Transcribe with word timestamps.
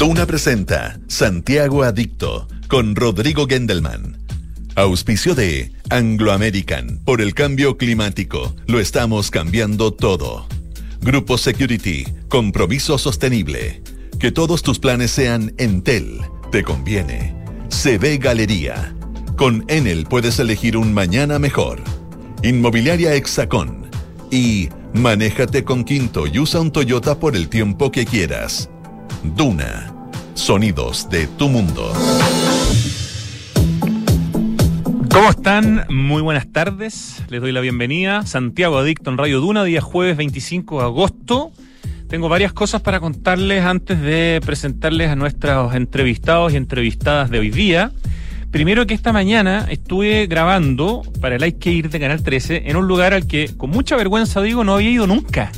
Duna 0.00 0.24
presenta 0.24 0.98
Santiago 1.08 1.82
Adicto 1.82 2.48
con 2.68 2.96
Rodrigo 2.96 3.46
Gendelman. 3.46 4.16
Auspicio 4.74 5.34
de 5.34 5.72
Anglo 5.90 6.32
American. 6.32 7.00
Por 7.04 7.20
el 7.20 7.34
cambio 7.34 7.76
climático, 7.76 8.56
lo 8.66 8.80
estamos 8.80 9.30
cambiando 9.30 9.92
todo. 9.92 10.46
Grupo 11.02 11.36
Security. 11.36 12.06
Compromiso 12.30 12.96
sostenible. 12.96 13.82
Que 14.18 14.32
todos 14.32 14.62
tus 14.62 14.78
planes 14.78 15.10
sean 15.10 15.52
Entel. 15.58 16.22
Te 16.50 16.64
conviene. 16.64 17.36
CB 17.68 18.20
Galería. 18.22 18.96
Con 19.36 19.66
Enel 19.68 20.06
puedes 20.06 20.38
elegir 20.38 20.78
un 20.78 20.94
mañana 20.94 21.38
mejor. 21.38 21.82
Inmobiliaria 22.42 23.14
Hexacón. 23.14 23.90
Y 24.30 24.70
manéjate 24.94 25.62
con 25.62 25.84
Quinto 25.84 26.26
y 26.26 26.38
usa 26.38 26.62
un 26.62 26.72
Toyota 26.72 27.20
por 27.20 27.36
el 27.36 27.50
tiempo 27.50 27.92
que 27.92 28.06
quieras. 28.06 28.70
Duna. 29.22 29.94
Sonidos 30.34 31.08
de 31.10 31.26
tu 31.26 31.48
mundo. 31.48 31.92
¿Cómo 35.12 35.28
están? 35.28 35.84
Muy 35.90 36.22
buenas 36.22 36.50
tardes. 36.50 37.22
Les 37.28 37.40
doy 37.40 37.52
la 37.52 37.60
bienvenida. 37.60 38.24
Santiago 38.24 38.78
Adicto 38.78 39.10
en 39.10 39.18
Radio 39.18 39.40
Duna, 39.40 39.64
día 39.64 39.82
jueves 39.82 40.16
25 40.16 40.78
de 40.78 40.84
agosto. 40.84 41.52
Tengo 42.08 42.30
varias 42.30 42.54
cosas 42.54 42.80
para 42.80 42.98
contarles 42.98 43.62
antes 43.62 44.00
de 44.00 44.40
presentarles 44.44 45.10
a 45.10 45.16
nuestros 45.16 45.74
entrevistados 45.74 46.54
y 46.54 46.56
entrevistadas 46.56 47.28
de 47.28 47.40
hoy 47.40 47.50
día. 47.50 47.92
Primero 48.50 48.86
que 48.86 48.94
esta 48.94 49.12
mañana 49.12 49.66
estuve 49.70 50.26
grabando 50.26 51.02
para 51.20 51.36
el 51.36 51.42
Hay 51.42 51.52
que 51.52 51.70
ir 51.70 51.90
de 51.90 52.00
Canal 52.00 52.22
13 52.22 52.62
en 52.70 52.76
un 52.76 52.88
lugar 52.88 53.12
al 53.12 53.26
que 53.26 53.50
con 53.56 53.70
mucha 53.70 53.96
vergüenza 53.96 54.40
digo 54.40 54.64
no 54.64 54.74
había 54.74 54.90
ido 54.90 55.06
nunca. 55.06 55.52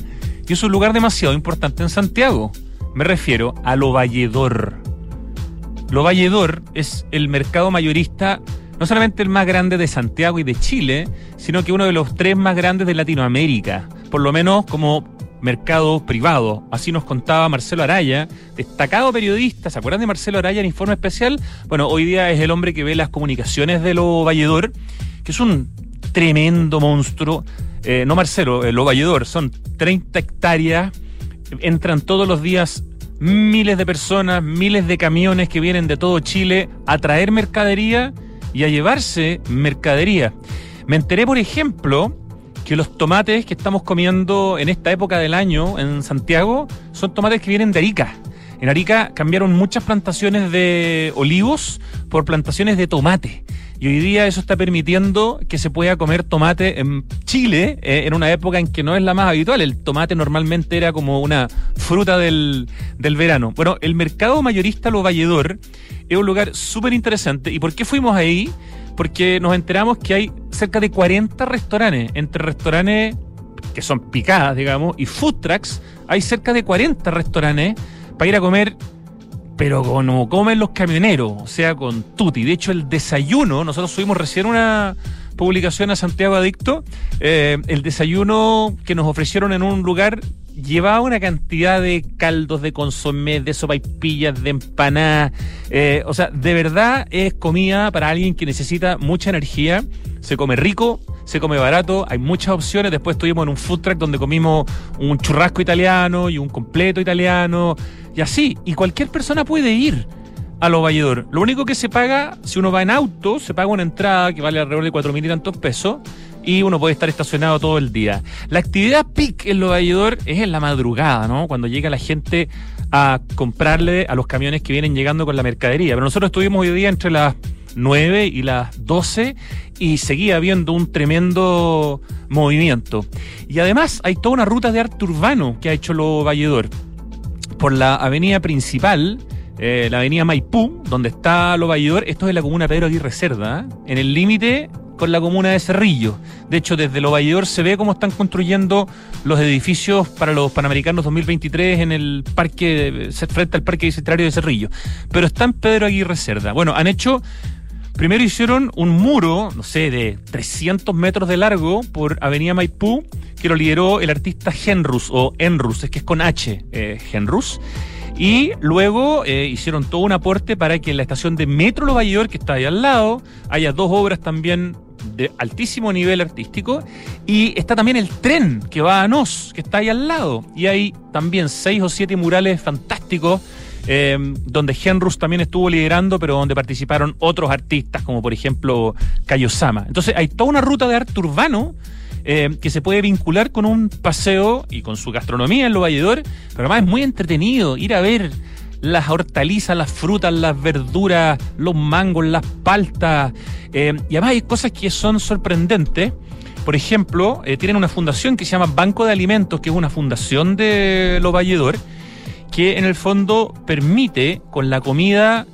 Y 0.49 0.53
es 0.53 0.63
un 0.65 0.73
lugar 0.73 0.93
demasiado 0.93 1.33
importante 1.33 1.85
en 1.85 1.89
Santiago. 1.89 2.53
Me 2.95 3.05
refiero 3.05 3.55
a 3.65 3.77
Lo 3.77 3.93
Valledor. 3.93 4.75
Lo 5.91 6.03
Valledor 6.03 6.63
es 6.75 7.07
el 7.11 7.29
mercado 7.29 7.71
mayorista 7.71 8.41
no 8.83 8.87
solamente 8.87 9.23
el 9.23 9.29
más 9.29 9.47
grande 9.47 9.79
de 9.79 9.87
Santiago 9.87 10.41
y 10.41 10.43
de 10.43 10.57
Chile, 10.57 11.07
sino 11.37 11.63
que 11.63 11.71
uno 11.71 11.85
de 11.85 11.93
los 11.93 12.17
tres 12.17 12.37
más 12.37 12.57
grandes 12.57 12.85
de 12.85 12.95
Latinoamérica, 12.95 13.89
por 14.11 14.21
lo 14.21 14.33
menos 14.33 14.67
como 14.67 15.05
mercado 15.41 16.05
privado. 16.05 16.65
Así 16.73 16.91
nos 16.91 17.05
contaba 17.05 17.49
Marcelo 17.49 17.85
Araya, 17.85 18.27
destacado 18.57 19.13
periodista. 19.13 19.71
¿Se 19.71 19.79
acuerdan 19.79 20.01
de 20.01 20.09
Marcelo 20.09 20.39
Araya 20.39 20.59
en 20.59 20.67
Informe 20.67 20.95
Especial? 20.95 21.41
Bueno, 21.69 21.87
hoy 21.87 22.05
día 22.05 22.33
es 22.33 22.41
el 22.41 22.51
hombre 22.51 22.75
que 22.75 22.83
ve 22.83 22.97
las 22.97 23.09
comunicaciones 23.09 23.83
de 23.83 23.95
Lo 23.95 24.25
Valledor, 24.25 24.73
que 25.23 25.31
es 25.31 25.39
un 25.39 25.71
tremendo 26.11 26.81
monstruo. 26.81 27.45
Eh, 27.85 28.03
no 28.05 28.17
Marcelo, 28.17 28.65
eh, 28.65 28.73
Lo 28.73 28.85
Valledor, 28.85 29.27
son 29.27 29.53
30 29.77 30.19
hectáreas, 30.19 30.93
entran 31.61 32.01
todos 32.01 32.27
los 32.27 32.43
días 32.43 32.83
miles 33.23 33.79
de 33.79 33.87
personas, 33.87 34.43
miles 34.43 34.89
de 34.89 34.99
camiones 34.99 35.49
que 35.49 35.61
vienen 35.61 35.87
de 35.87 35.97
todo 35.97 36.19
Chile 36.19 36.69
a 36.87 36.99
traer 36.99 37.31
mercadería 37.31 38.13
y 38.53 38.65
a 38.65 38.69
llevarse 38.69 39.41
mercadería. 39.49 40.35
Me 40.89 40.97
enteré, 40.97 41.25
por 41.25 41.39
ejemplo, 41.39 42.17
que 42.65 42.75
los 42.75 42.99
tomates 42.99 43.47
que 43.47 43.55
estamos 43.55 43.85
comiendo 43.85 44.59
en 44.59 44.69
esta 44.69 44.91
época 44.91 45.19
del 45.19 45.35
año 45.35 45.79
en 45.79 46.03
Santiago 46.03 46.67
son 46.91 47.15
tomates 47.15 47.41
que 47.41 47.51
vienen 47.51 47.71
de 47.71 47.79
Arica. 47.79 48.13
En 48.61 48.69
Arica 48.69 49.13
cambiaron 49.15 49.53
muchas 49.53 49.85
plantaciones 49.85 50.51
de 50.51 51.13
olivos 51.15 51.81
por 52.09 52.25
plantaciones 52.25 52.77
de 52.77 52.89
tomate. 52.89 53.45
Y 53.83 53.89
hoy 53.89 53.99
día 53.99 54.29
eso 54.29 54.39
está 54.39 54.55
permitiendo 54.55 55.41
que 55.49 55.59
se 55.59 55.69
pueda 55.69 55.97
comer 55.97 56.23
tomate 56.23 56.79
en 56.79 57.05
Chile 57.25 57.81
eh, 57.83 58.05
en 58.07 58.15
una 58.15 58.31
época 58.31 58.61
en 58.61 58.69
que 58.69 58.85
no 58.85 58.95
es 58.95 59.03
la 59.03 59.13
más 59.13 59.27
habitual. 59.27 59.61
El 59.61 59.77
tomate 59.77 60.15
normalmente 60.15 60.77
era 60.77 60.93
como 60.93 61.21
una 61.21 61.49
fruta 61.75 62.17
del, 62.17 62.69
del 62.97 63.17
verano. 63.17 63.53
Bueno, 63.57 63.79
el 63.81 63.97
mercado 63.97 64.41
mayorista 64.41 64.89
Lo 64.89 65.03
Valledor 65.03 65.59
es 66.09 66.17
un 66.17 66.25
lugar 66.25 66.55
súper 66.55 66.93
interesante. 66.93 67.51
¿Y 67.51 67.59
por 67.59 67.75
qué 67.75 67.85
fuimos 67.85 68.15
ahí? 68.15 68.49
Porque 68.97 69.41
nos 69.41 69.53
enteramos 69.53 69.99
que 69.99 70.15
hay 70.15 70.33
cerca 70.53 70.79
de 70.79 70.93
40 70.93 71.45
restaurantes, 71.45 72.13
entre 72.15 72.45
restaurantes 72.45 73.17
que 73.75 73.83
son 73.83 73.99
picadas, 74.13 74.55
digamos, 74.55 74.95
y 74.97 75.07
food 75.07 75.41
trucks, 75.41 75.83
hay 76.07 76.21
cerca 76.21 76.53
de 76.53 76.63
40 76.63 77.11
restaurantes 77.11 77.75
para 78.17 78.29
ir 78.29 78.37
a 78.37 78.41
comer 78.41 78.77
pero 79.57 79.83
como 79.83 80.29
comen 80.29 80.59
los 80.59 80.71
camioneros, 80.71 81.33
o 81.43 81.47
sea, 81.47 81.75
con 81.75 82.03
tutti. 82.03 82.45
De 82.45 82.53
hecho, 82.53 82.73
el 82.73 82.89
desayuno, 82.89 83.65
nosotros 83.65 83.91
subimos 83.91 84.17
recién 84.17 84.47
una 84.47 84.97
publicación 85.37 85.91
a 85.91 85.97
Santiago 85.97 86.35
Adicto, 86.35 86.85
eh, 87.21 87.59
el 87.67 87.83
desayuno 87.83 88.77
que 88.85 88.95
nos 88.95 89.07
ofrecieron 89.07 89.53
en 89.53 89.63
un 89.63 89.83
lugar 89.83 90.21
llevaba 90.55 91.01
una 91.01 91.21
cantidad 91.21 91.81
de 91.81 92.05
caldos, 92.17 92.63
de 92.63 92.73
consomé, 92.73 93.41
de 93.41 93.55
sopaipillas, 93.55 94.43
de 94.43 94.51
empanadas. 94.51 95.33
Eh, 95.71 96.03
o 96.07 96.15
sea, 96.15 96.31
de 96.31 96.55
verdad 96.55 97.07
es 97.11 97.35
comida 97.35 97.91
para 97.91 98.09
alguien 98.09 98.35
que 98.35 98.47
necesita 98.47 98.99
mucha 98.99 99.31
energía. 99.31 99.85
Se 100.21 100.37
come 100.37 100.55
rico, 100.57 101.01
se 101.25 101.41
come 101.41 101.57
barato, 101.57 102.05
hay 102.09 102.19
muchas 102.19 102.55
opciones. 102.55 102.93
Después 102.93 103.17
estuvimos 103.17 103.43
en 103.45 103.49
un 103.49 103.57
food 103.57 103.81
truck 103.81 103.99
donde 103.99 104.19
comimos 104.19 104.67
un 104.99 105.19
churrasco 105.19 105.63
italiano 105.63 106.31
y 106.31 106.39
un 106.39 106.49
completo 106.49 107.01
italiano 107.01 107.77
y 108.15 108.21
así. 108.21 108.57
Y 108.65 108.75
cualquier 108.75 109.09
persona 109.09 109.45
puede 109.45 109.73
ir 109.73 110.07
a 110.61 110.69
Lo 110.69 110.83
Valledor. 110.83 111.27
Lo 111.33 111.41
único 111.41 111.65
que 111.65 111.75
se 111.75 111.89
paga, 111.89 112.39
si 112.45 112.59
uno 112.59 112.71
va 112.71 112.83
en 112.83 112.91
auto, 112.91 113.39
se 113.39 113.53
paga 113.55 113.69
una 113.69 113.83
entrada 113.83 114.33
que 114.33 114.41
vale 114.41 114.61
alrededor 114.61 114.85
de 114.85 114.93
cuatro 114.93 115.13
mil 115.13 115.25
y 115.25 115.29
tantos 115.29 115.57
pesos 115.57 115.99
y 116.45 116.63
uno 116.63 116.79
puede 116.79 116.93
estar 116.93 117.09
estacionado 117.09 117.59
todo 117.59 117.79
el 117.79 117.93
día. 117.93 118.23
La 118.49 118.59
actividad 118.59 119.07
peak 119.07 119.47
en 119.47 119.61
Lo 119.61 119.69
Valledor 119.69 120.19
es 120.25 120.39
en 120.39 120.53
la 120.53 120.61
madrugada, 120.61 121.29
¿no? 121.29 121.49
Cuando 121.49 121.67
llega 121.67 121.91
la 121.91 121.99
gente 121.99 122.49
a 122.91 123.21
comprarle 123.35 124.07
a 124.09 124.15
los 124.15 124.27
camiones 124.27 124.63
que 124.63 124.73
vienen 124.73 124.95
llegando 124.95 125.25
con 125.25 125.35
la 125.35 125.43
mercadería. 125.43 125.95
Pero 125.95 126.05
nosotros 126.05 126.29
estuvimos 126.29 126.61
hoy 126.61 126.71
día 126.71 126.89
entre 126.89 127.11
las 127.11 127.35
9 127.75 128.27
y 128.27 128.43
las 128.43 128.85
12 128.85 129.35
y 129.79 129.99
seguía 129.99 130.37
habiendo 130.37 130.73
un 130.73 130.93
tremendo 130.93 132.01
movimiento. 132.29 133.05
Y 133.49 133.59
además 133.59 134.01
hay 134.05 134.15
toda 134.15 134.35
una 134.35 134.45
ruta 134.45 134.73
de 134.73 134.81
arte 134.81 135.05
urbano 135.05 135.57
que 135.61 135.71
ha 135.71 135.73
hecho 135.73 135.95
Lo 135.95 136.23
Valledor. 136.23 136.69
Por 137.63 137.75
la 137.75 137.95
avenida 137.95 138.41
principal, 138.41 139.21
eh, 139.57 139.87
la 139.89 139.99
avenida 139.99 140.25
Maipú, 140.25 140.83
donde 140.91 141.11
está 141.11 141.57
Lo 141.57 141.69
Valledor, 141.69 142.03
esto 142.09 142.27
es 142.27 142.35
la 142.35 142.43
comuna 142.43 142.67
Pedro 142.67 142.87
Aguirre 142.87 143.13
Cerda, 143.13 143.61
¿eh? 143.61 143.75
en 143.87 143.99
el 143.99 144.15
límite 144.15 144.69
con 144.99 145.13
la 145.13 145.21
comuna 145.21 145.51
de 145.51 145.61
Cerrillo. 145.61 146.19
De 146.51 146.57
hecho, 146.57 146.77
desde 146.77 147.01
Lo 147.01 147.13
Valledor 147.13 147.47
se 147.47 147.63
ve 147.63 147.77
cómo 147.77 147.93
están 147.93 148.11
construyendo 148.11 148.89
los 149.23 149.39
edificios 149.39 150.09
para 150.09 150.33
los 150.33 150.51
Panamericanos 150.51 151.05
2023 151.05 151.79
en 151.79 151.93
el 151.93 152.25
parque, 152.35 153.11
frente 153.29 153.59
al 153.59 153.63
Parque 153.63 153.87
Bicentenario 153.87 154.27
de 154.27 154.33
Cerrillo. 154.33 154.69
Pero 155.13 155.29
está 155.29 155.45
en 155.45 155.53
Pedro 155.53 155.87
Aguirre 155.87 156.17
Cerda. 156.17 156.51
Bueno, 156.53 156.75
han 156.75 156.89
hecho 156.89 157.23
Primero 157.95 158.25
hicieron 158.25 158.71
un 158.75 158.89
muro, 158.89 159.51
no 159.55 159.63
sé, 159.63 159.91
de 159.91 160.19
300 160.31 160.95
metros 160.95 161.29
de 161.29 161.37
largo 161.37 161.83
por 161.93 162.19
Avenida 162.21 162.55
Maipú, 162.55 163.05
que 163.41 163.49
lo 163.49 163.55
lideró 163.55 164.01
el 164.01 164.11
artista 164.11 164.51
Genrus, 164.51 165.09
o 165.11 165.35
Enrus, 165.39 165.85
es 165.85 165.91
que 165.91 165.99
es 165.99 166.05
con 166.05 166.21
H, 166.21 166.65
eh, 166.73 166.99
Genrus. 167.11 167.61
Y 168.17 168.53
luego 168.61 169.25
eh, 169.25 169.47
hicieron 169.47 169.85
todo 169.85 170.03
un 170.03 170.13
aporte 170.13 170.57
para 170.57 170.79
que 170.79 170.91
en 170.91 170.97
la 170.97 171.03
estación 171.03 171.37
de 171.37 171.47
Metro 171.47 171.87
Lo 171.87 171.95
Valledor, 171.95 172.29
que 172.29 172.39
está 172.39 172.55
ahí 172.55 172.65
al 172.65 172.83
lado, 172.83 173.23
haya 173.49 173.73
dos 173.73 173.89
obras 173.91 174.21
también 174.21 174.77
de 175.17 175.31
altísimo 175.39 175.93
nivel 175.93 176.21
artístico. 176.21 176.85
Y 177.27 177.59
está 177.59 177.75
también 177.75 177.97
el 177.97 178.09
tren 178.09 178.61
que 178.71 178.81
va 178.81 179.03
a 179.03 179.09
Nos, 179.09 179.53
que 179.55 179.61
está 179.61 179.79
ahí 179.79 179.89
al 179.89 180.09
lado. 180.09 180.45
Y 180.55 180.67
hay 180.67 180.95
también 181.13 181.49
seis 181.49 181.83
o 181.83 181.89
siete 181.89 182.17
murales 182.17 182.61
fantásticos 182.61 183.41
eh, 183.87 184.17
donde 184.47 184.77
Henrus 184.83 185.19
también 185.19 185.41
estuvo 185.41 185.69
liderando, 185.69 186.19
pero 186.19 186.37
donde 186.37 186.55
participaron 186.55 187.17
otros 187.19 187.51
artistas, 187.51 188.03
como 188.03 188.23
por 188.23 188.33
ejemplo 188.33 188.95
Kayosama. 189.27 189.85
Entonces 189.87 190.15
hay 190.17 190.29
toda 190.29 190.51
una 190.51 190.61
ruta 190.61 190.87
de 190.87 190.97
arte 190.97 191.19
urbano 191.19 191.75
eh, 192.25 192.57
que 192.61 192.71
se 192.71 192.81
puede 192.81 193.03
vincular 193.03 193.51
con 193.51 193.67
un 193.67 193.89
paseo 193.89 194.65
y 194.71 194.83
con 194.83 194.97
su 194.97 195.11
gastronomía 195.11 195.67
en 195.67 195.73
Lo 195.73 195.81
Valledor, 195.81 196.23
pero 196.51 196.69
además 196.69 196.85
es 196.85 196.89
muy 196.89 197.03
entretenido 197.03 197.77
ir 197.77 197.95
a 197.95 198.01
ver 198.01 198.31
las 198.81 199.09
hortalizas, 199.09 199.77
las 199.77 199.91
frutas, 199.91 200.33
las 200.33 200.61
verduras, 200.61 201.39
los 201.57 201.75
mangos, 201.75 202.25
las 202.27 202.47
paltas. 202.63 203.33
Eh, 203.73 203.95
y 204.09 204.17
además 204.17 204.31
hay 204.31 204.43
cosas 204.43 204.71
que 204.71 204.91
son 204.91 205.19
sorprendentes. 205.19 206.13
Por 206.65 206.77
ejemplo, 206.77 207.43
tienen 207.59 207.75
una 207.75 207.89
fundación 207.89 208.37
que 208.37 208.45
se 208.45 208.53
llama 208.53 208.67
Banco 208.67 209.05
de 209.05 209.11
Alimentos, 209.11 209.59
que 209.61 209.71
es 209.71 209.75
una 209.75 209.91
fundación 209.91 210.55
de 210.55 211.19
Lo 211.21 211.33
Valledor, 211.33 211.77
que 212.53 212.79
en 212.79 212.85
el 212.85 212.95
fondo 212.95 213.55
permite 213.67 214.43
con 214.51 214.71
la 214.71 214.81
comida, 214.81 215.47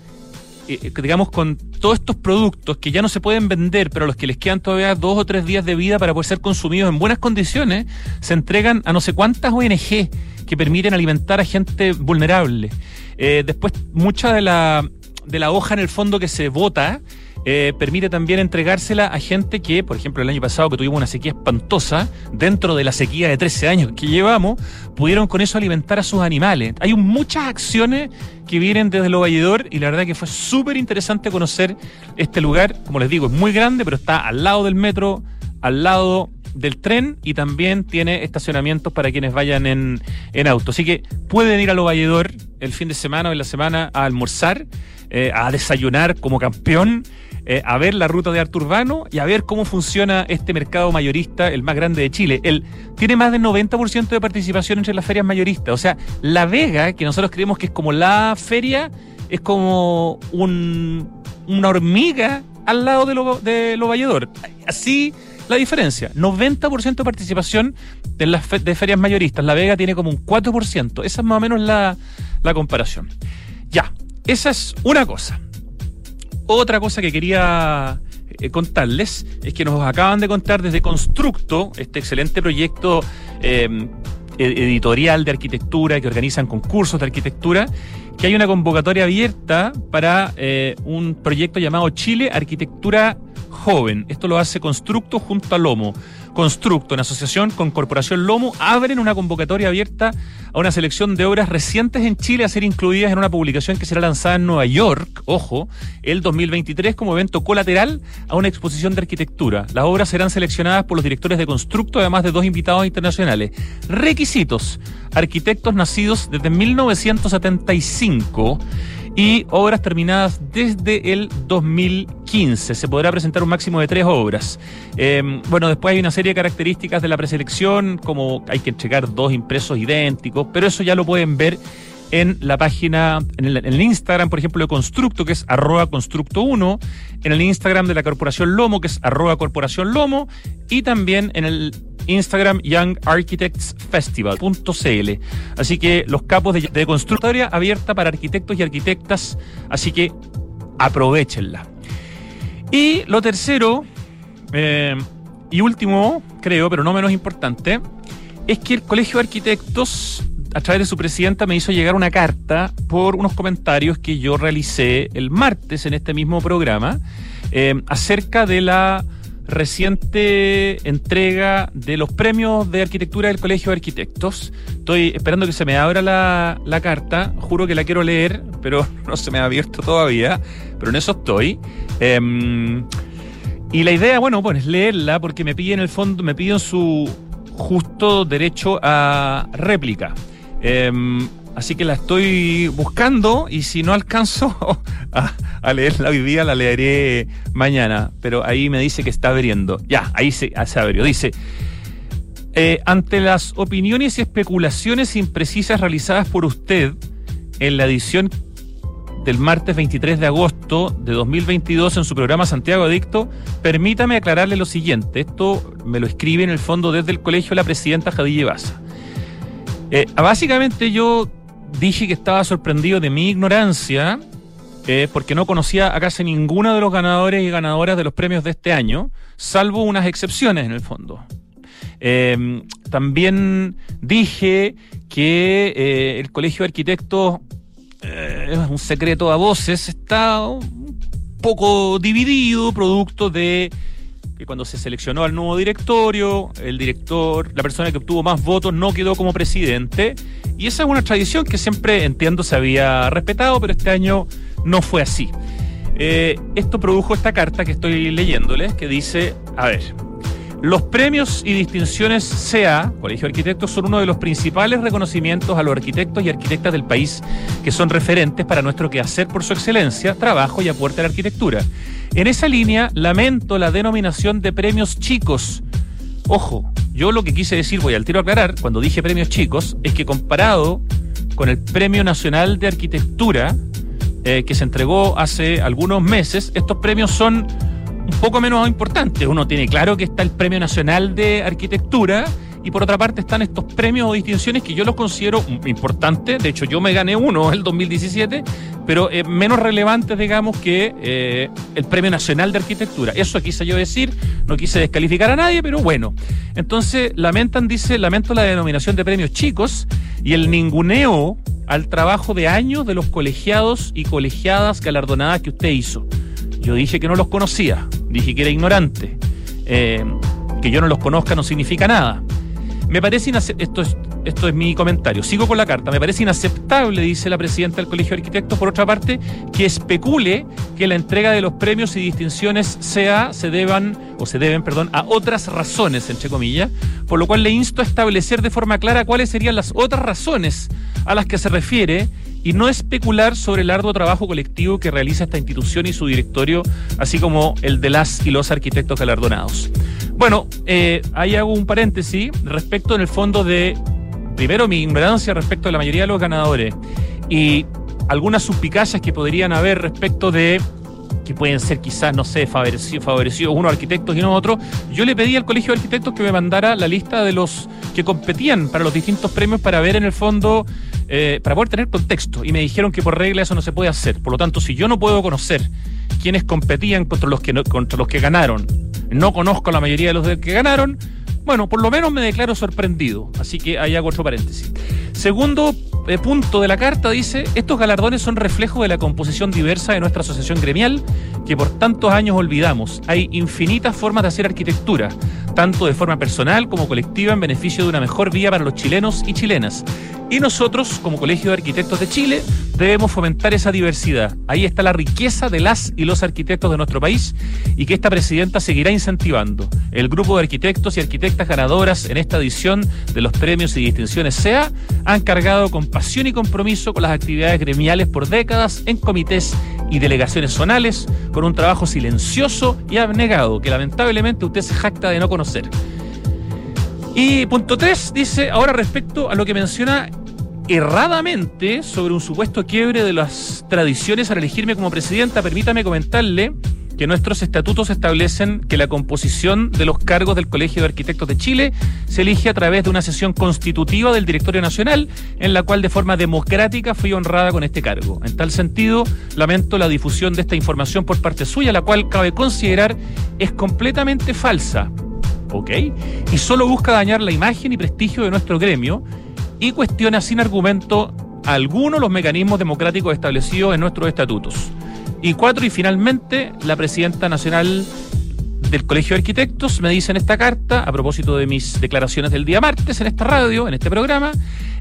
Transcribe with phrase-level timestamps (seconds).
[0.68, 4.06] eh, eh, digamos, con todos estos productos que ya no se pueden vender, pero a
[4.08, 6.88] los que les quedan todavía dos o tres días de vida para poder ser consumidos
[6.88, 7.86] en buenas condiciones,
[8.20, 10.10] se entregan a no sé cuántas ONG
[10.46, 12.70] que permiten alimentar a gente vulnerable.
[13.16, 14.88] Eh, después, mucha de la,
[15.24, 17.00] de la hoja en el fondo que se bota,
[17.44, 21.06] eh, permite también entregársela a gente que, por ejemplo, el año pasado que tuvimos una
[21.06, 24.61] sequía espantosa, dentro de la sequía de 13 años que llevamos,
[24.96, 26.75] pudieron con eso alimentar a sus animales.
[26.81, 28.11] Hay muchas acciones
[28.46, 31.76] que vienen desde Lo Valledor y la verdad que fue súper interesante conocer
[32.17, 32.76] este lugar.
[32.85, 35.23] Como les digo, es muy grande, pero está al lado del metro,
[35.61, 40.00] al lado del tren y también tiene estacionamientos para quienes vayan en,
[40.32, 40.73] en auto.
[40.73, 44.05] Así que pueden ir a Lo el fin de semana o en la semana a
[44.05, 44.67] almorzar,
[45.11, 47.05] eh, a desayunar como campeón.
[47.50, 50.92] Eh, a ver la ruta de Arte Urbano y a ver cómo funciona este mercado
[50.92, 52.40] mayorista, el más grande de Chile.
[52.42, 52.62] Él
[52.94, 55.72] tiene más del 90% de participación entre las ferias mayoristas.
[55.72, 58.90] O sea, La Vega, que nosotros creemos que es como la feria,
[59.30, 61.08] es como un,
[61.46, 64.28] una hormiga al lado de lo, de lo Valledor.
[64.66, 65.14] Así
[65.48, 66.12] la diferencia.
[66.14, 67.74] 90% de participación
[68.18, 69.42] de las de ferias mayoristas.
[69.42, 71.02] La Vega tiene como un 4%.
[71.02, 71.96] Esa es más o menos la,
[72.42, 73.08] la comparación.
[73.70, 73.90] Ya,
[74.26, 75.40] esa es una cosa.
[76.50, 78.00] Otra cosa que quería
[78.40, 83.00] eh, contarles es que nos acaban de contar desde Constructo, este excelente proyecto
[83.42, 83.68] eh,
[84.38, 87.66] editorial de arquitectura que organizan concursos de arquitectura,
[88.16, 93.18] que hay una convocatoria abierta para eh, un proyecto llamado Chile Arquitectura
[93.50, 94.06] Joven.
[94.08, 95.92] Esto lo hace Constructo junto a Lomo.
[96.38, 100.12] Constructo, en asociación con Corporación Lomo, abren una convocatoria abierta
[100.52, 103.87] a una selección de obras recientes en Chile a ser incluidas en una publicación que
[103.87, 105.69] será lanzada en Nueva York, ojo,
[106.05, 109.67] el 2023 como evento colateral a una exposición de arquitectura.
[109.75, 113.50] Las obras serán seleccionadas por los directores de Constructo, además de dos invitados internacionales.
[113.88, 114.79] Requisitos,
[115.12, 118.61] arquitectos nacidos desde 1975
[119.18, 122.72] y obras terminadas desde el 2015.
[122.72, 124.60] Se podrá presentar un máximo de tres obras.
[124.96, 129.12] Eh, bueno, después hay una serie de características de la preselección, como hay que entregar
[129.12, 131.58] dos impresos idénticos, pero eso ya lo pueden ver
[132.10, 136.78] en la página, en el, Instagram, por ejemplo, de Constructo, que es arroba constructo 1,
[137.25, 140.28] en el Instagram de la Corporación Lomo, que es arroba corporación Lomo,
[140.69, 141.75] y también en el
[142.06, 145.10] Instagram youngarchitectsfestival.cl.
[145.58, 149.37] Así que los capos de, de constructoria abierta para arquitectos y arquitectas,
[149.69, 150.11] así que
[150.78, 151.66] aprovechenla.
[152.70, 153.84] Y lo tercero,
[154.52, 154.96] eh,
[155.50, 157.81] y último, creo, pero no menos importante,
[158.46, 160.22] es que el Colegio de Arquitectos
[160.54, 164.36] a través de su presidenta me hizo llegar una carta por unos comentarios que yo
[164.36, 167.00] realicé el martes en este mismo programa
[167.52, 169.04] eh, acerca de la
[169.46, 174.52] reciente entrega de los premios de arquitectura del Colegio de Arquitectos.
[174.68, 178.86] Estoy esperando que se me abra la, la, carta, juro que la quiero leer, pero
[179.06, 180.40] no se me ha abierto todavía,
[180.78, 181.58] pero en eso estoy.
[182.00, 182.82] Eh,
[183.70, 186.58] y la idea, bueno, pues es leerla porque me piden en el fondo, me piden
[186.58, 187.08] su
[187.52, 190.14] justo derecho a réplica.
[190.62, 190.90] Eh,
[191.55, 194.56] así que la estoy buscando y si no alcanzo
[195.12, 195.32] a,
[195.62, 198.12] a, leerla hoy día, la leeré mañana.
[198.20, 199.81] Pero ahí me dice que está abriendo.
[199.87, 201.05] Ya, ahí se, se abrió.
[201.05, 201.32] Dice,
[202.55, 206.94] eh, ante las opiniones y especulaciones imprecisas realizadas por usted
[207.61, 208.31] en la edición
[209.25, 213.28] del martes 23 de agosto de 2022 en su programa Santiago Adicto,
[213.62, 215.20] permítame aclararle lo siguiente.
[215.20, 218.81] Esto me lo escribe en el fondo desde el colegio la presidenta Jadille Baza.
[219.90, 221.29] Eh, básicamente yo
[221.79, 224.19] dije que estaba sorprendido de mi ignorancia
[224.90, 228.43] eh, porque no conocía a casi ninguno de los ganadores y ganadoras de los premios
[228.43, 231.23] de este año, salvo unas excepciones en el fondo.
[232.00, 234.76] Eh, también dije
[235.11, 237.40] que eh, el Colegio de Arquitectos,
[238.00, 240.99] es un secreto a voces, está un
[241.42, 243.71] poco dividido, producto de
[244.38, 248.73] que cuando se seleccionó al nuevo directorio, el director, la persona que obtuvo más votos
[248.73, 250.14] no quedó como presidente.
[250.57, 254.28] Y esa es una tradición que siempre entiendo se había respetado, pero este año
[254.64, 255.28] no fue así.
[255.97, 259.83] Eh, esto produjo esta carta que estoy leyéndoles, que dice, a ver,
[260.60, 265.62] los premios y distinciones CA, Colegio de Arquitectos, son uno de los principales reconocimientos a
[265.62, 267.22] los arquitectos y arquitectas del país
[267.62, 271.64] que son referentes para nuestro quehacer por su excelencia, trabajo y aporte a la arquitectura.
[272.14, 275.62] En esa línea, lamento la denominación de premios chicos.
[276.26, 279.76] Ojo, yo lo que quise decir, voy al tiro a aclarar, cuando dije premios chicos,
[279.84, 280.82] es que comparado
[281.36, 283.54] con el Premio Nacional de Arquitectura,
[284.24, 287.46] eh, que se entregó hace algunos meses, estos premios son
[288.08, 289.26] un poco menos importantes.
[289.26, 292.24] Uno tiene claro que está el Premio Nacional de Arquitectura
[292.64, 296.42] y por otra parte están estos premios o distinciones que yo los considero importantes.
[296.42, 298.42] De hecho, yo me gané uno el 2017,
[298.86, 303.12] pero menos relevantes, digamos, que eh, el Premio Nacional de Arquitectura.
[303.14, 304.12] Eso quise yo decir,
[304.46, 306.14] no quise descalificar a nadie, pero bueno.
[306.56, 309.86] Entonces, lamentan, dice, lamento la denominación de premios chicos
[310.24, 315.68] y el ninguneo al trabajo de años de los colegiados y colegiadas galardonadas que usted
[315.68, 316.06] hizo.
[316.60, 319.16] Yo dije que no los conocía, dije que era ignorante.
[319.66, 320.04] Eh,
[320.62, 322.22] que yo no los conozca no significa nada.
[322.88, 325.23] Me parece esto es, esto es mi comentario.
[325.23, 325.90] Sigo con la carta.
[325.90, 329.21] Me parece inaceptable, dice la presidenta del Colegio de Arquitectos, por otra parte,
[329.52, 334.38] que especule que la entrega de los premios y distinciones sea, se deban, o se
[334.38, 336.71] deben, perdón, a otras razones, entre comillas,
[337.07, 340.68] por lo cual le insto a establecer de forma clara cuáles serían las otras razones
[341.04, 342.09] a las que se refiere
[342.42, 346.62] y no especular sobre el arduo trabajo colectivo que realiza esta institución y su directorio,
[346.97, 349.71] así como el de las y los arquitectos galardonados.
[350.18, 353.78] Bueno, eh, ahí hago un paréntesis respecto en el fondo de,
[354.34, 356.75] primero, mi ignorancia respecto de la mayoría de los ganadores
[357.30, 357.64] y
[358.08, 360.60] algunas suspicacias que podrían haber respecto de
[361.25, 364.58] que pueden ser quizás, no sé, favorecidos favorecido unos arquitectos y no otros,
[364.92, 368.02] yo le pedí al Colegio de Arquitectos que me mandara la lista de los que
[368.02, 370.66] competían para los distintos premios para ver en el fondo,
[371.06, 372.44] eh, para poder tener contexto.
[372.44, 374.20] Y me dijeron que por regla eso no se puede hacer.
[374.20, 375.70] Por lo tanto, si yo no puedo conocer
[376.18, 378.66] quiénes competían contra los que, contra los que ganaron
[379.10, 380.98] no conozco la mayoría de los que ganaron,
[381.44, 383.30] bueno, por lo menos me declaro sorprendido.
[383.38, 384.72] Así que ahí hago otro paréntesis.
[385.12, 385.75] Segundo
[386.08, 390.00] eh, punto de la carta dice, estos galardones son reflejo de la composición diversa de
[390.00, 391.02] nuestra asociación gremial
[391.46, 393.02] que por tantos años olvidamos.
[393.06, 395.08] Hay infinitas formas de hacer arquitectura,
[395.54, 399.22] tanto de forma personal como colectiva en beneficio de una mejor vía para los chilenos
[399.26, 399.84] y chilenas.
[400.30, 402.42] Y nosotros, como Colegio de Arquitectos de Chile,
[402.76, 404.36] debemos fomentar esa diversidad.
[404.46, 407.34] Ahí está la riqueza de las y los arquitectos de nuestro país
[407.76, 409.68] y que esta presidenta seguirá incentivando.
[409.90, 414.34] El grupo de arquitectos y arquitectas ganadoras en esta edición de los premios y distinciones
[414.34, 414.70] SEA
[415.06, 419.52] han cargado con pasión y compromiso con las actividades gremiales por décadas en comités
[419.90, 425.19] y delegaciones zonales, con un trabajo silencioso y abnegado que lamentablemente usted se jacta de
[425.19, 425.69] no conocer.
[427.17, 430.09] Y punto 3 dice, ahora respecto a lo que menciona
[430.68, 436.52] erradamente sobre un supuesto quiebre de las tradiciones al elegirme como presidenta, permítame comentarle
[436.98, 441.37] que nuestros estatutos establecen que la composición de los cargos del Colegio de Arquitectos de
[441.37, 441.72] Chile
[442.06, 445.08] se elige a través de una sesión constitutiva del Directorio Nacional,
[445.38, 448.20] en la cual de forma democrática fui honrada con este cargo.
[448.25, 449.04] En tal sentido,
[449.37, 452.96] lamento la difusión de esta información por parte suya, la cual cabe considerar
[453.38, 454.90] es completamente falsa.
[455.52, 455.70] ¿Ok?
[456.32, 459.04] Y solo busca dañar la imagen y prestigio de nuestro gremio
[459.60, 464.54] y cuestiona sin argumento alguno los mecanismos democráticos establecidos en nuestros estatutos.
[465.22, 467.84] Y cuatro, y finalmente, la presidenta nacional
[468.70, 472.44] del Colegio de Arquitectos me dice en esta carta, a propósito de mis declaraciones del
[472.44, 474.32] día martes en esta radio, en este programa,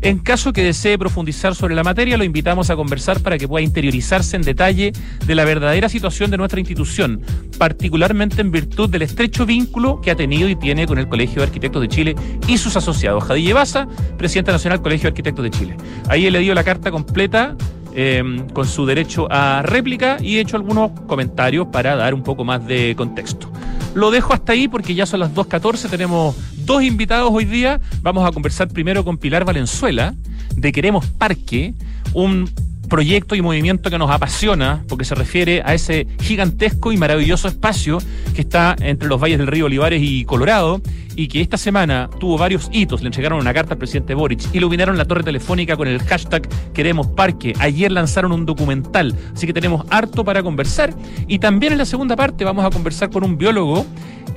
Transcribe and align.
en 0.01 0.19
caso 0.19 0.51
que 0.51 0.63
desee 0.63 0.97
profundizar 0.97 1.55
sobre 1.55 1.73
la 1.73 1.83
materia, 1.83 2.17
lo 2.17 2.23
invitamos 2.23 2.69
a 2.69 2.75
conversar 2.75 3.21
para 3.21 3.37
que 3.37 3.47
pueda 3.47 3.63
interiorizarse 3.63 4.35
en 4.35 4.41
detalle 4.41 4.91
de 5.25 5.35
la 5.35 5.45
verdadera 5.45 5.87
situación 5.87 6.31
de 6.31 6.37
nuestra 6.37 6.59
institución, 6.59 7.21
particularmente 7.57 8.41
en 8.41 8.51
virtud 8.51 8.89
del 8.89 9.03
estrecho 9.03 9.45
vínculo 9.45 10.01
que 10.01 10.11
ha 10.11 10.15
tenido 10.15 10.49
y 10.49 10.55
tiene 10.55 10.85
con 10.85 10.97
el 10.97 11.07
Colegio 11.07 11.41
de 11.41 11.47
Arquitectos 11.47 11.81
de 11.81 11.87
Chile 11.87 12.15
y 12.47 12.57
sus 12.57 12.75
asociados. 12.75 13.23
Jadille 13.23 13.53
Baza, 13.53 13.87
presidenta 14.17 14.51
nacional 14.51 14.81
Colegio 14.81 15.03
de 15.03 15.09
Arquitectos 15.09 15.43
de 15.43 15.51
Chile. 15.51 15.77
Ahí 16.09 16.29
le 16.29 16.39
dio 16.39 16.53
la 16.53 16.63
carta 16.63 16.91
completa 16.91 17.55
em, 17.95 18.47
con 18.49 18.67
su 18.67 18.85
derecho 18.85 19.27
a 19.31 19.61
réplica 19.63 20.17
y 20.21 20.37
he 20.37 20.41
hecho 20.41 20.57
algunos 20.57 20.91
comentarios 21.07 21.67
para 21.71 21.95
dar 21.95 22.13
un 22.13 22.23
poco 22.23 22.43
más 22.43 22.65
de 22.67 22.93
contexto. 22.95 23.49
Lo 23.97 24.11
dejo 24.11 24.31
hasta 24.31 24.51
ahí 24.51 24.67
porque 24.67 24.93
ya 24.93 25.07
son 25.07 25.21
las 25.21 25.33
2.14, 25.33 25.89
tenemos 25.89 26.35
dos 26.55 26.83
invitados 26.83 27.31
hoy 27.33 27.45
día. 27.45 27.81
Vamos 28.03 28.29
a 28.29 28.31
conversar 28.31 28.67
primero 28.67 29.03
con 29.03 29.17
Pilar 29.17 29.43
Valenzuela 29.43 30.13
de 30.55 30.71
Queremos 30.71 31.07
Parque, 31.07 31.73
un 32.13 32.47
proyecto 32.87 33.35
y 33.35 33.41
movimiento 33.41 33.89
que 33.89 33.97
nos 33.97 34.09
apasiona 34.09 34.83
porque 34.87 35.05
se 35.05 35.15
refiere 35.15 35.61
a 35.65 35.73
ese 35.73 36.07
gigantesco 36.21 36.91
y 36.91 36.97
maravilloso 36.97 37.47
espacio 37.47 37.99
que 38.33 38.41
está 38.41 38.75
entre 38.79 39.07
los 39.07 39.21
valles 39.21 39.37
del 39.37 39.47
río 39.47 39.65
Olivares 39.65 40.01
y 40.01 40.25
Colorado 40.25 40.81
y 41.15 41.27
que 41.27 41.41
esta 41.41 41.57
semana 41.57 42.09
tuvo 42.19 42.37
varios 42.37 42.69
hitos. 42.71 43.01
Le 43.01 43.07
entregaron 43.07 43.39
una 43.39 43.53
carta 43.53 43.73
al 43.73 43.79
presidente 43.79 44.13
Boric, 44.13 44.53
iluminaron 44.53 44.97
la 44.97 45.05
torre 45.05 45.23
telefónica 45.23 45.75
con 45.75 45.87
el 45.87 45.99
hashtag 46.03 46.47
Queremos 46.73 47.07
Parque. 47.07 47.53
Ayer 47.59 47.91
lanzaron 47.91 48.31
un 48.31 48.45
documental, 48.45 49.15
así 49.33 49.47
que 49.47 49.53
tenemos 49.53 49.85
harto 49.89 50.23
para 50.23 50.43
conversar. 50.43 50.93
Y 51.27 51.39
también 51.39 51.73
en 51.73 51.79
la 51.79 51.85
segunda 51.85 52.15
parte 52.15 52.45
vamos 52.45 52.63
a 52.63 52.69
conversar 52.69 53.09
con 53.09 53.23
un 53.23 53.37
biólogo 53.37 53.85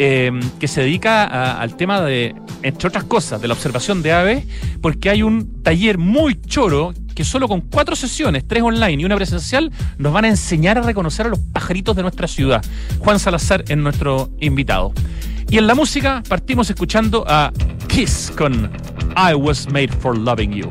eh, 0.03 0.33
que 0.59 0.67
se 0.67 0.81
dedica 0.81 1.61
al 1.61 1.77
tema 1.77 2.01
de, 2.01 2.35
entre 2.63 2.89
otras 2.89 3.05
cosas, 3.05 3.39
de 3.43 3.49
la 3.49 3.53
observación 3.53 4.01
de 4.01 4.13
aves, 4.13 4.47
porque 4.81 5.11
hay 5.11 5.23
un 5.23 5.63
taller 5.63 5.99
muy 5.99 6.41
choro 6.41 6.95
que 7.15 7.23
solo 7.23 7.47
con 7.49 7.61
cuatro 7.61 7.95
sesiones, 7.95 8.49
tres 8.49 8.63
online 8.63 9.03
y 9.03 9.05
una 9.05 9.17
presencial, 9.17 9.71
nos 9.99 10.15
van 10.15 10.25
a 10.25 10.29
enseñar 10.29 10.79
a 10.79 10.81
reconocer 10.81 11.27
a 11.27 11.29
los 11.29 11.39
pajaritos 11.39 11.95
de 11.95 12.01
nuestra 12.01 12.27
ciudad. 12.29 12.65
Juan 13.01 13.19
Salazar 13.19 13.63
es 13.69 13.77
nuestro 13.77 14.31
invitado. 14.41 14.95
Y 15.51 15.59
en 15.59 15.67
la 15.67 15.75
música 15.75 16.23
partimos 16.27 16.71
escuchando 16.71 17.27
a 17.29 17.53
Kiss 17.87 18.33
con 18.35 18.71
I 19.19 19.35
Was 19.35 19.67
Made 19.71 19.89
for 19.89 20.17
Loving 20.17 20.53
You. 20.53 20.71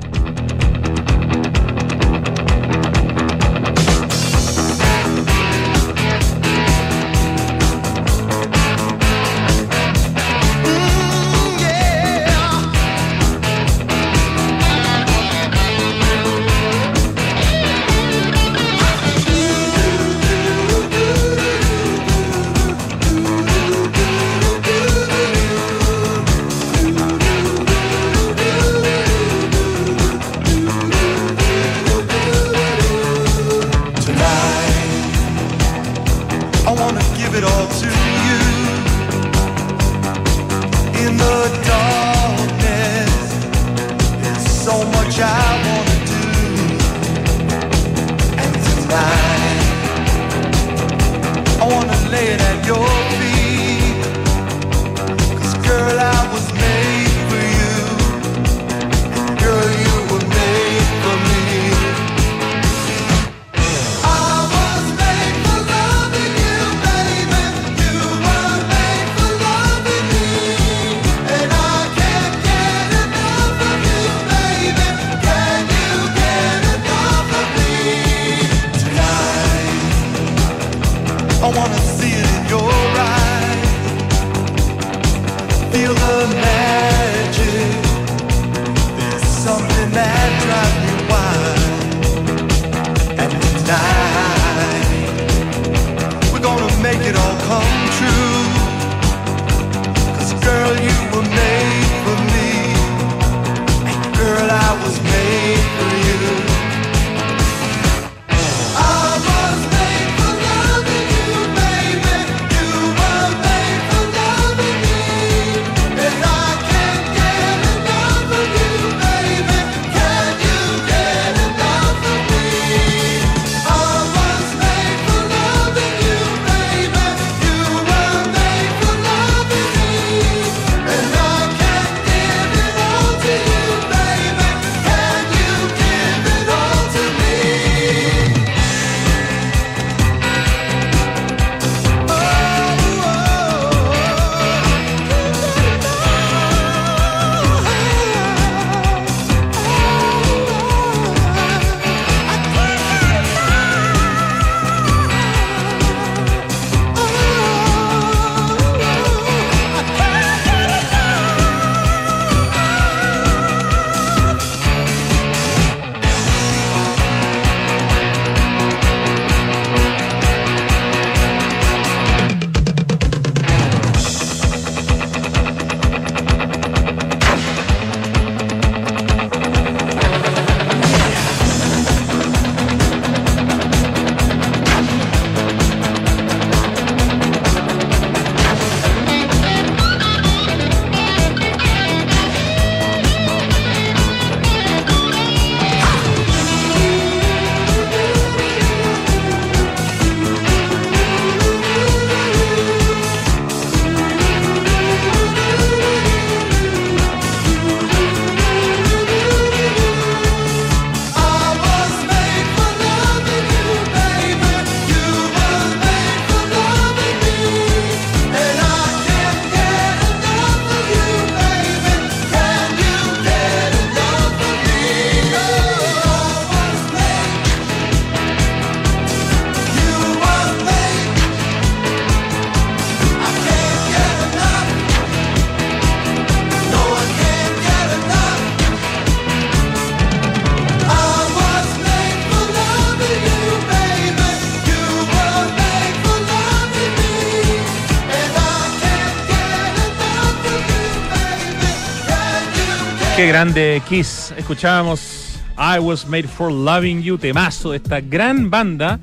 Grande 253.30 253.80
Kiss. 253.88 254.34
Escuchábamos 254.38 255.40
I 255.56 255.78
Was 255.78 256.08
Made 256.08 256.24
for 256.24 256.52
Loving 256.52 257.04
You, 257.04 257.20
temazo 257.20 257.70
de 257.70 257.78
esta 257.78 258.02
gran 258.02 258.50
banda. 258.50 259.00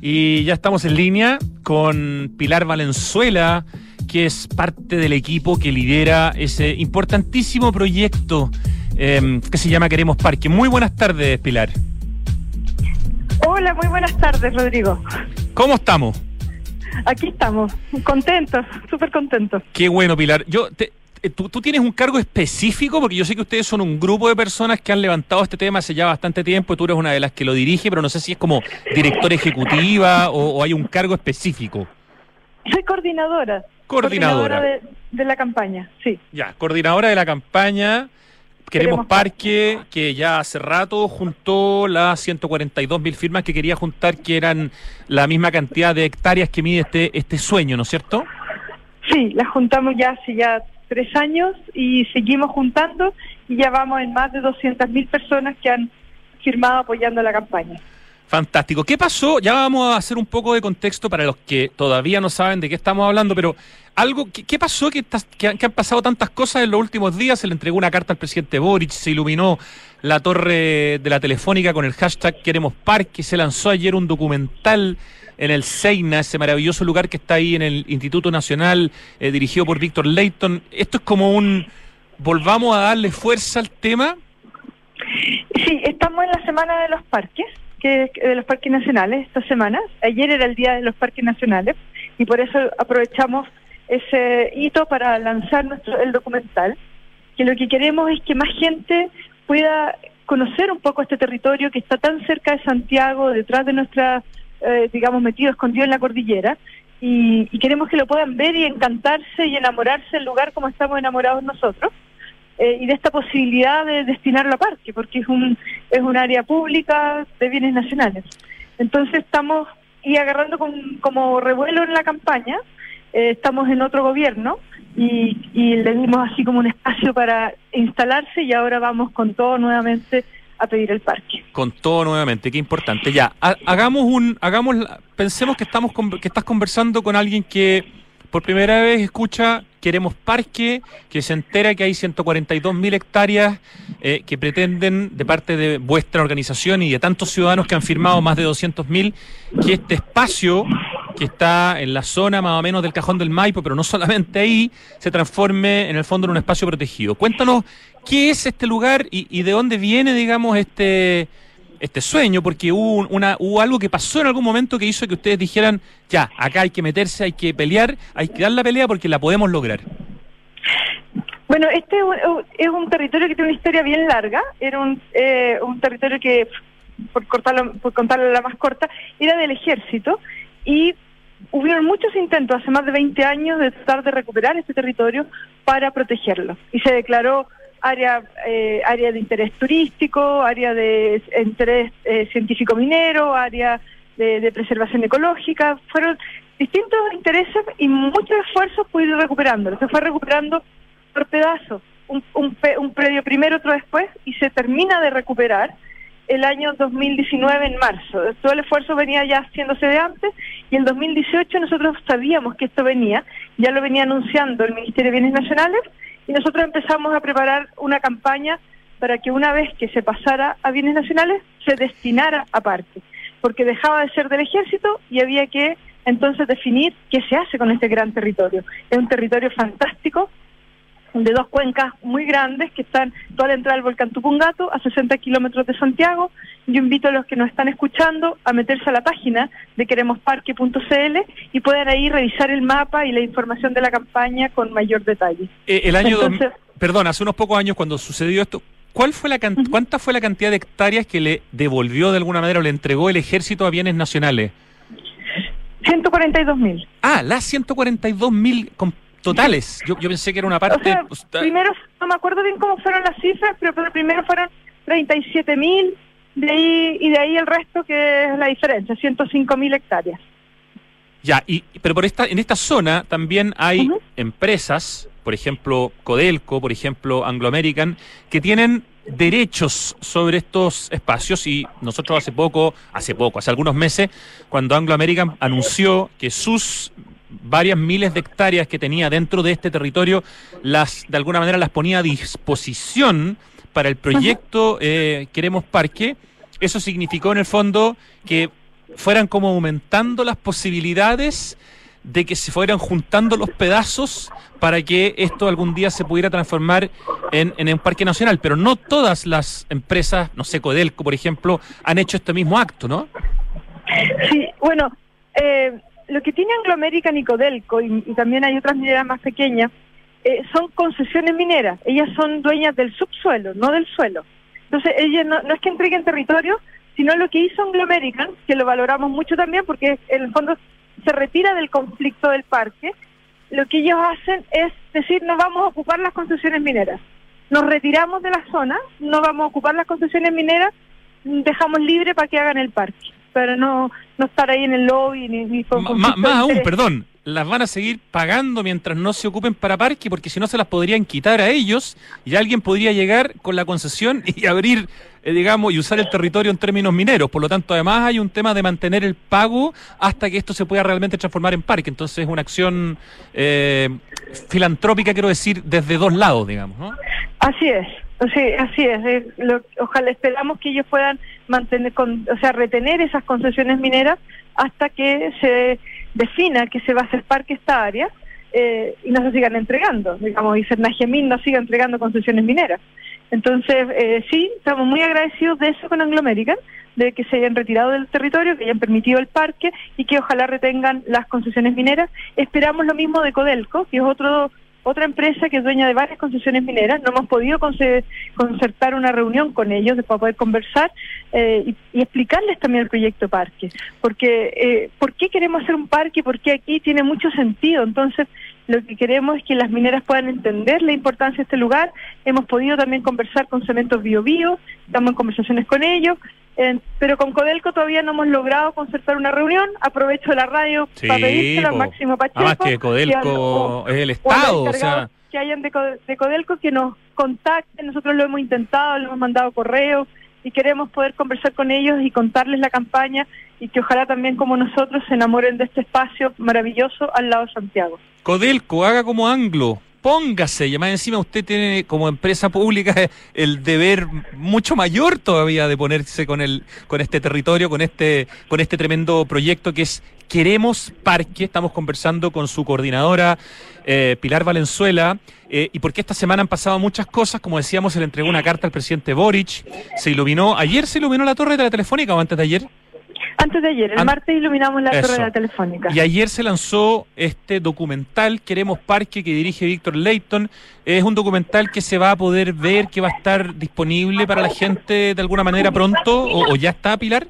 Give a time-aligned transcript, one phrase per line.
[0.00, 3.64] Y ya estamos en línea con Pilar Valenzuela,
[4.06, 8.48] que es parte del equipo que lidera ese importantísimo proyecto
[8.96, 10.48] em, que se llama Queremos Parque.
[10.48, 11.70] Muy buenas tardes, Pilar.
[13.44, 15.02] Hola, muy buenas tardes, Rodrigo.
[15.52, 16.22] ¿Cómo estamos?
[17.06, 17.72] Aquí estamos,
[18.04, 19.64] contentos, súper contentos.
[19.72, 20.44] Qué bueno, Pilar.
[20.46, 20.92] Yo te,
[21.24, 24.36] eh, ¿tú, tienes un cargo específico, porque yo sé que ustedes son un grupo de
[24.36, 27.20] personas que han levantado este tema hace ya bastante tiempo y tú eres una de
[27.20, 28.60] las que lo dirige, pero no sé si es como
[28.94, 31.86] directora ejecutiva o, hay un cargo específico.
[32.70, 33.64] Soy coordinadora.
[33.86, 34.60] Coordinadora.
[34.60, 36.18] de, la campaña, sí.
[36.30, 38.10] Ya, coordinadora de la campaña.
[38.68, 44.36] Queremos, Parque, que ya hace rato juntó las 142 mil firmas que quería juntar, que
[44.36, 44.70] eran
[45.08, 48.24] la misma cantidad de hectáreas que mide este, este sueño, ¿no es cierto?
[49.10, 50.62] Sí, las juntamos ya hace ya
[50.94, 53.14] tres años y seguimos juntando
[53.48, 55.90] y ya vamos en más de 200.000 personas que han
[56.40, 57.80] firmado apoyando la campaña.
[58.34, 58.82] Fantástico.
[58.82, 59.38] ¿Qué pasó?
[59.38, 62.68] Ya vamos a hacer un poco de contexto para los que todavía no saben de
[62.68, 63.54] qué estamos hablando, pero
[63.94, 64.90] algo, ¿qué, pasó?
[64.90, 65.04] Que,
[65.46, 67.38] han pasado tantas cosas en los últimos días.
[67.38, 69.56] Se le entregó una carta al presidente Boric, se iluminó
[70.02, 74.98] la torre de la telefónica con el hashtag Queremos Parque, se lanzó ayer un documental
[75.38, 79.64] en el Seina, ese maravilloso lugar que está ahí en el Instituto Nacional, eh, dirigido
[79.64, 80.60] por Víctor Leighton.
[80.72, 81.68] Esto es como un,
[82.18, 84.16] volvamos a darle fuerza al tema.
[85.54, 87.46] Sí, estamos en la semana de los parques,
[87.84, 89.78] que de los parques nacionales esta semana.
[90.02, 91.76] Ayer era el día de los parques nacionales
[92.16, 93.46] y por eso aprovechamos
[93.88, 96.78] ese hito para lanzar nuestro el documental.
[97.36, 99.10] Que lo que queremos es que más gente
[99.46, 104.22] pueda conocer un poco este territorio que está tan cerca de Santiago, detrás de nuestra
[104.62, 106.56] eh, digamos, metido, escondido en la cordillera.
[107.02, 111.42] Y, queremos que lo puedan ver y encantarse y enamorarse del lugar como estamos enamorados
[111.42, 111.92] nosotros.
[112.58, 115.58] Eh, y de esta posibilidad de destinarlo a parque, porque es un,
[115.90, 118.24] es un área pública de bienes nacionales.
[118.78, 119.66] Entonces estamos
[120.04, 120.58] y agarrando
[121.00, 122.58] como revuelo en la campaña,
[123.12, 124.58] eh, estamos en otro gobierno
[124.96, 129.58] y, y le dimos así como un espacio para instalarse y ahora vamos con todo
[129.58, 130.24] nuevamente
[130.58, 131.44] a pedir el parque.
[131.52, 133.12] Con todo nuevamente, qué importante.
[133.12, 134.76] Ya, hagamos un, hagamos,
[135.16, 137.84] pensemos que estamos, que estás conversando con alguien que
[138.30, 143.58] por primera vez escucha queremos parque, que se entera que hay 142 mil hectáreas
[144.00, 148.22] eh, que pretenden, de parte de vuestra organización y de tantos ciudadanos que han firmado
[148.22, 149.12] más de 200 mil,
[149.62, 150.64] que este espacio
[151.18, 154.38] que está en la zona más o menos del cajón del Maipo, pero no solamente
[154.38, 157.14] ahí, se transforme en el fondo en un espacio protegido.
[157.14, 157.62] Cuéntanos
[158.06, 161.28] qué es este lugar y, de dónde viene, digamos, este,
[161.80, 165.14] este sueño, porque hubo, una, hubo algo que pasó en algún momento que hizo que
[165.14, 168.86] ustedes dijeran, ya, acá hay que meterse, hay que pelear, hay que dar la pelea
[168.86, 169.80] porque la podemos lograr.
[171.46, 171.96] Bueno, este
[172.58, 176.48] es un territorio que tiene una historia bien larga, era un, eh, un territorio que,
[177.12, 178.88] por, cortarlo, por contarlo la más corta,
[179.20, 180.18] era del ejército
[180.64, 180.94] y
[181.50, 185.26] hubieron muchos intentos hace más de 20 años de tratar de recuperar este territorio
[185.64, 186.56] para protegerlo.
[186.72, 187.46] Y se declaró
[187.84, 193.78] área, eh, área de interés turístico, área de interés eh, científico minero, área
[194.16, 195.78] de, preservación ecológica.
[195.92, 196.18] Fueron
[196.58, 199.78] distintos intereses y muchos esfuerzos por ir recuperándolo.
[199.78, 200.62] Se fue recuperando
[201.12, 205.74] por pedazos, un, un, un predio primero, otro después, y se termina de recuperar
[206.26, 208.18] el año 2019 en marzo.
[208.40, 210.32] Todo el esfuerzo venía ya haciéndose de antes
[210.70, 213.24] y en 2018 nosotros sabíamos que esto venía,
[213.58, 215.82] ya lo venía anunciando el Ministerio de Bienes Nacionales
[216.26, 218.58] y nosotros empezamos a preparar una campaña
[218.98, 223.02] para que una vez que se pasara a bienes nacionales se destinara a parques,
[223.40, 227.70] porque dejaba de ser del ejército y había que entonces definir qué se hace con
[227.70, 228.64] este gran territorio.
[228.90, 230.30] Es un territorio fantástico
[231.14, 235.16] de dos cuencas muy grandes que están toda la entrada del volcán Tupungato a 60
[235.18, 236.30] kilómetros de Santiago.
[236.66, 241.18] Yo invito a los que nos están escuchando a meterse a la página de queremosparque.cl
[241.52, 245.48] y puedan ahí revisar el mapa y la información de la campaña con mayor detalle.
[245.66, 246.18] Eh, el año,
[246.78, 249.38] perdón, hace unos pocos años cuando sucedió esto, ¿cuál fue la
[249.70, 253.10] ¿cuánta fue la cantidad de hectáreas que le devolvió de alguna manera o le entregó
[253.10, 254.52] el ejército a bienes nacionales?
[255.84, 256.88] 142 mil.
[257.02, 258.70] Ah, las 142 mil
[259.20, 259.82] totales.
[259.86, 260.96] Yo, yo pensé que era una parte...
[261.30, 264.48] primero, no me acuerdo bien cómo fueron las cifras, pero, primero fueron
[264.84, 265.94] 37 mil
[266.34, 270.20] de ahí, y de ahí el resto que es la diferencia, 105 mil hectáreas.
[271.22, 276.70] Ya, y, pero por esta, en esta zona también hay empresas, por ejemplo Codelco, por
[276.70, 277.96] ejemplo Anglo American,
[278.28, 284.10] que tienen derechos sobre estos espacios y nosotros hace poco, hace poco, hace algunos meses,
[284.48, 286.92] cuando Anglo American anunció que sus
[287.42, 290.22] varias miles de hectáreas que tenía dentro de este territorio,
[290.62, 293.38] las de alguna manera las ponía a disposición
[293.74, 296.16] para el proyecto eh, Queremos Parque,
[296.60, 298.48] eso significó en el fondo que
[298.96, 301.58] fueran como aumentando las posibilidades
[302.02, 306.90] de que se fueran juntando los pedazos para que esto algún día se pudiera transformar
[307.32, 308.38] en, en un parque nacional.
[308.38, 312.88] Pero no todas las empresas, no sé, Codelco, por ejemplo, han hecho este mismo acto,
[312.88, 313.08] ¿no?
[314.30, 314.90] Sí, bueno,
[315.34, 315.72] eh,
[316.08, 319.70] lo que tiene Anglo American y Codelco, y, también hay otras mineras más pequeñas,
[320.24, 321.78] eh, son concesiones mineras.
[321.84, 324.24] Ellas son dueñas del subsuelo, no del suelo.
[324.64, 326.58] Entonces, ellas no, no es que entreguen territorio,
[326.96, 330.56] sino lo que hizo Anglo American, que lo valoramos mucho también porque en el fondo
[331.04, 332.92] se retira del conflicto del parque,
[333.50, 337.00] lo que ellos hacen es decir, no vamos a ocupar las concesiones mineras.
[337.50, 340.72] Nos retiramos de la zona, no vamos a ocupar las concesiones mineras,
[341.24, 345.28] dejamos libre para que hagan el parque, para no, no estar ahí en el lobby
[345.28, 345.84] ni, ni con...
[345.98, 350.28] Más aún, perdón, las van a seguir pagando mientras no se ocupen para parque, porque
[350.28, 354.22] si no se las podrían quitar a ellos y alguien podría llegar con la concesión
[354.26, 354.88] y abrir,
[355.22, 357.30] eh, digamos, y usar el territorio en términos mineros.
[357.30, 360.66] Por lo tanto, además hay un tema de mantener el pago hasta que esto se
[360.66, 361.88] pueda realmente transformar en parque.
[361.88, 362.98] Entonces es una acción
[363.32, 363.88] eh,
[364.50, 366.94] filantrópica, quiero decir, desde dos lados, digamos.
[367.38, 367.86] Así es.
[368.32, 369.24] Sí, así es.
[369.80, 374.18] ojalá esperamos que ellos puedan mantener, con, o sea, retener esas concesiones mineras
[374.54, 375.78] hasta que se
[376.14, 378.08] defina que se va a hacer parque esta área
[378.52, 382.80] eh, y no se sigan entregando, digamos, y Cernagemín no siga entregando concesiones mineras.
[383.30, 386.56] Entonces, eh, sí, estamos muy agradecidos de eso con Anglo American,
[386.94, 390.46] de que se hayan retirado del territorio, que hayan permitido el parque y que ojalá
[390.46, 392.10] retengan las concesiones mineras.
[392.36, 394.52] Esperamos lo mismo de Codelco, que es otro
[394.84, 397.02] otra empresa que es dueña de varias concesiones mineras.
[397.02, 400.92] No hemos podido concertar una reunión con ellos para poder conversar
[401.32, 403.70] eh, y, explicarles también el proyecto parque.
[404.00, 406.22] Porque, eh, ¿por qué queremos hacer un parque?
[406.22, 407.82] Porque aquí tiene mucho sentido.
[407.82, 408.28] Entonces,
[408.66, 411.92] lo que queremos es que las mineras puedan entender la importancia de este lugar.
[412.24, 416.18] Hemos podido también conversar con Cementos Bio Bio, estamos en conversaciones con ellos.
[416.56, 419.68] Eh, pero con Codelco todavía no hemos logrado concertar una reunión.
[419.80, 422.40] Aprovecho la radio para pedirle al Máximo Pacheco.
[422.40, 425.10] Además que Codelco es el Estado, o, sea...
[425.32, 425.72] Que hayan de,
[426.06, 427.88] de, Codelco que nos contacten.
[427.88, 430.06] Nosotros lo hemos intentado, le hemos mandado correos
[430.44, 433.26] y queremos poder conversar con ellos y contarles la campaña
[433.58, 437.52] y que ojalá también como nosotros se enamoren de este espacio maravilloso al lado de
[437.52, 437.98] Santiago.
[438.22, 442.94] Codelco, haga como Anglo, póngase, y además encima usted tiene como empresa pública
[443.34, 448.60] el deber mucho mayor todavía de ponerse con el con este territorio, con este con
[448.60, 451.44] este tremendo proyecto que es Queremos Parque.
[451.44, 453.38] Estamos conversando con su coordinadora
[453.86, 457.98] eh, Pilar Valenzuela eh, y porque esta semana han pasado muchas cosas, como decíamos, se
[457.98, 459.64] le entregó una carta al presidente Boric,
[459.96, 462.68] se iluminó, ayer se iluminó la torre de la telefónica o antes de ayer.
[463.36, 465.88] Antes de ayer, el martes iluminamos la torre de la telefónica.
[465.92, 470.50] Y ayer se lanzó este documental, Queremos Parque, que dirige Víctor Leighton.
[470.84, 474.42] Es un documental que se va a poder ver, que va a estar disponible para
[474.42, 477.26] la gente de alguna manera pronto, o, ya está, Pilar.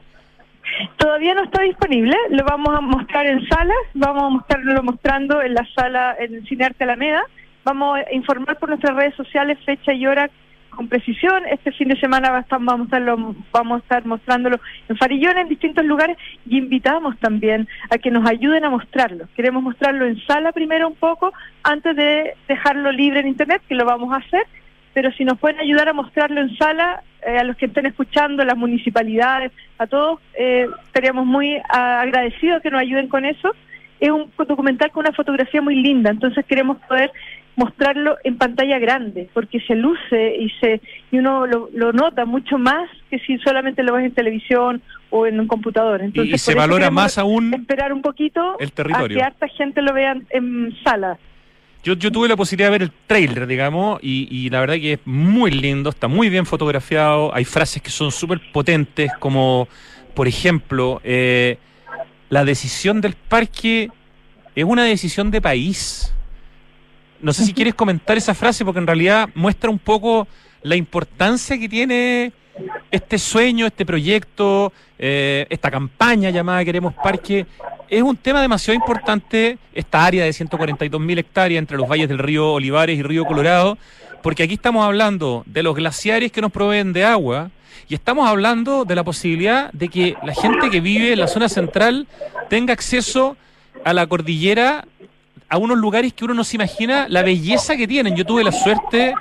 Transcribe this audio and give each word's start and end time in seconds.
Todavía 0.97 1.35
no 1.35 1.45
está 1.45 1.63
disponible, 1.63 2.17
lo 2.31 2.45
vamos 2.45 2.75
a 2.77 2.81
mostrar 2.81 3.27
en 3.27 3.47
salas, 3.49 3.77
vamos 3.93 4.23
a 4.25 4.29
mostrarlo 4.29 4.83
mostrando 4.83 5.41
en 5.41 5.55
la 5.55 5.67
sala, 5.75 6.17
en 6.19 6.35
el 6.35 6.49
Cine 6.49 6.65
Arte 6.65 6.85
Alameda, 6.85 7.23
vamos 7.65 7.99
a 7.99 8.13
informar 8.13 8.59
por 8.59 8.71
nuestras 8.71 8.97
redes 8.97 9.15
sociales 9.15 9.59
fecha 9.65 9.93
y 9.93 10.07
hora 10.07 10.31
con 10.75 10.89
precisión. 10.89 11.45
Este 11.51 11.73
fin 11.73 11.89
de 11.89 11.99
semana 11.99 12.45
vamos 12.49 12.81
a, 12.81 12.85
estarlo, 12.85 13.35
vamos 13.53 13.77
a 13.77 13.83
estar 13.83 14.05
mostrándolo 14.05 14.61
en 14.89 14.97
Farillón, 14.97 15.39
en 15.39 15.49
distintos 15.49 15.85
lugares, 15.85 16.17
y 16.49 16.59
invitamos 16.59 17.19
también 17.19 17.69
a 17.91 17.99
que 17.99 18.11
nos 18.11 18.29
ayuden 18.29 18.65
a 18.65 18.71
mostrarlo. 18.71 19.27
Queremos 19.35 19.63
mostrarlo 19.63 20.07
en 20.07 20.21
sala 20.27 20.53
primero 20.53 20.89
un 20.89 20.95
poco, 20.95 21.33
antes 21.63 21.97
de 21.97 22.35
dejarlo 22.49 22.93
libre 22.93 23.21
en 23.21 23.29
Internet, 23.29 23.63
que 23.69 23.75
lo 23.75 23.85
vamos 23.85 24.13
a 24.13 24.17
hacer, 24.17 24.47
pero 24.93 25.11
si 25.13 25.25
nos 25.25 25.39
pueden 25.39 25.61
ayudar 25.61 25.89
a 25.89 25.93
mostrarlo 25.93 26.41
en 26.41 26.57
sala, 26.57 27.03
eh, 27.27 27.39
a 27.39 27.45
los 27.45 27.57
que 27.57 27.67
estén 27.67 27.87
escuchando, 27.87 28.45
las 28.45 28.57
municipalidades, 28.57 29.51
a 29.79 29.87
todos, 29.87 30.21
eh, 30.39 30.69
estaríamos 30.87 31.27
muy 31.27 31.61
agradecidos 31.69 32.63
que 32.63 32.71
nos 32.71 32.81
ayuden 32.81 33.09
con 33.09 33.25
eso. 33.25 33.55
Es 33.99 34.11
un 34.11 34.31
documental 34.37 34.91
con 34.91 35.07
una 35.07 35.15
fotografía 35.15 35.63
muy 35.63 35.77
linda, 35.77 36.11
entonces 36.11 36.45
queremos 36.45 36.79
poder 36.89 37.11
mostrarlo 37.57 38.17
en 38.25 38.37
pantalla 38.37 38.79
grande, 38.79 39.29
porque 39.33 39.61
se 39.61 39.75
luce 39.75 40.37
y 40.37 40.51
se 40.61 40.81
y 41.11 41.19
uno 41.19 41.47
lo, 41.47 41.93
nota 41.93 42.25
mucho 42.25 42.59
más 42.59 42.89
que 43.11 43.19
si 43.21 43.39
solamente 43.39 43.83
lo 43.83 43.95
ves 43.95 44.07
en 44.07 44.13
televisión 44.13 44.83
o 45.11 45.27
en 45.27 45.39
un 45.39 45.47
computador. 45.47 46.03
Entonces, 46.03 46.35
y 46.35 46.39
se 46.39 46.55
valora 46.55 46.91
más 46.91 47.19
aún 47.19 47.55
esperar 47.55 47.93
un 47.93 48.03
poquito 48.03 48.59
el 48.59 48.73
territorio. 48.73 49.17
a 49.17 49.21
que 49.21 49.25
harta 49.25 49.49
gente 49.49 49.83
lo 49.83 49.93
vea 49.93 50.17
en 50.31 50.77
sala. 50.83 51.19
Yo, 51.85 51.93
yo 51.95 52.11
tuve 52.11 52.29
la 52.29 52.37
posibilidad 52.37 52.69
de 52.69 52.79
ver 52.79 52.83
el 52.83 52.93
trailer, 53.07 53.47
digamos, 53.47 53.99
y, 54.03 54.27
y 54.31 54.49
la 54.49 54.61
verdad 54.61 54.77
que 54.77 54.95
es 54.95 55.01
muy 55.05 55.51
lindo, 55.51 55.91
está 55.91 56.09
muy 56.09 56.31
bien 56.31 56.47
fotografiado, 56.47 57.35
hay 57.35 57.45
frases 57.45 57.83
que 57.83 57.91
son 57.91 58.11
súper 58.11 58.41
potentes, 58.53 59.13
como, 59.19 59.69
por 60.15 60.27
ejemplo, 60.27 61.03
eh, 61.05 61.59
la 62.31 62.47
decisión 62.47 63.03
del 63.03 63.13
parque 63.13 63.91
es 64.57 64.65
una 64.65 64.85
decisión 64.85 65.31
de 65.31 65.43
país 65.43 66.15
no 67.25 67.33
sé 67.33 67.45
si 67.45 67.53
quieres 67.59 67.75
comentar 67.75 68.17
esa 68.17 68.35
frase 68.35 68.65
porque 68.65 68.79
en 68.79 68.87
realidad 68.87 69.29
muestra 69.35 69.71
un 69.71 69.79
poco 69.79 70.29
la 70.63 70.77
importancia 70.77 71.59
que 71.59 71.69
tiene 71.69 72.33
este 72.91 73.19
sueño, 73.19 73.67
este 73.67 73.85
proyecto, 73.85 74.73
eh, 74.99 75.47
esta 75.51 75.71
campaña 75.71 76.31
llamada 76.31 76.65
Queremos 76.65 76.95
Parque. 76.95 77.47
Es 77.89 78.03
un 78.03 78.17
tema 78.17 78.41
demasiado 78.41 78.77
importante, 78.77 79.59
esta 79.75 80.05
área 80.05 80.25
de 80.25 80.33
142 80.33 81.01
mil 81.01 81.19
hectáreas 81.19 81.59
entre 81.59 81.77
los 81.77 81.89
valles 81.89 82.09
del 82.09 82.19
río 82.19 82.53
Olivares 82.53 82.99
y 82.99 83.03
río 83.03 83.25
Colorado, 83.25 83.77
porque 84.23 84.45
aquí 84.45 84.55
estamos 84.55 84.85
hablando 84.85 85.43
de 85.47 85.63
los 85.63 85.75
glaciares 85.75 86.31
que 86.31 86.41
nos 86.41 86.53
proveen 86.53 86.93
de 86.93 87.05
agua, 87.05 87.51
y 87.89 87.95
estamos 87.95 88.29
hablando 88.29 88.85
de 88.85 88.95
la 88.95 89.05
posibilidad 89.05 89.71
de 89.73 89.89
que 89.89 90.17
la 90.23 90.35
gente 90.35 90.71
que 90.71 90.81
vive 90.81 91.13
en 91.13 91.19
la 91.19 91.29
zona 91.29 91.49
central 91.49 92.07
tenga 92.49 92.73
acceso 92.73 93.37
a 93.85 93.93
la 93.93 94.07
cordillera 94.07 94.87
a 95.49 95.59
unos 95.59 95.79
lugares 95.79 96.13
que 96.13 96.25
uno 96.25 96.35
no 96.35 96.45
se 96.45 96.57
imagina 96.57 97.07
la 97.09 97.23
belleza 97.23 97.77
que 97.77 97.87
tienen. 97.87 98.17
Yo 98.17 98.25
tuve 98.25 98.45
la 98.45 98.53
suerte 98.53 99.15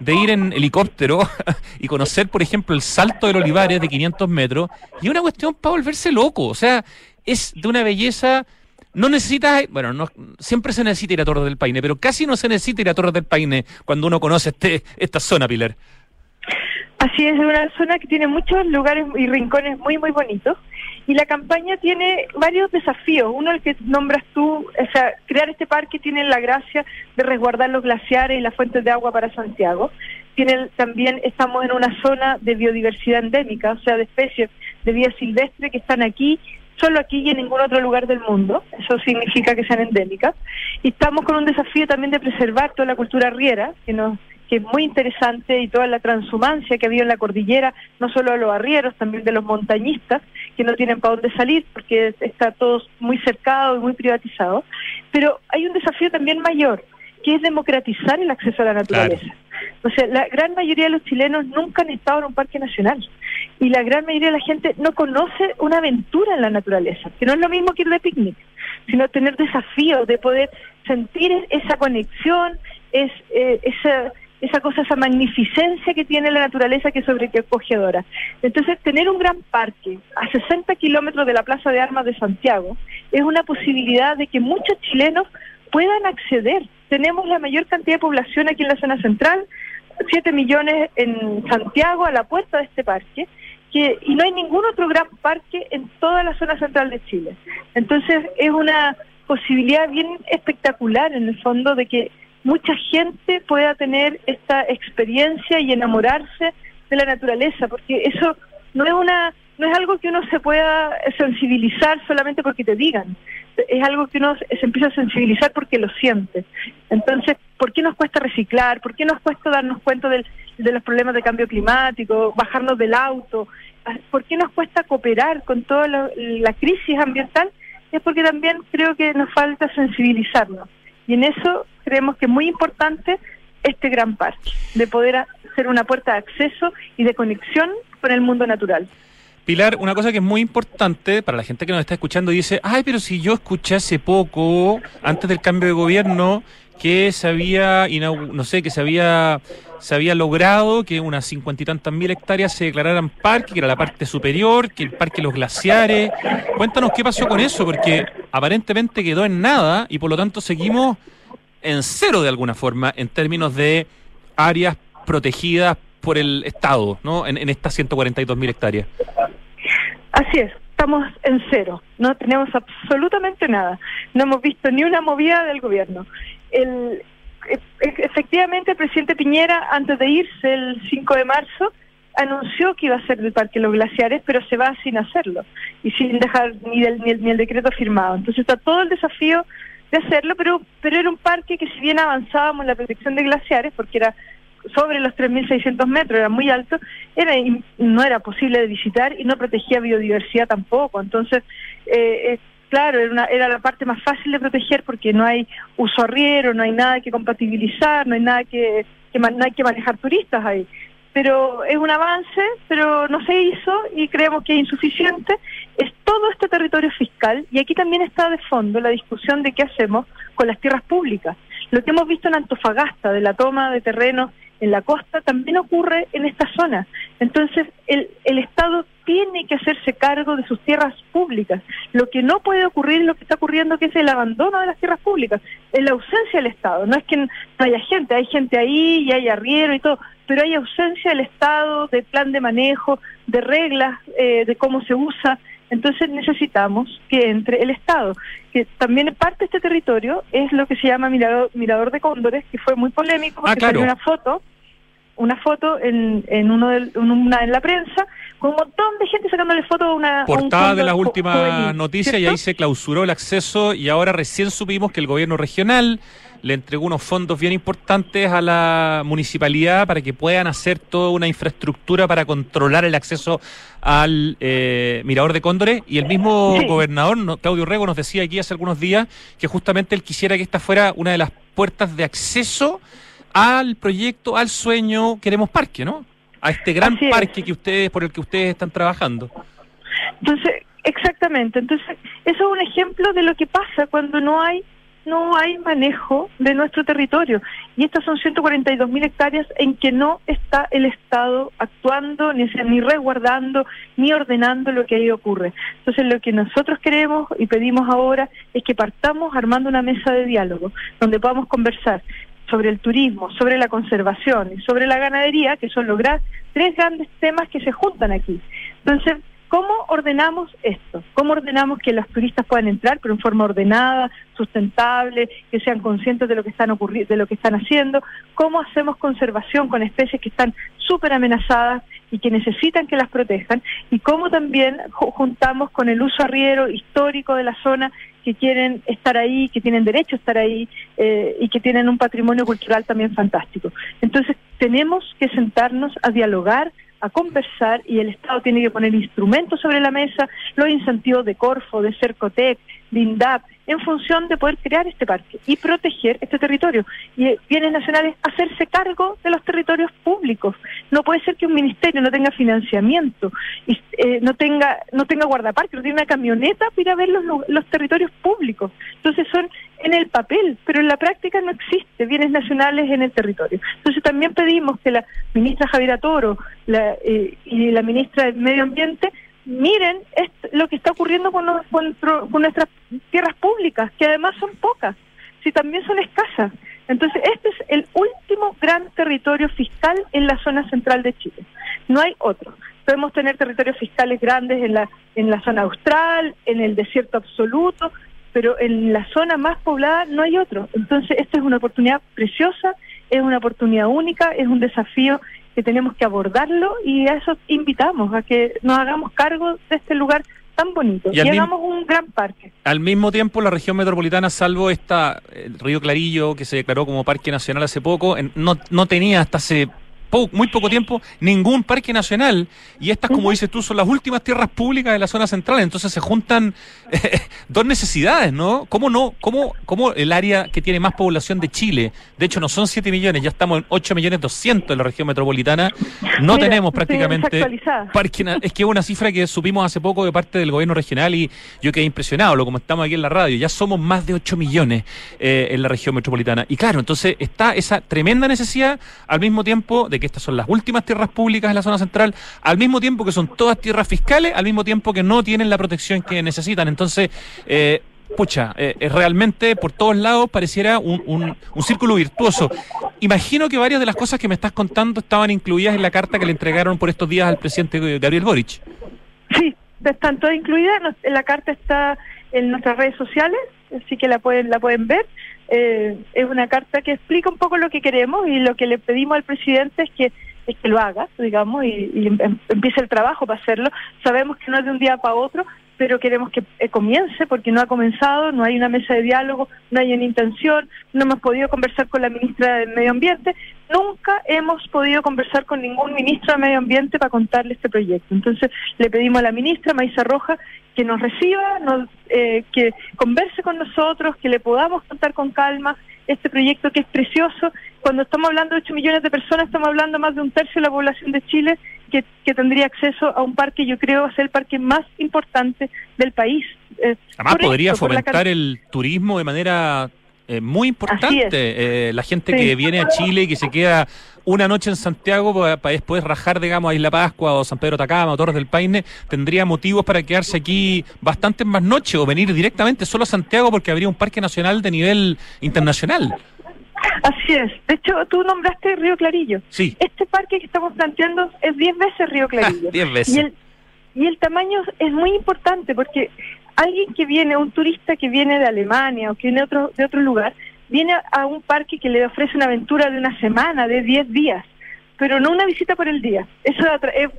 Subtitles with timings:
[0.00, 1.20] de ir en helicóptero
[1.78, 5.76] y conocer, por ejemplo, el Salto del Olivares de 500 metros y una cuestión para
[5.76, 6.46] volverse loco.
[6.46, 6.84] O sea,
[7.24, 8.46] es de una belleza...
[8.94, 10.06] No necesitas, bueno, no,
[10.38, 12.94] siempre se necesita ir a Torres del Paine, pero casi no se necesita ir a
[12.94, 15.74] Torres del Paine cuando uno conoce este, esta zona, Pilar.
[16.98, 20.58] Así es, es una zona que tiene muchos lugares y rincones muy, muy bonitos.
[21.06, 23.32] Y la campaña tiene varios desafíos.
[23.34, 26.84] Uno, el que nombras tú, o sea, crear este parque tiene la gracia
[27.16, 29.90] de resguardar los glaciares y las fuentes de agua para Santiago.
[30.34, 34.48] Tiene, también estamos en una zona de biodiversidad endémica, o sea, de especies
[34.84, 36.38] de vida silvestre que están aquí
[36.76, 40.34] solo aquí y en ningún otro lugar del mundo, eso significa que sean endémicas,
[40.82, 44.18] y estamos con un desafío también de preservar toda la cultura riera, que nos
[44.52, 48.10] que es muy interesante y toda la transhumancia que ha habido en la cordillera, no
[48.10, 50.20] solo de los arrieros, también de los montañistas,
[50.58, 54.62] que no tienen para dónde salir porque está todo muy cercado y muy privatizado.
[55.10, 56.84] Pero hay un desafío también mayor,
[57.24, 59.34] que es democratizar el acceso a la naturaleza.
[59.84, 63.02] O sea, la gran mayoría de los chilenos nunca han estado en un parque nacional
[63.58, 67.24] y la gran mayoría de la gente no conoce una aventura en la naturaleza, que
[67.24, 68.36] no es lo mismo que ir de picnic,
[68.86, 70.50] sino tener desafíos de poder
[70.86, 72.58] sentir esa conexión,
[72.92, 78.04] es eh, esa esa cosa, esa magnificencia que tiene la naturaleza que es sobrecogedora.
[78.42, 82.76] Entonces, tener un gran parque a 60 kilómetros de la Plaza de Armas de Santiago
[83.12, 85.28] es una posibilidad de que muchos chilenos
[85.70, 86.68] puedan acceder.
[86.88, 89.46] Tenemos la mayor cantidad de población aquí en la zona central,
[90.10, 93.28] 7 millones en Santiago, a la puerta de este parque,
[93.72, 97.36] que, y no hay ningún otro gran parque en toda la zona central de Chile.
[97.76, 98.96] Entonces, es una
[99.28, 102.10] posibilidad bien espectacular en el fondo de que
[102.44, 106.52] mucha gente pueda tener esta experiencia y enamorarse
[106.90, 108.36] de la naturaleza, porque eso
[108.74, 113.16] no es una no es algo que uno se pueda sensibilizar solamente porque te digan,
[113.68, 116.44] es algo que uno se empieza a sensibilizar porque lo siente.
[116.90, 118.80] Entonces, ¿por qué nos cuesta reciclar?
[118.80, 120.24] ¿Por qué nos cuesta darnos cuenta de
[120.72, 123.46] los problemas de cambio climático, bajarnos del auto?
[124.10, 127.50] ¿Por qué nos cuesta cooperar con toda la crisis ambiental?
[127.92, 130.68] Es porque también creo que nos falta sensibilizarnos.
[131.06, 133.18] Y en eso creemos que es muy importante
[133.62, 138.20] este gran parque, de poder ser una puerta de acceso y de conexión con el
[138.20, 138.88] mundo natural.
[139.44, 142.60] Pilar, una cosa que es muy importante para la gente que nos está escuchando dice,
[142.62, 146.44] ay, pero si yo escuché hace poco, antes del cambio de gobierno,
[146.82, 149.40] que se había, no sé, que se había,
[149.78, 153.68] se había logrado que unas cincuenta y tantas mil hectáreas se declararan parque, que era
[153.68, 156.10] la parte superior, que el parque los glaciares.
[156.56, 160.96] Cuéntanos qué pasó con eso, porque aparentemente quedó en nada y por lo tanto seguimos
[161.62, 163.86] en cero de alguna forma en términos de
[164.34, 167.28] áreas protegidas por el Estado, ¿no?
[167.28, 168.88] En, en estas 142 mil hectáreas.
[170.10, 173.78] Así es, estamos en cero, no tenemos absolutamente nada,
[174.14, 176.06] no hemos visto ni una movida del gobierno.
[176.52, 177.02] El,
[177.48, 181.72] e, e, efectivamente, el presidente Piñera, antes de irse el 5 de marzo,
[182.16, 185.44] anunció que iba a ser del Parque Los Glaciares, pero se va sin hacerlo
[185.82, 188.16] y sin dejar ni, ni el decreto firmado.
[188.16, 189.44] Entonces está todo el desafío
[189.90, 193.24] de hacerlo, pero, pero era un parque que si bien avanzábamos en la protección de
[193.24, 194.14] glaciares, porque era
[194.74, 196.78] sobre los 3.600 metros, era muy alto,
[197.16, 197.32] era
[197.78, 201.00] no era posible de visitar y no protegía biodiversidad tampoco.
[201.00, 201.42] Entonces,
[201.86, 202.38] eh,
[202.72, 206.54] claro, era, una, era la parte más fácil de proteger porque no hay uso arriero,
[206.54, 210.66] no hay nada que compatibilizar, no hay nada que, no hay que manejar turistas ahí
[211.12, 215.36] pero es un avance, pero no se hizo y creemos que es insuficiente.
[215.76, 219.64] Es todo este territorio fiscal y aquí también está de fondo la discusión de qué
[219.64, 221.36] hacemos con las tierras públicas.
[221.70, 224.30] Lo que hemos visto en Antofagasta, de la toma de terrenos
[224.62, 226.86] en la costa, también ocurre en esta zona.
[227.18, 231.60] Entonces, el, el Estado tiene que hacerse cargo de sus tierras públicas.
[231.92, 234.66] Lo que no puede ocurrir es lo que está ocurriendo, que es el abandono de
[234.66, 235.40] las tierras públicas,
[235.72, 236.86] es la ausencia del Estado.
[236.86, 239.98] No es que no haya gente, hay gente ahí y hay arriero y todo,
[240.28, 244.94] pero hay ausencia del Estado, de plan de manejo, de reglas, eh, de cómo se
[244.94, 245.40] usa.
[245.70, 248.14] Entonces necesitamos que entre el Estado,
[248.52, 252.44] que también parte de este territorio es lo que se llama Mirador, Mirador de Cóndores,
[252.52, 254.42] que fue muy polémico porque ah, salió una foto
[255.16, 258.06] una foto en, en uno de, una en la prensa
[258.38, 262.26] con un montón de gente sacándole fotos a una portada de las últimas noticias y
[262.26, 266.00] ahí se clausuró el acceso y ahora recién supimos que el gobierno regional
[266.42, 271.28] le entregó unos fondos bien importantes a la municipalidad para que puedan hacer toda una
[271.28, 273.40] infraestructura para controlar el acceso
[273.80, 275.82] al eh, Mirador de Cóndores.
[275.86, 279.06] Y el mismo gobernador Claudio Rego nos decía aquí hace algunos días
[279.38, 282.80] que justamente él quisiera que esta fuera una de las puertas de acceso
[283.32, 286.04] al proyecto, al sueño Queremos Parque, ¿no?
[286.40, 289.30] A este gran parque que ustedes, por el que ustedes están trabajando.
[290.20, 291.60] Entonces, exactamente.
[291.60, 291.86] Entonces,
[292.24, 294.64] eso es un ejemplo de lo que pasa cuando no hay
[295.04, 297.42] no hay manejo de nuestro territorio.
[297.76, 302.80] Y estas son 142 mil hectáreas en que no está el Estado actuando, ni, ni
[302.80, 303.66] resguardando,
[303.96, 305.52] ni ordenando lo que ahí ocurre.
[305.78, 310.26] Entonces, lo que nosotros queremos y pedimos ahora es que partamos armando una mesa de
[310.26, 312.02] diálogo, donde podamos conversar
[312.52, 315.98] sobre el turismo, sobre la conservación y sobre la ganadería, que son los
[316.52, 318.40] tres grandes temas que se juntan aquí.
[318.84, 319.16] Entonces,
[319.52, 321.04] ¿Cómo ordenamos esto?
[321.12, 326.26] ¿Cómo ordenamos que los turistas puedan entrar, pero en forma ordenada, sustentable, que sean conscientes
[326.26, 328.02] de lo que están ocurriendo, de lo que están haciendo?
[328.34, 333.60] ¿Cómo hacemos conservación con especies que están súper amenazadas y que necesitan que las protejan?
[333.90, 337.90] Y cómo también juntamos con el uso arriero histórico de la zona
[338.24, 341.98] que quieren estar ahí, que tienen derecho a estar ahí eh, y que tienen un
[341.98, 343.72] patrimonio cultural también fantástico.
[344.00, 346.70] Entonces, tenemos que sentarnos a dialogar
[347.00, 351.34] a conversar y el Estado tiene que poner instrumentos sobre la mesa, los incentivos de
[351.34, 352.58] Corfo, de Cercotec,
[352.92, 356.84] de INDAP, en función de poder crear este parque y proteger este territorio.
[357.16, 360.54] Y bienes nacionales, hacerse cargo de los territorios públicos.
[360.90, 363.32] No puede ser que un ministerio no tenga financiamiento,
[363.66, 367.08] y eh, no tenga no tenga guardaparque, no tiene una camioneta para ir a ver
[367.08, 368.70] los, los territorios públicos.
[368.96, 373.10] Entonces son en el papel, pero en la práctica no existe bienes nacionales en el
[373.10, 373.58] territorio.
[373.78, 378.64] Entonces también pedimos que la ministra Javiera Toro la, eh, y la ministra del Medio
[378.64, 379.12] Ambiente
[379.44, 379.98] miren
[380.52, 382.68] lo que está ocurriendo con, con, nuestras
[383.10, 384.96] tierras públicas, que además son pocas,
[385.42, 386.52] si también son escasas.
[386.88, 391.44] Entonces, este es el último gran territorio fiscal en la zona central de Chile.
[391.88, 392.54] No hay otro.
[392.84, 397.92] Podemos tener territorios fiscales grandes en la, en la zona austral, en el desierto absoluto,
[398.32, 400.68] pero en la zona más poblada no hay otro.
[400.72, 402.74] Entonces, esta es una oportunidad preciosa,
[403.10, 405.20] es una oportunidad única, es un desafío
[405.54, 409.94] que tenemos que abordarlo y a eso invitamos, a que nos hagamos cargo de este
[409.94, 410.22] lugar
[410.54, 412.52] tan bonito y, hagamos un gran parque.
[412.64, 417.04] Al mismo tiempo, la región metropolitana, salvo esta, el río Clarillo, que se declaró como
[417.04, 419.68] parque nacional hace poco, no, no tenía hasta hace
[420.32, 422.46] muy poco tiempo ningún parque nacional
[422.78, 425.92] y estas, como dices tú, son las últimas tierras públicas de la zona central, entonces
[425.92, 426.54] se juntan
[426.90, 428.66] eh, dos necesidades, ¿no?
[428.68, 429.14] ¿Cómo no?
[429.20, 432.90] ¿Cómo, ¿Cómo el área que tiene más población de Chile, de hecho no son 7
[432.90, 435.70] millones, ya estamos en 8 millones 200 en la región metropolitana,
[436.20, 437.60] no tenemos prácticamente
[437.92, 441.14] parque, es que es una cifra que supimos hace poco de parte del gobierno regional
[441.14, 441.30] y
[441.62, 444.36] yo quedé impresionado, lo como estamos aquí en la radio, ya somos más de 8
[444.36, 444.84] millones
[445.18, 446.44] eh, en la región metropolitana.
[446.48, 450.48] Y claro, entonces está esa tremenda necesidad al mismo tiempo de que estas son las
[450.48, 454.32] últimas tierras públicas en la zona central, al mismo tiempo que son todas tierras fiscales,
[454.34, 456.66] al mismo tiempo que no tienen la protección que necesitan.
[456.66, 457.08] Entonces,
[457.46, 457.80] eh,
[458.16, 462.50] pucha, eh, realmente por todos lados pareciera un, un, círculo virtuoso.
[462.98, 466.18] Imagino que varias de las cosas que me estás contando estaban incluidas en la carta
[466.18, 468.60] que le entregaron por estos días al presidente Gabriel Boric.
[469.38, 470.96] Sí, están todas incluidas.
[471.04, 471.96] La carta está
[472.32, 473.38] en nuestras redes sociales,
[473.76, 475.06] así que la pueden la pueden ver.
[475.48, 478.78] Eh, es una carta que explica un poco lo que queremos y lo que le
[478.78, 480.12] pedimos al presidente es que
[480.46, 483.70] es que lo haga, digamos, y, em, empiece el trabajo para hacerlo.
[484.02, 485.44] Sabemos que no es de un día para otro,
[485.82, 489.48] pero queremos que eh, comience porque no ha comenzado, no hay una mesa de diálogo,
[489.72, 493.34] no hay una intención, no hemos podido conversar con la ministra del Medio Ambiente,
[493.68, 498.14] nunca hemos podido conversar con ningún ministro de Medio Ambiente para contarle este proyecto.
[498.14, 500.38] Entonces le pedimos a la ministra Maisa Roja
[500.76, 505.76] que nos reciba, nos, eh, que converse con nosotros, que le podamos contar con calma
[506.06, 507.52] este proyecto que es precioso.
[507.80, 510.68] Cuando estamos hablando de 8 millones de personas, estamos hablando más de un tercio de
[510.68, 511.58] la población de Chile
[511.92, 515.70] que, tendría acceso a un parque, yo creo, va a ser el parque más importante
[515.98, 516.44] del país.
[516.78, 519.90] Eh, Además, podría fomentar el turismo de manera
[520.28, 521.28] eh, muy importante.
[521.30, 523.86] Eh, la gente que viene a Chile y que se queda
[524.24, 528.12] una noche en Santiago para, después rajar, digamos, a Isla Pascua o San Pedro Tacama
[528.12, 532.86] o Torres del Paine, tendría motivos para quedarse aquí bastantes más noches o venir directamente
[532.86, 536.14] solo a Santiago porque habría un parque nacional de nivel internacional.
[537.02, 537.52] Así es.
[537.66, 539.40] De hecho, tú nombraste Río Clarillo.
[539.48, 539.76] Sí.
[539.78, 542.70] Este parque que estamos planteando es 10 veces Río Clarillo.
[542.70, 543.16] 10 veces.
[543.16, 543.34] Y el,
[543.94, 546.10] y el tamaño es muy importante porque
[546.54, 549.84] alguien que viene, un turista que viene de Alemania o que viene de otro, de
[549.84, 550.34] otro lugar,
[550.68, 554.44] viene a un parque que le ofrece una aventura de una semana, de 10 días
[555.02, 556.28] pero no una visita por el día.
[556.44, 556.62] Eso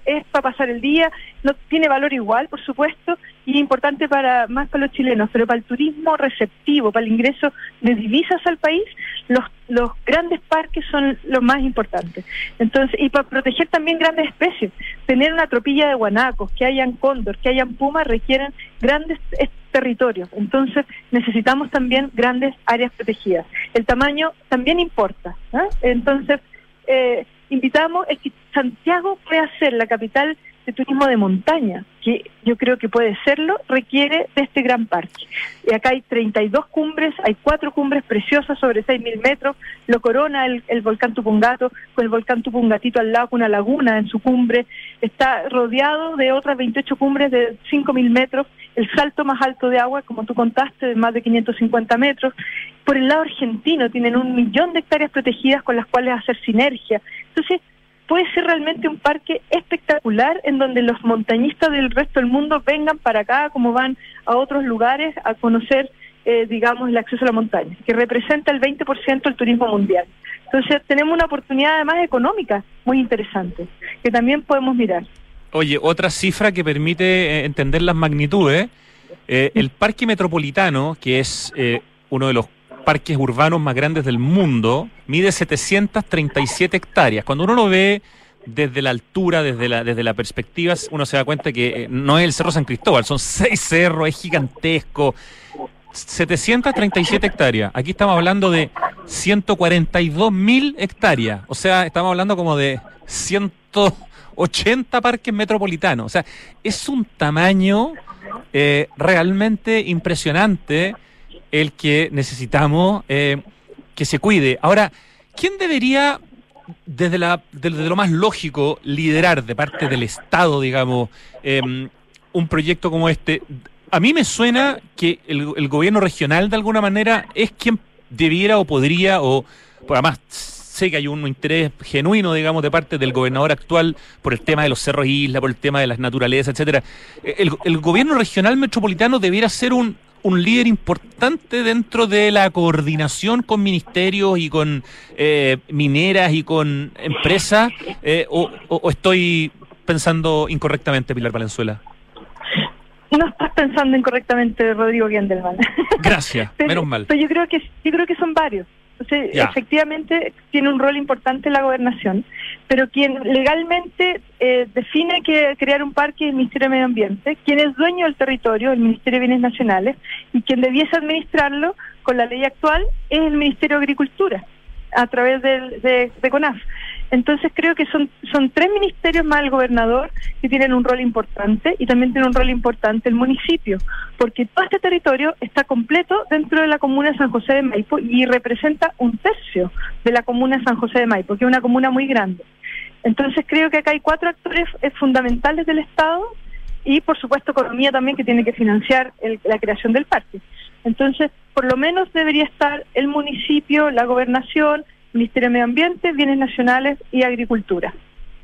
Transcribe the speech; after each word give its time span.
es, 0.05 0.23
para 0.31 0.51
pasar 0.51 0.69
el 0.69 0.79
día, 0.79 1.11
no 1.43 1.53
tiene 1.67 1.89
valor 1.89 2.13
igual, 2.13 2.47
por 2.47 2.63
supuesto, 2.63 3.17
y 3.45 3.59
importante 3.59 4.07
para 4.07 4.47
más 4.47 4.69
para 4.69 4.85
los 4.85 4.95
chilenos, 4.95 5.29
pero 5.33 5.45
para 5.45 5.57
el 5.57 5.65
turismo 5.65 6.15
receptivo, 6.15 6.93
para 6.93 7.05
el 7.05 7.11
ingreso 7.11 7.51
de 7.81 7.95
divisas 7.95 8.39
al 8.45 8.57
país, 8.57 8.83
los, 9.27 9.43
los 9.73 9.91
grandes 10.05 10.39
parques 10.41 10.85
son 10.91 11.17
lo 11.23 11.41
más 11.41 11.59
importante. 11.61 12.23
Entonces, 12.59 12.99
y 12.99 13.09
para 13.09 13.27
proteger 13.27 13.67
también 13.67 13.97
grandes 13.97 14.27
especies, 14.27 14.71
tener 15.05 15.33
una 15.33 15.47
tropilla 15.47 15.87
de 15.87 15.95
guanacos, 15.95 16.51
que 16.51 16.65
hayan 16.65 16.93
cóndor, 16.93 17.37
que 17.37 17.49
hayan 17.49 17.73
pumas, 17.73 18.05
requieren 18.05 18.53
grandes 18.79 19.19
territorios. 19.71 20.29
Entonces, 20.33 20.85
necesitamos 21.11 21.71
también 21.71 22.11
grandes 22.13 22.53
áreas 22.65 22.91
protegidas. 22.93 23.45
El 23.73 23.85
tamaño 23.85 24.31
también 24.47 24.79
importa. 24.79 25.35
¿eh? 25.51 25.69
Entonces, 25.81 26.39
eh, 26.87 27.25
invitamos 27.49 28.05
es 28.09 28.19
que 28.19 28.31
Santiago 28.53 29.17
pueda 29.27 29.49
ser 29.59 29.73
la 29.73 29.87
capital 29.87 30.37
de 30.65 30.73
turismo 30.73 31.05
de 31.07 31.17
montaña, 31.17 31.85
que 32.01 32.29
yo 32.43 32.57
creo 32.57 32.77
que 32.77 32.89
puede 32.89 33.17
serlo, 33.23 33.59
requiere 33.67 34.27
de 34.35 34.43
este 34.43 34.61
gran 34.61 34.85
parque. 34.85 35.25
Y 35.69 35.73
acá 35.73 35.89
hay 35.89 36.01
32 36.01 36.65
cumbres, 36.67 37.13
hay 37.23 37.35
cuatro 37.41 37.71
cumbres 37.71 38.03
preciosas 38.03 38.59
sobre 38.59 38.83
6.000 38.83 39.21
metros, 39.21 39.55
lo 39.87 40.01
corona 40.01 40.45
el, 40.45 40.81
volcán 40.81 41.13
Tupungato, 41.13 41.71
con 41.93 42.03
el 42.03 42.09
volcán 42.09 42.41
Tupungatito 42.43 42.99
al 42.99 43.11
lado, 43.11 43.29
con 43.29 43.41
una 43.41 43.49
laguna 43.49 43.97
en 43.97 44.07
su 44.07 44.19
cumbre, 44.19 44.65
está 45.01 45.47
rodeado 45.49 46.15
de 46.15 46.31
otras 46.31 46.57
28 46.57 46.95
cumbres 46.95 47.31
de 47.31 47.57
5.000 47.71 48.09
metros, 48.09 48.47
el 48.75 48.89
salto 48.95 49.23
más 49.23 49.41
alto 49.41 49.69
de 49.69 49.79
agua, 49.79 50.01
como 50.01 50.25
tú 50.25 50.33
contaste, 50.33 50.87
de 50.87 50.95
más 50.95 51.13
de 51.13 51.21
550 51.21 51.97
metros. 51.97 52.33
Por 52.83 52.97
el 52.97 53.07
lado 53.07 53.21
argentino 53.21 53.89
tienen 53.89 54.15
un 54.15 54.35
millón 54.35 54.73
de 54.73 54.79
hectáreas 54.79 55.11
protegidas 55.11 55.63
con 55.63 55.75
las 55.75 55.85
cuales 55.85 56.13
hacer 56.15 56.39
sinergia. 56.41 57.01
Entonces, 57.29 57.61
puede 58.07 58.31
ser 58.33 58.45
realmente 58.45 58.87
un 58.87 58.97
parque 58.97 59.41
espectacular 59.49 60.39
en 60.43 60.57
donde 60.57 60.81
los 60.81 61.01
montañistas 61.03 61.71
del 61.71 61.91
resto 61.91 62.19
del 62.19 62.29
mundo 62.29 62.61
vengan 62.65 62.97
para 62.97 63.21
acá 63.21 63.49
como 63.49 63.73
van 63.73 63.97
a 64.25 64.35
otros 64.35 64.63
lugares 64.63 65.15
a 65.23 65.33
conocer, 65.35 65.91
eh, 66.25 66.45
digamos, 66.47 66.89
el 66.89 66.97
acceso 66.97 67.23
a 67.23 67.27
la 67.27 67.31
montaña, 67.33 67.75
que 67.85 67.93
representa 67.93 68.51
el 68.51 68.59
20% 68.59 69.23
del 69.23 69.35
turismo 69.35 69.67
mundial. 69.67 70.05
Entonces 70.45 70.81
tenemos 70.87 71.13
una 71.13 71.25
oportunidad 71.25 71.75
además 71.75 72.03
económica 72.03 72.63
muy 72.85 72.99
interesante, 72.99 73.67
que 74.03 74.11
también 74.11 74.41
podemos 74.41 74.75
mirar. 74.75 75.03
Oye, 75.51 75.77
otra 75.81 76.09
cifra 76.09 76.51
que 76.51 76.63
permite 76.63 77.03
eh, 77.03 77.45
entender 77.45 77.81
las 77.81 77.95
magnitudes, 77.95 78.69
eh, 79.27 79.51
el 79.55 79.69
parque 79.69 80.05
metropolitano, 80.05 80.97
que 80.99 81.19
es 81.19 81.53
uno 82.09 82.27
de 82.27 82.33
los 82.33 82.47
parques 82.83 83.17
urbanos 83.17 83.59
más 83.59 83.75
grandes 83.75 84.05
del 84.05 84.19
mundo, 84.19 84.89
mide 85.07 85.31
737 85.31 86.77
hectáreas. 86.77 87.25
Cuando 87.25 87.43
uno 87.43 87.53
lo 87.53 87.69
ve 87.69 88.01
desde 88.45 88.81
la 88.81 88.89
altura, 88.89 89.41
desde 89.41 89.69
la, 89.69 89.83
desde 89.83 90.03
la 90.03 90.13
perspectiva, 90.13 90.73
uno 90.91 91.05
se 91.05 91.17
da 91.17 91.25
cuenta 91.25 91.51
que 91.51 91.83
eh, 91.83 91.87
no 91.89 92.19
es 92.19 92.25
el 92.25 92.33
Cerro 92.33 92.51
San 92.51 92.65
Cristóbal, 92.65 93.05
son 93.05 93.19
seis 93.19 93.59
cerros, 93.59 94.07
es 94.07 94.19
gigantesco. 94.19 95.15
737 95.93 97.27
hectáreas. 97.27 97.71
Aquí 97.73 97.91
estamos 97.91 98.15
hablando 98.15 98.49
de 98.49 98.71
142 99.05 100.31
mil 100.31 100.75
hectáreas. 100.79 101.41
O 101.47 101.55
sea, 101.55 101.85
estamos 101.85 102.09
hablando 102.09 102.35
como 102.35 102.57
de 102.57 102.79
180 103.05 105.01
parques 105.01 105.33
metropolitanos. 105.33 106.07
O 106.07 106.09
sea, 106.09 106.25
es 106.63 106.89
un 106.89 107.05
tamaño 107.05 107.93
eh, 108.51 108.87
realmente 108.97 109.81
impresionante 109.81 110.95
el 111.53 111.71
que 111.71 112.09
necesitamos 112.11 113.03
eh, 113.07 113.37
que 113.93 114.05
se 114.05 114.17
cuide. 114.17 114.57
Ahora, 114.63 114.91
¿quién 115.35 115.53
debería, 115.59 116.19
desde, 116.87 117.19
la, 117.19 117.43
desde 117.51 117.87
lo 117.87 117.95
más 117.95 118.09
lógico, 118.09 118.79
liderar 118.83 119.43
de 119.43 119.55
parte 119.55 119.87
del 119.87 120.01
Estado, 120.01 120.59
digamos, 120.59 121.09
em, 121.43 121.89
un 122.33 122.47
proyecto 122.47 122.89
como 122.89 123.07
este? 123.07 123.43
A 123.91 123.99
mí 123.99 124.15
me 124.15 124.25
suena 124.25 124.79
que 124.95 125.19
el, 125.27 125.67
gobierno 125.67 125.99
regional, 125.99 126.49
de 126.49 126.55
alguna 126.55 126.81
manera, 126.81 127.27
es 127.35 127.51
quien 127.51 127.79
debiera 128.09 128.57
o 128.57 128.65
podría, 128.65 129.21
o 129.21 129.45
por 129.87 129.97
además 129.97 130.19
sé 130.27 130.89
que 130.89 130.97
hay 130.97 131.07
un 131.07 131.27
interés 131.27 131.71
genuino, 131.83 132.33
digamos, 132.33 132.63
de 132.63 132.71
parte 132.71 132.97
del 132.97 133.13
gobernador 133.13 133.51
actual 133.51 133.95
por 134.23 134.33
el 134.33 134.41
tema 134.41 134.63
de 134.63 134.69
los 134.69 134.79
cerros 134.79 135.05
isla, 135.05 135.39
por 135.39 135.51
el 135.51 135.55
tema 135.55 135.79
de 135.79 135.85
las 135.85 135.99
naturalezas, 135.99 136.55
etcétera. 136.55 136.83
El, 137.23 137.51
el 137.63 137.77
gobierno 137.77 138.15
regional 138.15 138.57
metropolitano 138.57 139.19
debiera 139.19 139.49
ser 139.49 139.71
un, 139.71 139.95
un 140.23 140.41
líder 140.41 140.67
importante 140.67 141.63
dentro 141.63 142.07
de 142.07 142.31
la 142.31 142.49
coordinación 142.49 143.43
con 143.43 143.61
ministerios 143.61 144.39
y 144.39 144.49
con 144.49 144.83
eh, 145.17 145.57
mineras 145.69 146.33
y 146.33 146.43
con 146.43 146.91
empresas, 146.97 147.71
eh, 148.01 148.25
o, 148.29 148.49
estoy 148.89 149.51
pensando 149.85 150.47
incorrectamente, 150.49 151.13
Pilar 151.13 151.31
Valenzuela? 151.31 151.81
No 153.11 153.27
estás 153.27 153.51
pensando 153.53 153.95
incorrectamente, 153.95 154.73
Rodrigo 154.73 155.07
Gendelman. 155.07 155.57
Gracias, 156.01 156.49
menos 156.57 156.85
mal. 156.87 157.05
Pero 157.05 157.21
yo 157.21 157.27
creo 157.27 157.47
que 157.47 157.59
yo 157.83 157.91
creo 157.91 158.07
que 158.07 158.15
son 158.15 158.33
varios. 158.33 158.65
Entonces, 158.99 159.31
efectivamente, 159.33 160.33
tiene 160.51 160.69
un 160.69 160.79
rol 160.79 160.95
importante 160.97 161.49
la 161.49 161.61
gobernación, 161.61 162.23
pero 162.67 162.89
quien 162.89 163.15
legalmente 163.23 164.21
eh, 164.39 164.67
define 164.73 165.21
que 165.21 165.55
crear 165.57 165.83
un 165.83 165.93
parque 165.93 166.25
es 166.25 166.29
el 166.29 166.35
Ministerio 166.35 166.67
de 166.67 166.71
Medio 166.71 166.85
Ambiente, 166.85 167.37
quien 167.45 167.59
es 167.59 167.75
dueño 167.75 168.05
del 168.05 168.15
territorio, 168.15 168.71
el 168.71 168.79
Ministerio 168.79 169.19
de 169.19 169.27
Bienes 169.27 169.41
Nacionales, 169.41 169.95
y 170.33 170.41
quien 170.41 170.61
debiese 170.61 170.95
administrarlo 170.95 171.75
con 172.03 172.17
la 172.17 172.25
ley 172.25 172.43
actual 172.43 172.83
es 173.09 173.19
el 173.19 173.37
Ministerio 173.37 173.77
de 173.77 173.83
Agricultura, 173.83 174.43
a 174.95 175.07
través 175.07 175.41
de, 175.41 176.11
de 176.21 176.29
CONAF. 176.29 176.57
Entonces 177.13 177.51
creo 177.53 177.75
que 177.75 177.85
son, 177.85 178.09
son 178.31 178.49
tres 178.49 178.71
ministerios 178.73 179.23
más 179.23 179.41
el 179.41 179.51
gobernador 179.51 180.09
que 180.41 180.49
tienen 180.49 180.73
un 180.73 180.83
rol 180.83 180.99
importante 180.99 181.75
y 181.77 181.85
también 181.85 182.11
tiene 182.11 182.27
un 182.27 182.33
rol 182.33 182.49
importante 182.49 183.07
el 183.07 183.13
municipio, 183.13 183.77
porque 184.17 184.47
todo 184.47 184.65
este 184.65 184.79
territorio 184.79 185.35
está 185.39 185.63
completo 185.63 186.15
dentro 186.31 186.59
de 186.59 186.67
la 186.67 186.79
comuna 186.79 187.11
de 187.11 187.17
San 187.19 187.29
José 187.29 187.53
de 187.53 187.61
Maipo 187.61 187.99
y 187.99 188.25
representa 188.25 188.95
un 188.97 189.15
tercio 189.19 189.71
de 190.03 190.11
la 190.11 190.23
comuna 190.23 190.57
de 190.57 190.63
San 190.63 190.77
José 190.77 191.01
de 191.01 191.05
Maipo, 191.05 191.37
que 191.37 191.45
es 191.45 191.47
una 191.47 191.61
comuna 191.61 191.91
muy 191.91 192.07
grande. 192.07 192.43
Entonces 193.03 193.45
creo 193.47 193.69
que 193.69 193.77
acá 193.77 193.91
hay 193.91 193.99
cuatro 193.99 194.29
actores 194.29 194.67
eh, 194.81 194.89
fundamentales 194.99 195.67
del 195.67 195.77
Estado 195.77 196.23
y 196.83 196.99
por 197.01 197.19
supuesto 197.19 197.51
economía 197.51 197.91
también 197.91 198.17
que 198.17 198.23
tiene 198.23 198.43
que 198.43 198.53
financiar 198.53 199.13
la 199.43 199.59
creación 199.59 199.93
del 199.93 200.05
parque. 200.05 200.39
Entonces, 200.83 201.29
por 201.53 201.65
lo 201.71 201.77
menos 201.77 202.11
debería 202.11 202.45
estar 202.45 202.85
el 202.95 203.07
municipio, 203.07 203.91
la 203.91 204.05
gobernación, 204.05 204.83
Ministerio 205.13 205.49
de 205.49 205.53
Medio 205.53 205.65
Ambiente, 205.65 206.11
Bienes 206.11 206.37
Nacionales 206.37 206.97
y 207.11 207.23
Agricultura. 207.23 207.93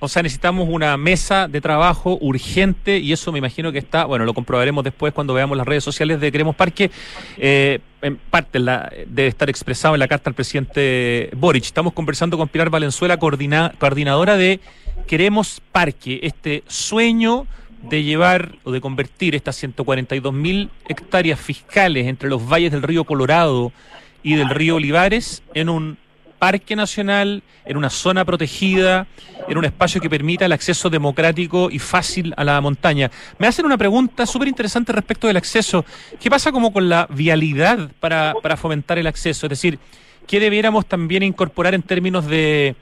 O 0.01 0.07
sea, 0.07 0.23
necesitamos 0.23 0.69
una 0.69 0.95
mesa 0.95 1.49
de 1.49 1.59
trabajo 1.59 2.17
urgente 2.21 2.99
y 2.99 3.11
eso 3.11 3.33
me 3.33 3.39
imagino 3.39 3.69
que 3.73 3.79
está, 3.79 4.05
bueno, 4.05 4.23
lo 4.23 4.33
comprobaremos 4.33 4.81
después 4.85 5.11
cuando 5.11 5.33
veamos 5.33 5.57
las 5.57 5.67
redes 5.67 5.83
sociales 5.83 6.21
de 6.21 6.31
Queremos 6.31 6.55
Parque. 6.55 6.89
Eh, 7.37 7.79
en 8.01 8.15
parte 8.15 8.59
la, 8.59 8.89
debe 9.07 9.27
estar 9.27 9.49
expresado 9.49 9.95
en 9.95 9.99
la 9.99 10.07
carta 10.07 10.29
al 10.29 10.35
presidente 10.35 11.29
Boric. 11.35 11.65
Estamos 11.65 11.91
conversando 11.91 12.37
con 12.37 12.47
Pilar 12.47 12.69
Valenzuela, 12.69 13.17
coordinadora 13.17 14.37
de 14.37 14.61
Queremos 15.05 15.61
Parque, 15.73 16.21
este 16.23 16.63
sueño 16.67 17.45
de 17.81 18.03
llevar 18.03 18.55
o 18.63 18.71
de 18.71 18.79
convertir 18.79 19.35
estas 19.35 19.57
142 19.57 20.33
mil 20.33 20.69
hectáreas 20.87 21.41
fiscales 21.41 22.07
entre 22.07 22.29
los 22.29 22.47
valles 22.47 22.71
del 22.71 22.83
río 22.83 23.03
Colorado 23.03 23.73
y 24.23 24.35
del 24.35 24.49
río 24.49 24.75
Olivares 24.75 25.43
en 25.53 25.67
un 25.67 25.97
parque 26.39 26.75
nacional, 26.75 27.43
en 27.65 27.77
una 27.77 27.89
zona 27.89 28.25
protegida, 28.25 29.05
en 29.47 29.57
un 29.57 29.65
espacio 29.65 30.01
que 30.01 30.09
permita 30.09 30.45
el 30.45 30.53
acceso 30.53 30.89
democrático 30.89 31.69
y 31.69 31.77
fácil 31.77 32.33
a 32.37 32.43
la 32.43 32.59
montaña. 32.61 33.11
Me 33.37 33.45
hacen 33.45 33.65
una 33.65 33.77
pregunta 33.77 34.25
súper 34.25 34.47
interesante 34.47 34.93
respecto 34.93 35.27
del 35.27 35.37
acceso. 35.37 35.85
¿Qué 36.19 36.29
pasa 36.29 36.51
como 36.51 36.73
con 36.73 36.89
la 36.89 37.07
vialidad 37.09 37.91
para, 37.99 38.33
para 38.41 38.57
fomentar 38.57 38.97
el 38.97 39.07
acceso? 39.07 39.45
Es 39.45 39.49
decir, 39.51 39.77
¿qué 40.25 40.39
debiéramos 40.39 40.85
también 40.85 41.23
incorporar 41.23 41.75
en 41.75 41.83
términos 41.83 42.25
de, 42.25 42.75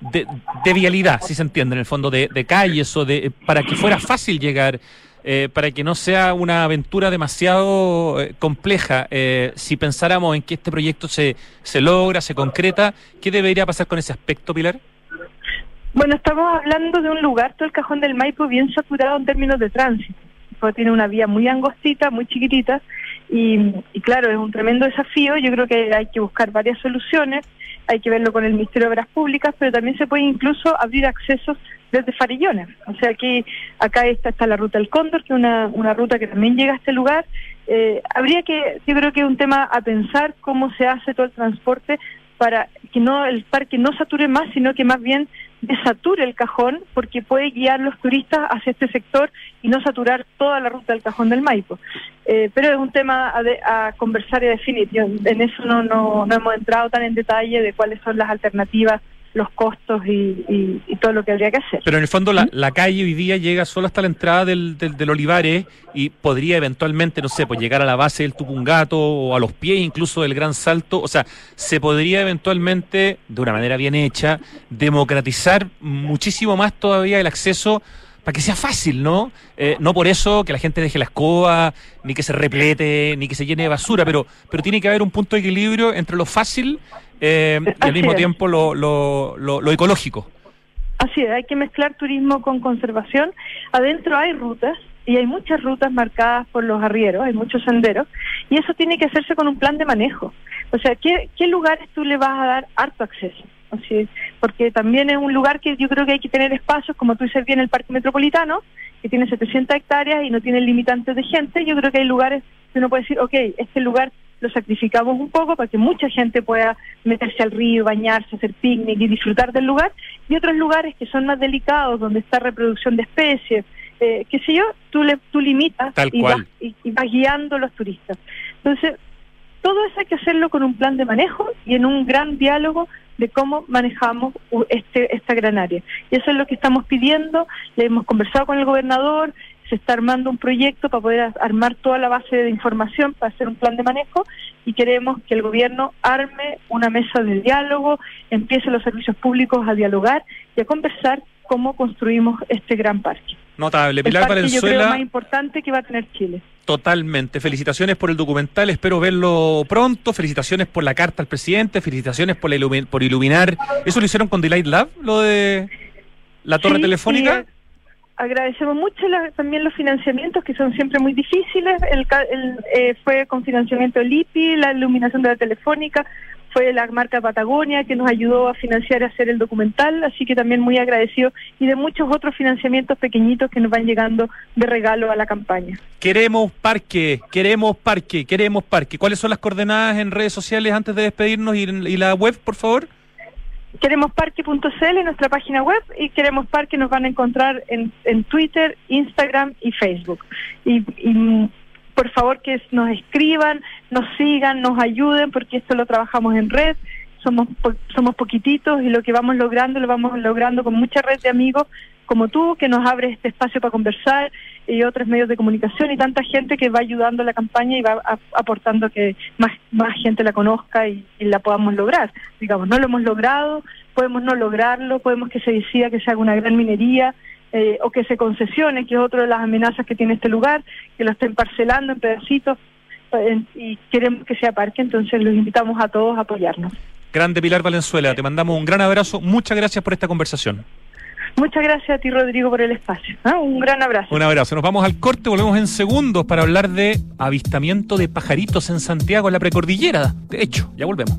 de, 0.00 0.72
vialidad, 0.72 1.20
si 1.22 1.34
se 1.34 1.42
entiende, 1.42 1.74
en 1.74 1.80
el 1.80 1.86
fondo, 1.86 2.10
de, 2.10 2.28
de 2.32 2.44
calles 2.44 2.96
o 2.96 3.04
de 3.04 3.32
para 3.46 3.62
que 3.62 3.74
fuera 3.74 3.98
fácil 3.98 4.38
llegar 4.38 4.78
eh, 5.24 5.48
para 5.52 5.70
que 5.70 5.84
no 5.84 5.94
sea 5.94 6.34
una 6.34 6.64
aventura 6.64 7.10
demasiado 7.10 8.20
eh, 8.20 8.34
compleja. 8.38 9.06
Eh, 9.10 9.52
si 9.56 9.76
pensáramos 9.76 10.36
en 10.36 10.42
que 10.42 10.54
este 10.54 10.70
proyecto 10.70 11.08
se, 11.08 11.36
se 11.62 11.80
logra, 11.80 12.20
se 12.20 12.34
concreta, 12.34 12.94
¿qué 13.20 13.30
debería 13.30 13.66
pasar 13.66 13.86
con 13.86 13.98
ese 13.98 14.12
aspecto, 14.12 14.54
Pilar? 14.54 14.78
Bueno, 15.94 16.14
estamos 16.14 16.58
hablando 16.58 17.00
de 17.00 17.10
un 17.10 17.22
lugar, 17.22 17.54
todo 17.56 17.66
el 17.66 17.72
cajón 17.72 18.00
del 18.00 18.14
Maipo, 18.14 18.46
bien 18.46 18.72
saturado 18.72 19.16
en 19.16 19.26
términos 19.26 19.58
de 19.58 19.70
tránsito. 19.70 20.14
tiene 20.74 20.92
una 20.92 21.06
vía 21.06 21.26
muy 21.26 21.48
angostita, 21.48 22.10
muy 22.10 22.26
chiquitita, 22.26 22.80
y, 23.30 23.74
y 23.92 24.00
claro, 24.00 24.30
es 24.30 24.36
un 24.36 24.52
tremendo 24.52 24.86
desafío. 24.86 25.36
Yo 25.36 25.50
creo 25.50 25.66
que 25.66 25.94
hay 25.94 26.06
que 26.06 26.20
buscar 26.20 26.50
varias 26.50 26.78
soluciones 26.80 27.44
hay 27.88 28.00
que 28.00 28.10
verlo 28.10 28.32
con 28.32 28.44
el 28.44 28.52
Ministerio 28.52 28.88
de 28.88 28.92
Obras 28.92 29.08
Públicas, 29.08 29.54
pero 29.58 29.72
también 29.72 29.96
se 29.96 30.06
puede 30.06 30.22
incluso 30.22 30.80
abrir 30.80 31.06
accesos 31.06 31.56
desde 31.92 32.12
Farillones. 32.12 32.68
O 32.86 32.94
sea, 32.94 33.10
aquí 33.10 33.44
acá 33.78 34.06
está, 34.06 34.30
está 34.30 34.46
la 34.46 34.56
ruta 34.56 34.78
del 34.78 34.88
Cóndor, 34.88 35.24
que 35.24 35.32
es 35.32 35.38
una, 35.38 35.66
una 35.68 35.94
ruta 35.94 36.18
que 36.18 36.26
también 36.26 36.56
llega 36.56 36.72
a 36.72 36.76
este 36.76 36.92
lugar. 36.92 37.24
Eh, 37.66 38.02
habría 38.14 38.42
que, 38.42 38.80
yo 38.86 38.94
creo 38.94 39.12
que 39.12 39.20
es 39.20 39.26
un 39.26 39.36
tema 39.36 39.64
a 39.64 39.80
pensar 39.80 40.34
cómo 40.40 40.72
se 40.74 40.86
hace 40.86 41.14
todo 41.14 41.26
el 41.26 41.32
transporte 41.32 41.98
para 42.38 42.68
que 42.92 43.00
no 43.00 43.26
el 43.26 43.44
parque 43.44 43.78
no 43.78 43.92
sature 43.92 44.28
más, 44.28 44.48
sino 44.54 44.72
que 44.72 44.84
más 44.84 45.02
bien 45.02 45.28
desature 45.60 46.22
el 46.22 46.36
cajón, 46.36 46.78
porque 46.94 47.20
puede 47.20 47.50
guiar 47.50 47.80
los 47.80 47.98
turistas 47.98 48.48
hacia 48.48 48.70
este 48.70 48.86
sector 48.88 49.30
y 49.60 49.68
no 49.68 49.82
saturar 49.82 50.24
toda 50.38 50.60
la 50.60 50.68
ruta 50.68 50.92
del 50.92 51.02
cajón 51.02 51.30
del 51.30 51.42
Maipo. 51.42 51.80
Eh, 52.26 52.48
pero 52.54 52.68
es 52.68 52.76
un 52.76 52.92
tema 52.92 53.34
a, 53.64 53.92
conversar 53.92 54.44
y 54.44 54.46
definir. 54.46 54.88
en 54.92 55.40
eso 55.40 55.64
no, 55.64 55.82
no, 55.82 56.26
no 56.26 56.34
hemos 56.34 56.54
entrado 56.54 56.88
tan 56.90 57.02
en 57.02 57.14
detalle 57.14 57.60
de 57.60 57.72
cuáles 57.72 58.00
son 58.02 58.16
las 58.16 58.30
alternativas 58.30 59.02
los 59.38 59.48
costos 59.50 60.02
y, 60.06 60.80
todo 61.00 61.12
lo 61.12 61.24
que 61.24 61.32
habría 61.32 61.50
que 61.50 61.58
hacer. 61.58 61.80
Pero 61.84 61.96
en 61.96 62.02
el 62.02 62.08
fondo 62.08 62.32
la, 62.32 62.46
la 62.52 62.72
calle 62.72 63.04
hoy 63.04 63.14
día 63.14 63.36
llega 63.36 63.64
solo 63.64 63.86
hasta 63.86 64.02
la 64.02 64.08
entrada 64.08 64.44
del, 64.44 64.76
del, 64.76 65.10
Olivares 65.10 65.64
y 65.94 66.10
podría 66.10 66.56
eventualmente, 66.56 67.22
no 67.22 67.28
sé, 67.28 67.46
pues 67.46 67.60
llegar 67.60 67.80
a 67.80 67.86
la 67.86 67.96
base 67.96 68.24
del 68.24 68.34
Tupungato 68.34 68.98
o 68.98 69.36
a 69.36 69.40
los 69.40 69.52
pies 69.52 69.78
incluso 69.78 70.22
del 70.22 70.34
Gran 70.34 70.52
Salto. 70.52 71.00
O 71.00 71.08
sea, 71.08 71.24
se 71.54 71.80
podría 71.80 72.20
eventualmente, 72.20 73.18
de 73.28 73.40
una 73.40 73.52
manera 73.52 73.76
bien 73.76 73.94
hecha, 73.94 74.40
democratizar 74.68 75.68
muchísimo 75.80 76.56
más 76.56 76.72
todavía 76.72 77.20
el 77.20 77.26
acceso 77.26 77.80
para 78.24 78.34
que 78.34 78.42
sea 78.42 78.56
fácil, 78.56 79.02
¿no? 79.02 79.32
Eh, 79.56 79.76
no 79.80 79.94
por 79.94 80.06
eso 80.06 80.44
que 80.44 80.52
la 80.52 80.58
gente 80.58 80.82
deje 80.82 80.98
la 80.98 81.06
escoba, 81.06 81.72
ni 82.04 82.12
que 82.12 82.22
se 82.22 82.34
replete, 82.34 83.14
ni 83.16 83.26
que 83.26 83.34
se 83.34 83.46
llene 83.46 83.62
de 83.62 83.70
basura, 83.70 84.04
pero, 84.04 84.26
pero 84.50 84.62
tiene 84.62 84.82
que 84.82 84.88
haber 84.88 85.00
un 85.00 85.10
punto 85.10 85.36
de 85.36 85.40
equilibrio 85.40 85.94
entre 85.94 86.14
lo 86.14 86.26
fácil 86.26 86.78
eh, 87.20 87.60
y 87.64 87.86
al 87.86 87.92
mismo 87.92 88.14
tiempo 88.14 88.48
lo, 88.48 88.74
lo, 88.74 89.36
lo, 89.38 89.72
ecológico. 89.72 90.30
Así 90.98 91.22
es, 91.22 91.30
hay 91.30 91.44
que 91.44 91.56
mezclar 91.56 91.94
turismo 91.94 92.42
con 92.42 92.60
conservación. 92.60 93.32
Adentro 93.72 94.16
hay 94.16 94.32
rutas 94.32 94.76
y 95.06 95.16
hay 95.16 95.26
muchas 95.26 95.62
rutas 95.62 95.92
marcadas 95.92 96.46
por 96.48 96.64
los 96.64 96.82
arrieros, 96.82 97.24
hay 97.24 97.32
muchos 97.32 97.62
senderos, 97.64 98.06
y 98.50 98.58
eso 98.58 98.74
tiene 98.74 98.98
que 98.98 99.06
hacerse 99.06 99.34
con 99.34 99.48
un 99.48 99.58
plan 99.58 99.78
de 99.78 99.86
manejo. 99.86 100.34
O 100.70 100.78
sea, 100.78 100.96
¿qué, 100.96 101.30
qué 101.36 101.46
lugares 101.46 101.88
tú 101.94 102.04
le 102.04 102.16
vas 102.16 102.38
a 102.38 102.46
dar 102.46 102.66
harto 102.76 103.04
acceso? 103.04 103.42
Así, 103.70 104.08
porque 104.40 104.70
también 104.70 105.10
es 105.10 105.18
un 105.18 105.32
lugar 105.32 105.60
que 105.60 105.76
yo 105.76 105.88
creo 105.88 106.06
que 106.06 106.12
hay 106.12 106.20
que 106.20 106.28
tener 106.28 106.52
espacios, 106.52 106.96
como 106.96 107.16
tú 107.16 107.24
dices 107.24 107.44
bien, 107.44 107.60
el 107.60 107.68
Parque 107.68 107.92
Metropolitano, 107.92 108.62
que 109.02 109.08
tiene 109.08 109.28
700 109.28 109.76
hectáreas 109.76 110.24
y 110.24 110.30
no 110.30 110.40
tiene 110.40 110.60
limitantes 110.60 111.14
de 111.14 111.22
gente. 111.22 111.64
Yo 111.64 111.76
creo 111.76 111.92
que 111.92 111.98
hay 111.98 112.06
lugares 112.06 112.42
que 112.72 112.78
uno 112.78 112.88
puede 112.88 113.02
decir, 113.02 113.18
ok, 113.18 113.34
este 113.58 113.80
lugar 113.80 114.12
lo 114.40 114.50
sacrificamos 114.50 115.18
un 115.18 115.30
poco 115.30 115.56
para 115.56 115.68
que 115.68 115.78
mucha 115.78 116.08
gente 116.08 116.42
pueda 116.42 116.76
meterse 117.04 117.42
al 117.42 117.50
río, 117.50 117.84
bañarse, 117.84 118.36
hacer 118.36 118.54
picnic 118.54 119.00
y 119.00 119.08
disfrutar 119.08 119.52
del 119.52 119.64
lugar, 119.64 119.92
y 120.28 120.36
otros 120.36 120.54
lugares 120.56 120.94
que 120.96 121.06
son 121.06 121.26
más 121.26 121.40
delicados, 121.40 122.00
donde 122.00 122.20
está 122.20 122.38
reproducción 122.38 122.96
de 122.96 123.02
especies, 123.02 123.64
eh, 124.00 124.24
qué 124.30 124.38
sé 124.40 124.54
yo, 124.54 124.64
tú, 124.90 125.02
le, 125.02 125.18
tú 125.32 125.40
limitas 125.40 125.92
y, 126.12 126.22
Vas, 126.22 126.36
y, 126.60 126.74
y 126.84 126.90
vas 126.92 127.06
guiando 127.10 127.56
a 127.56 127.58
los 127.58 127.72
turistas. 127.72 128.16
Entonces, 128.62 128.96
todo 129.60 129.84
eso 129.86 130.00
hay 130.00 130.06
que 130.06 130.14
hacerlo 130.14 130.50
con 130.50 130.62
un 130.62 130.74
plan 130.74 130.96
de 130.96 131.04
manejo 131.04 131.48
y 131.66 131.74
en 131.74 131.84
un 131.84 132.06
gran 132.06 132.38
diálogo 132.38 132.88
de 133.18 133.28
cómo 133.28 133.64
manejamos 133.66 134.32
este, 134.68 135.14
esta 135.14 135.34
gran 135.34 135.58
área. 135.58 135.82
Y 136.10 136.16
eso 136.16 136.30
es 136.30 136.36
lo 136.36 136.46
que 136.46 136.54
estamos 136.54 136.86
pidiendo, 136.86 137.46
le 137.76 137.86
hemos 137.86 138.06
conversado 138.06 138.46
con 138.46 138.58
el 138.58 138.64
gobernador, 138.64 139.34
se 139.68 139.76
está 139.76 139.92
armando 139.94 140.30
un 140.30 140.38
proyecto 140.38 140.88
para 140.88 141.00
poder 141.00 141.32
armar 141.40 141.74
toda 141.74 141.98
la 141.98 142.08
base 142.08 142.36
de 142.36 142.50
información 142.50 143.14
para 143.14 143.32
hacer 143.34 143.48
un 143.48 143.54
plan 143.54 143.76
de 143.76 143.82
manejo 143.82 144.24
y 144.64 144.72
queremos 144.72 145.18
que 145.26 145.34
el 145.34 145.42
gobierno 145.42 145.92
arme 146.02 146.58
una 146.68 146.90
mesa 146.90 147.22
de 147.22 147.40
diálogo, 147.40 147.98
empiece 148.30 148.70
los 148.70 148.82
servicios 148.82 149.16
públicos 149.16 149.66
a 149.66 149.74
dialogar 149.74 150.24
y 150.56 150.60
a 150.60 150.64
conversar 150.64 151.22
cómo 151.44 151.74
construimos 151.74 152.40
este 152.48 152.76
gran 152.76 153.00
parque. 153.00 153.36
Notable. 153.56 154.04
Pilar 154.04 154.24
el 154.24 154.28
parque, 154.28 154.48
Yo 154.48 154.60
creo 154.60 154.88
más 154.88 155.00
importante 155.00 155.62
que 155.62 155.72
va 155.72 155.78
a 155.78 155.82
tener 155.82 156.06
Chile. 156.12 156.40
Totalmente. 156.64 157.40
Felicitaciones 157.40 157.96
por 157.96 158.10
el 158.10 158.16
documental, 158.16 158.70
espero 158.70 159.00
verlo 159.00 159.64
pronto. 159.68 160.12
Felicitaciones 160.12 160.66
por 160.66 160.84
la 160.84 160.94
carta 160.94 161.22
al 161.22 161.26
presidente, 161.26 161.80
felicitaciones 161.80 162.36
por, 162.36 162.52
por 162.88 163.02
iluminar. 163.02 163.56
¿Eso 163.84 164.00
lo 164.00 164.06
hicieron 164.06 164.28
con 164.28 164.40
Delight 164.40 164.66
Lab, 164.66 164.88
lo 165.02 165.20
de 165.20 165.68
la 166.44 166.58
torre 166.58 166.78
telefónica? 166.78 167.44
Sí, 167.46 167.52
agradecemos 168.18 168.74
mucho 168.74 169.06
también 169.36 169.64
los 169.64 169.72
financiamientos 169.74 170.44
que 170.44 170.54
son 170.54 170.72
siempre 170.74 170.98
muy 170.98 171.14
difíciles. 171.14 171.80
El, 171.90 172.06
eh, 172.74 172.94
fue 173.04 173.26
con 173.26 173.44
financiamiento 173.44 174.00
del 174.00 174.12
IPI, 174.12 174.56
la 174.56 174.72
iluminación 174.72 175.22
de 175.22 175.30
la 175.30 175.36
telefónica, 175.36 176.04
fue 176.52 176.72
la 176.72 176.86
marca 176.88 177.20
Patagonia 177.20 177.84
que 177.84 177.94
nos 177.94 178.10
ayudó 178.10 178.48
a 178.48 178.54
financiar 178.54 179.02
y 179.02 179.04
hacer 179.04 179.28
el 179.28 179.38
documental, 179.38 180.02
así 180.02 180.24
que 180.26 180.34
también 180.34 180.60
muy 180.60 180.78
agradecido 180.78 181.32
y 181.60 181.66
de 181.66 181.76
muchos 181.76 182.08
otros 182.10 182.34
financiamientos 182.34 182.98
pequeñitos 182.98 183.50
que 183.50 183.60
nos 183.60 183.70
van 183.70 183.84
llegando 183.84 184.28
de 184.56 184.66
regalo 184.66 185.10
a 185.10 185.16
la 185.16 185.26
campaña. 185.26 185.78
Queremos 186.00 186.50
parque, 186.50 187.20
queremos 187.30 187.76
parque, 187.76 188.24
queremos 188.24 188.64
parque. 188.64 188.98
¿Cuáles 188.98 189.18
son 189.18 189.30
las 189.30 189.38
coordenadas 189.38 189.98
en 189.98 190.10
redes 190.10 190.32
sociales 190.32 190.72
antes 190.72 190.94
de 190.94 191.02
despedirnos 191.02 191.54
y 191.54 191.96
la 191.96 192.14
web, 192.14 192.36
por 192.42 192.56
favor? 192.56 192.88
queremosparque.cl 193.80 194.98
en 194.98 195.04
nuestra 195.04 195.28
página 195.28 195.62
web 195.62 195.82
y 195.98 196.08
Queremos 196.10 196.46
Parque 196.46 196.76
nos 196.76 196.90
van 196.90 197.04
a 197.04 197.08
encontrar 197.08 197.62
en, 197.68 197.92
en 198.04 198.24
Twitter, 198.24 198.76
Instagram 198.88 199.54
y 199.60 199.72
Facebook. 199.72 200.24
Y, 200.64 200.78
y, 200.96 201.50
por 201.94 202.10
favor 202.10 202.40
que 202.40 202.62
nos 202.70 202.90
escriban, 202.90 203.60
nos 203.90 204.04
sigan, 204.16 204.62
nos 204.62 204.80
ayuden 204.80 205.32
porque 205.32 205.56
esto 205.56 205.74
lo 205.74 205.84
trabajamos 205.84 206.36
en 206.36 206.48
red. 206.48 206.76
Somos 207.24 207.48
somos 207.94 208.14
poquititos 208.14 208.80
y 208.82 208.88
lo 208.88 209.02
que 209.02 209.12
vamos 209.12 209.34
logrando 209.34 209.80
lo 209.80 209.88
vamos 209.88 210.16
logrando 210.18 210.62
con 210.62 210.74
mucha 210.74 211.02
red 211.02 211.20
de 211.20 211.28
amigos 211.28 211.66
como 212.08 212.28
tú 212.28 212.56
que 212.56 212.68
nos 212.68 212.88
abre 212.88 213.10
este 213.10 213.28
espacio 213.28 213.60
para 213.60 213.70
conversar 213.70 214.32
y 214.68 214.82
otros 214.82 215.08
medios 215.08 215.28
de 215.28 215.36
comunicación 215.36 215.90
y 215.90 215.96
tanta 215.96 216.22
gente 216.22 216.58
que 216.58 216.68
va 216.68 216.80
ayudando 216.80 217.22
a 217.22 217.26
la 217.26 217.32
campaña 217.32 217.78
y 217.78 217.82
va 217.82 218.02
aportando 218.32 218.90
que 218.90 219.16
más, 219.38 219.50
más 219.72 219.96
gente 220.02 220.22
la 220.22 220.32
conozca 220.32 220.86
y, 220.86 221.04
la 221.18 221.38
podamos 221.38 221.74
lograr. 221.74 222.12
Digamos, 222.38 222.68
no 222.68 222.78
lo 222.78 222.84
hemos 222.84 223.02
logrado, 223.02 223.62
podemos 223.94 224.22
no 224.22 224.34
lograrlo, 224.34 224.98
podemos 224.98 225.30
que 225.30 225.40
se 225.40 225.52
decida 225.52 225.90
que 225.90 226.00
se 226.00 226.10
haga 226.10 226.20
una 226.20 226.34
gran 226.34 226.56
minería 226.56 227.14
eh, 227.52 227.78
o 227.82 227.90
que 227.90 228.04
se 228.04 228.16
concesione, 228.18 228.86
que 228.86 228.94
es 228.94 229.00
otra 229.00 229.22
de 229.22 229.28
las 229.28 229.40
amenazas 229.40 229.86
que 229.86 229.94
tiene 229.94 230.14
este 230.14 230.28
lugar, 230.28 230.62
que 230.98 231.04
lo 231.04 231.12
estén 231.12 231.34
parcelando 231.34 231.94
en 231.94 232.00
pedacitos 232.00 232.58
eh, 233.12 233.40
y 233.54 233.76
queremos 233.90 234.24
que 234.26 234.34
sea 234.36 234.52
parque, 234.52 234.82
entonces 234.82 235.22
los 235.22 235.34
invitamos 235.34 235.82
a 235.82 235.88
todos 235.88 236.18
a 236.18 236.22
apoyarnos. 236.22 236.74
Grande 237.10 237.40
Pilar 237.40 237.62
Valenzuela, 237.62 238.14
te 238.14 238.22
mandamos 238.22 238.58
un 238.58 238.66
gran 238.66 238.82
abrazo, 238.82 239.18
muchas 239.18 239.56
gracias 239.56 239.82
por 239.82 239.94
esta 239.94 240.06
conversación. 240.06 240.64
Muchas 241.36 241.62
gracias 241.62 241.90
a 241.90 241.98
ti, 241.98 242.10
Rodrigo, 242.10 242.50
por 242.50 242.60
el 242.60 242.72
espacio. 242.72 243.16
¿ah? 243.24 243.38
Un 243.38 243.58
gran 243.58 243.82
abrazo. 243.82 244.14
Un 244.14 244.22
abrazo. 244.22 244.54
Nos 244.54 244.62
vamos 244.62 244.84
al 244.84 244.98
corte, 244.98 245.28
volvemos 245.30 245.56
en 245.56 245.66
segundos 245.66 246.24
para 246.24 246.42
hablar 246.42 246.68
de 246.68 247.00
avistamiento 247.18 247.96
de 247.96 248.08
pajaritos 248.08 248.70
en 248.70 248.80
Santiago, 248.80 249.28
en 249.28 249.32
la 249.32 249.40
precordillera. 249.40 250.14
De 250.28 250.42
hecho, 250.42 250.72
ya 250.76 250.86
volvemos. 250.86 251.18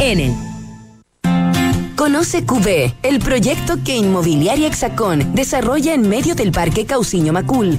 Enel. 0.00 0.34
Conoce 1.96 2.44
QB, 2.44 2.94
el 3.02 3.18
proyecto 3.20 3.82
que 3.82 3.96
Inmobiliaria 3.96 4.68
Hexacón 4.68 5.34
desarrolla 5.34 5.94
en 5.94 6.08
medio 6.08 6.34
del 6.34 6.52
Parque 6.52 6.84
Cauciño 6.84 7.32
Macul, 7.32 7.78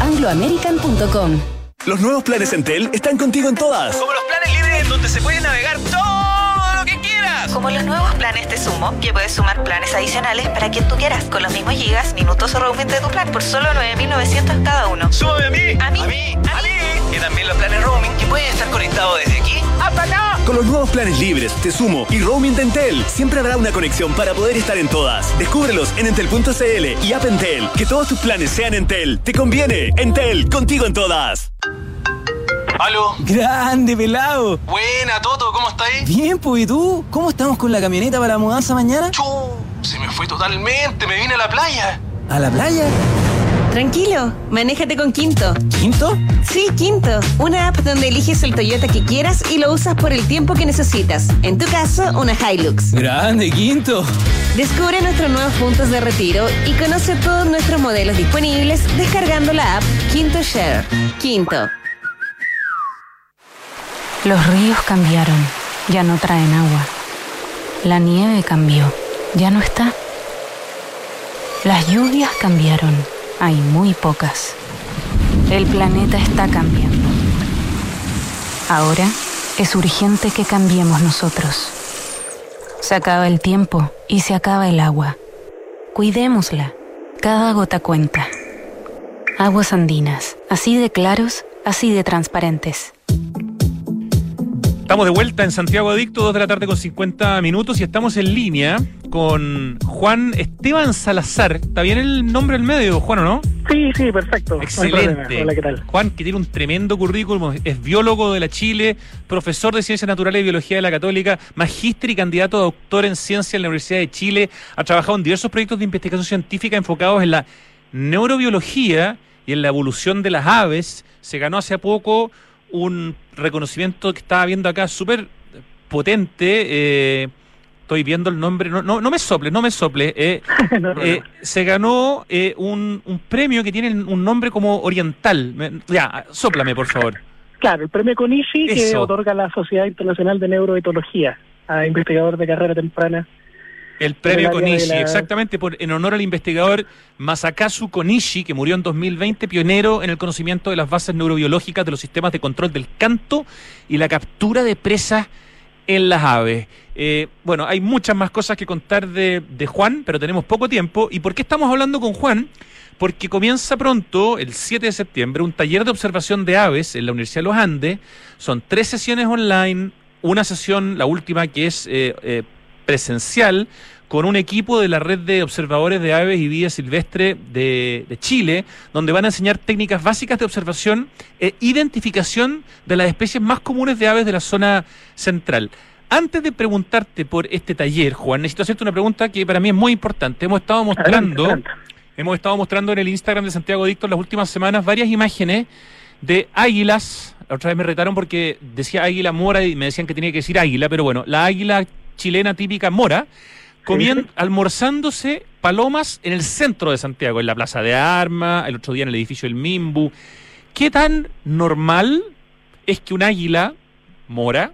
angloamerican.com. 0.00 1.40
Los 1.86 2.00
nuevos 2.00 2.22
planes 2.22 2.52
Entel 2.52 2.90
están 2.92 3.16
contigo 3.16 3.48
en 3.48 3.54
todas. 3.54 3.96
Como 3.96 4.12
los 4.12 4.24
planes 4.24 4.52
libres 4.52 4.88
donde 4.88 5.08
se 5.08 5.20
puede 5.22 5.40
navegar 5.40 5.78
todo 5.78 6.74
lo 6.76 6.84
que 6.84 7.00
quieras. 7.00 7.50
Como 7.52 7.70
los 7.70 7.84
nuevos 7.84 8.14
planes 8.16 8.48
de 8.50 8.58
Sumo, 8.58 8.98
que 9.00 9.12
puedes 9.12 9.32
sumar 9.32 9.62
planes 9.64 9.94
adicionales 9.94 10.48
para 10.48 10.70
quien 10.70 10.86
tú 10.88 10.96
quieras, 10.96 11.24
con 11.24 11.42
los 11.42 11.52
mismos 11.52 11.74
gigas, 11.74 12.14
minutos 12.14 12.54
o 12.54 12.60
roaming 12.60 12.88
de 12.88 13.00
tu 13.00 13.08
plan 13.08 13.30
por 13.30 13.42
solo 13.42 13.68
9.900 13.70 14.64
cada 14.64 14.88
uno. 14.88 15.12
¡Súbame 15.12 15.46
a 15.46 15.50
mí! 15.50 15.78
¡A 15.80 15.90
mí! 15.90 16.00
¡A 16.00 16.06
mí! 16.06 16.38
¡A 16.52 16.62
mí! 16.62 16.77
Y 17.12 17.18
también 17.18 17.48
los 17.48 17.56
planes 17.56 17.82
roaming, 17.82 18.16
que 18.16 18.26
pueden 18.26 18.46
estar 18.46 18.70
conectados 18.70 19.18
desde 19.18 19.40
aquí 19.40 19.62
hasta 19.80 20.02
acá. 20.02 20.38
Con 20.44 20.56
los 20.56 20.66
nuevos 20.66 20.90
planes 20.90 21.18
libres, 21.18 21.52
Te 21.62 21.70
Sumo 21.70 22.06
y 22.10 22.20
Roaming 22.20 22.54
de 22.54 22.62
Entel, 22.62 23.04
siempre 23.06 23.40
habrá 23.40 23.56
una 23.56 23.70
conexión 23.70 24.12
para 24.14 24.34
poder 24.34 24.56
estar 24.56 24.76
en 24.76 24.88
todas. 24.88 25.36
Descúbrelos 25.38 25.92
en 25.96 26.06
entel.cl 26.06 27.04
y 27.04 27.12
App 27.12 27.24
Entel. 27.24 27.68
Que 27.76 27.86
todos 27.86 28.08
tus 28.08 28.18
planes 28.18 28.50
sean 28.50 28.74
Entel. 28.74 29.20
¿Te 29.20 29.32
conviene? 29.32 29.90
Entel, 29.96 30.48
contigo 30.48 30.86
en 30.86 30.92
todas. 30.92 31.52
¿Aló? 32.78 33.16
Grande, 33.20 33.96
pelado. 33.96 34.58
Buena, 34.58 35.20
Toto, 35.20 35.50
¿cómo 35.52 35.68
estáis? 35.68 36.08
Bien, 36.08 36.38
pues, 36.38 36.62
¿y 36.62 36.66
tú? 36.66 37.04
¿Cómo 37.10 37.30
estamos 37.30 37.58
con 37.58 37.72
la 37.72 37.80
camioneta 37.80 38.18
para 38.18 38.34
la 38.34 38.38
mudanza 38.38 38.72
mañana? 38.74 39.10
Chu, 39.10 39.22
se 39.82 39.98
me 39.98 40.08
fue 40.10 40.26
totalmente, 40.26 41.06
me 41.06 41.16
vine 41.16 41.34
a 41.34 41.38
la 41.38 41.48
playa. 41.48 42.00
¿A 42.30 42.38
la 42.38 42.50
playa? 42.50 42.84
Tranquilo, 43.78 44.32
manéjate 44.50 44.96
con 44.96 45.12
Quinto. 45.12 45.54
¿Quinto? 45.78 46.18
Sí, 46.42 46.66
Quinto. 46.76 47.20
Una 47.38 47.68
app 47.68 47.76
donde 47.76 48.08
eliges 48.08 48.42
el 48.42 48.52
Toyota 48.52 48.88
que 48.88 49.04
quieras 49.04 49.44
y 49.52 49.58
lo 49.58 49.72
usas 49.72 49.94
por 49.94 50.12
el 50.12 50.26
tiempo 50.26 50.54
que 50.54 50.66
necesitas. 50.66 51.28
En 51.44 51.58
tu 51.58 51.66
caso, 51.66 52.02
una 52.18 52.32
Hilux. 52.32 52.90
Grande, 52.90 53.48
Quinto. 53.52 54.04
Descubre 54.56 55.00
nuestros 55.00 55.30
nuevos 55.30 55.52
puntos 55.52 55.90
de 55.90 56.00
retiro 56.00 56.48
y 56.66 56.72
conoce 56.72 57.14
todos 57.22 57.46
nuestros 57.46 57.80
modelos 57.80 58.16
disponibles 58.16 58.82
descargando 58.96 59.52
la 59.52 59.76
app 59.76 59.84
Quinto 60.12 60.42
Share. 60.42 60.84
Quinto. 61.20 61.68
Los 64.24 64.44
ríos 64.48 64.82
cambiaron, 64.88 65.46
ya 65.86 66.02
no 66.02 66.16
traen 66.16 66.52
agua. 66.52 66.84
La 67.84 68.00
nieve 68.00 68.42
cambió, 68.42 68.92
ya 69.34 69.52
no 69.52 69.60
está. 69.60 69.92
Las 71.62 71.86
lluvias 71.86 72.30
cambiaron 72.40 73.17
hay 73.40 73.54
muy 73.54 73.94
pocas. 73.94 74.54
El 75.50 75.66
planeta 75.66 76.16
está 76.18 76.48
cambiando. 76.48 77.08
Ahora 78.68 79.06
es 79.58 79.74
urgente 79.74 80.30
que 80.30 80.44
cambiemos 80.44 81.00
nosotros. 81.00 81.70
Se 82.80 82.94
acaba 82.94 83.26
el 83.26 83.40
tiempo 83.40 83.90
y 84.08 84.20
se 84.20 84.34
acaba 84.34 84.68
el 84.68 84.80
agua. 84.80 85.16
Cuidémosla. 85.94 86.74
Cada 87.20 87.52
gota 87.52 87.80
cuenta. 87.80 88.28
Aguas 89.38 89.72
andinas, 89.72 90.36
así 90.48 90.76
de 90.76 90.90
claros, 90.90 91.44
así 91.64 91.92
de 91.92 92.04
transparentes. 92.04 92.92
Estamos 94.88 95.04
de 95.04 95.10
vuelta 95.10 95.44
en 95.44 95.50
Santiago 95.50 95.90
Adicto, 95.90 96.22
2 96.22 96.32
de 96.32 96.38
la 96.38 96.46
tarde 96.46 96.66
con 96.66 96.74
50 96.74 97.42
minutos 97.42 97.78
y 97.78 97.82
estamos 97.82 98.16
en 98.16 98.32
línea 98.32 98.78
con 99.10 99.78
Juan 99.84 100.32
Esteban 100.34 100.94
Salazar. 100.94 101.56
¿Está 101.56 101.82
bien 101.82 101.98
el 101.98 102.32
nombre 102.32 102.56
del 102.56 102.66
medio, 102.66 102.98
Juan, 102.98 103.18
o 103.18 103.22
no? 103.22 103.40
Sí, 103.70 103.90
sí, 103.94 104.10
perfecto. 104.10 104.62
Excelente. 104.62 105.42
Hola, 105.42 105.54
¿qué 105.54 105.60
tal? 105.60 105.82
Juan, 105.84 106.08
que 106.08 106.24
tiene 106.24 106.38
un 106.38 106.46
tremendo 106.46 106.96
currículum, 106.96 107.56
es 107.64 107.82
biólogo 107.82 108.32
de 108.32 108.40
la 108.40 108.48
Chile, 108.48 108.96
profesor 109.26 109.74
de 109.74 109.82
Ciencias 109.82 110.08
Naturales 110.08 110.40
y 110.40 110.44
Biología 110.44 110.78
de 110.78 110.82
la 110.82 110.90
Católica, 110.90 111.38
magíster 111.54 112.08
y 112.08 112.16
candidato 112.16 112.56
a 112.56 112.60
doctor 112.60 113.04
en 113.04 113.14
Ciencia 113.14 113.58
en 113.58 113.64
la 113.64 113.68
Universidad 113.68 113.98
de 113.98 114.10
Chile. 114.10 114.48
Ha 114.74 114.84
trabajado 114.84 115.18
en 115.18 115.22
diversos 115.22 115.50
proyectos 115.50 115.80
de 115.80 115.84
investigación 115.84 116.24
científica 116.24 116.78
enfocados 116.78 117.22
en 117.22 117.32
la 117.32 117.44
neurobiología 117.92 119.18
y 119.44 119.52
en 119.52 119.60
la 119.60 119.68
evolución 119.68 120.22
de 120.22 120.30
las 120.30 120.46
aves. 120.46 121.04
Se 121.20 121.38
ganó 121.38 121.58
hace 121.58 121.76
poco 121.76 122.30
un 122.70 123.14
reconocimiento 123.36 124.12
que 124.12 124.20
estaba 124.20 124.46
viendo 124.46 124.68
acá 124.68 124.88
súper 124.88 125.26
potente. 125.88 126.66
Eh, 126.68 127.28
estoy 127.82 128.02
viendo 128.02 128.28
el 128.28 128.38
nombre, 128.38 128.68
no, 128.68 128.82
no, 128.82 129.10
me 129.10 129.18
sople, 129.18 129.50
no 129.50 129.62
me 129.62 129.70
sople. 129.70 130.12
Eh, 130.16 130.42
eh, 131.02 131.22
se 131.40 131.64
ganó 131.64 132.26
un, 132.56 133.02
un, 133.04 133.18
premio 133.18 133.64
que 133.64 133.72
tiene 133.72 133.90
un 133.90 134.22
nombre 134.24 134.50
como 134.50 134.80
oriental. 134.80 135.80
Ya, 135.86 136.26
sóplame, 136.30 136.74
por 136.74 136.86
favor. 136.86 137.14
Claro, 137.58 137.82
el 137.82 137.88
premio 137.88 138.14
CONICI 138.14 138.66
que 138.66 138.96
otorga 138.96 139.34
la 139.34 139.50
Sociedad 139.50 139.86
Internacional 139.86 140.38
de 140.38 140.48
Neuroetología 140.48 141.38
a 141.66 141.86
investigador 141.86 142.36
de 142.36 142.46
carrera 142.46 142.74
temprana 142.74 143.26
el 143.98 144.14
premio 144.14 144.50
Konishi, 144.50 144.92
exactamente, 144.92 145.58
por, 145.58 145.76
en 145.80 145.90
honor 145.90 146.14
al 146.14 146.22
investigador 146.22 146.86
Masakazu 147.18 147.88
Konishi, 147.88 148.44
que 148.44 148.54
murió 148.54 148.74
en 148.74 148.82
2020, 148.82 149.48
pionero 149.48 150.02
en 150.02 150.10
el 150.10 150.18
conocimiento 150.18 150.70
de 150.70 150.76
las 150.76 150.88
bases 150.88 151.14
neurobiológicas 151.14 151.84
de 151.84 151.90
los 151.90 152.00
sistemas 152.00 152.32
de 152.32 152.40
control 152.40 152.72
del 152.72 152.86
canto 152.98 153.44
y 153.88 153.98
la 153.98 154.08
captura 154.08 154.62
de 154.62 154.76
presas 154.76 155.26
en 155.86 156.08
las 156.08 156.22
aves. 156.22 156.68
Eh, 156.94 157.28
bueno, 157.44 157.66
hay 157.66 157.80
muchas 157.80 158.14
más 158.14 158.30
cosas 158.30 158.56
que 158.56 158.66
contar 158.66 159.08
de, 159.08 159.42
de 159.48 159.66
Juan, 159.66 160.02
pero 160.04 160.18
tenemos 160.20 160.44
poco 160.44 160.68
tiempo. 160.68 161.08
¿Y 161.10 161.20
por 161.20 161.34
qué 161.34 161.42
estamos 161.42 161.70
hablando 161.70 162.00
con 162.00 162.12
Juan? 162.12 162.48
Porque 162.98 163.28
comienza 163.28 163.76
pronto, 163.76 164.38
el 164.38 164.52
7 164.52 164.86
de 164.86 164.92
septiembre, 164.92 165.42
un 165.42 165.52
taller 165.52 165.84
de 165.84 165.90
observación 165.90 166.44
de 166.44 166.56
aves 166.56 166.96
en 166.96 167.06
la 167.06 167.12
Universidad 167.12 167.40
de 167.40 167.44
los 167.44 167.56
Andes. 167.56 167.98
Son 168.38 168.62
tres 168.66 168.88
sesiones 168.88 169.26
online, 169.26 169.92
una 170.20 170.42
sesión, 170.44 170.98
la 170.98 171.06
última, 171.06 171.46
que 171.46 171.66
es 171.66 171.86
eh, 171.86 172.14
eh, 172.22 172.42
presencial 172.88 173.68
con 174.08 174.24
un 174.24 174.34
equipo 174.34 174.80
de 174.80 174.88
la 174.88 174.98
red 174.98 175.18
de 175.18 175.42
observadores 175.42 176.00
de 176.00 176.14
aves 176.14 176.40
y 176.40 176.48
vida 176.48 176.70
silvestre 176.70 177.36
de, 177.52 178.06
Chile, 178.18 178.64
donde 178.94 179.12
van 179.12 179.26
a 179.26 179.28
enseñar 179.28 179.58
técnicas 179.58 180.02
básicas 180.02 180.38
de 180.38 180.46
observación 180.46 181.08
e 181.38 181.54
identificación 181.60 182.64
de 182.86 182.96
las 182.96 183.08
especies 183.08 183.42
más 183.42 183.60
comunes 183.60 183.98
de 183.98 184.08
aves 184.08 184.24
de 184.24 184.32
la 184.32 184.40
zona 184.40 184.86
central. 185.14 185.70
Antes 186.08 186.42
de 186.42 186.50
preguntarte 186.50 187.26
por 187.26 187.46
este 187.50 187.74
taller, 187.74 188.14
Juan, 188.14 188.40
necesito 188.40 188.62
hacerte 188.62 188.84
una 188.84 188.92
pregunta 188.92 189.28
que 189.28 189.44
para 189.44 189.60
mí 189.60 189.68
es 189.68 189.74
muy 189.74 189.92
importante. 189.92 190.46
Hemos 190.46 190.62
estado 190.62 190.82
mostrando, 190.82 191.58
hemos 192.16 192.34
estado 192.34 192.56
mostrando 192.56 192.92
en 192.92 193.00
el 193.00 193.08
Instagram 193.08 193.44
de 193.44 193.50
Santiago 193.50 193.84
Dicto 193.84 194.06
en 194.06 194.12
las 194.12 194.18
últimas 194.18 194.48
semanas 194.48 194.82
varias 194.82 195.08
imágenes 195.08 195.66
de 196.22 196.48
águilas. 196.54 197.36
La 197.50 197.56
otra 197.56 197.68
vez 197.68 197.76
me 197.76 197.84
retaron 197.84 198.14
porque 198.14 198.56
decía 198.62 199.02
águila 199.02 199.32
mora 199.32 199.62
y 199.62 199.76
me 199.76 199.84
decían 199.84 200.06
que 200.06 200.14
tenía 200.14 200.32
que 200.32 200.38
decir 200.38 200.58
águila, 200.58 200.88
pero 200.88 201.04
bueno, 201.04 201.24
la 201.26 201.44
águila 201.44 201.86
chilena 202.18 202.52
típica 202.52 202.90
mora, 202.90 203.26
comiendo, 203.84 204.28
almorzándose 204.36 205.46
palomas 205.62 206.20
en 206.22 206.34
el 206.34 206.42
centro 206.42 206.90
de 206.90 206.98
Santiago, 206.98 207.40
en 207.40 207.46
la 207.46 207.54
Plaza 207.54 207.80
de 207.80 207.94
Armas, 207.94 208.68
el 208.68 208.76
otro 208.76 208.92
día 208.92 209.04
en 209.04 209.08
el 209.08 209.14
edificio 209.14 209.48
del 209.48 209.54
Mimbu. 209.54 210.12
¿Qué 210.74 210.90
tan 210.90 211.28
normal 211.44 212.22
es 212.86 213.00
que 213.00 213.14
un 213.14 213.22
águila 213.22 213.72
mora 214.28 214.72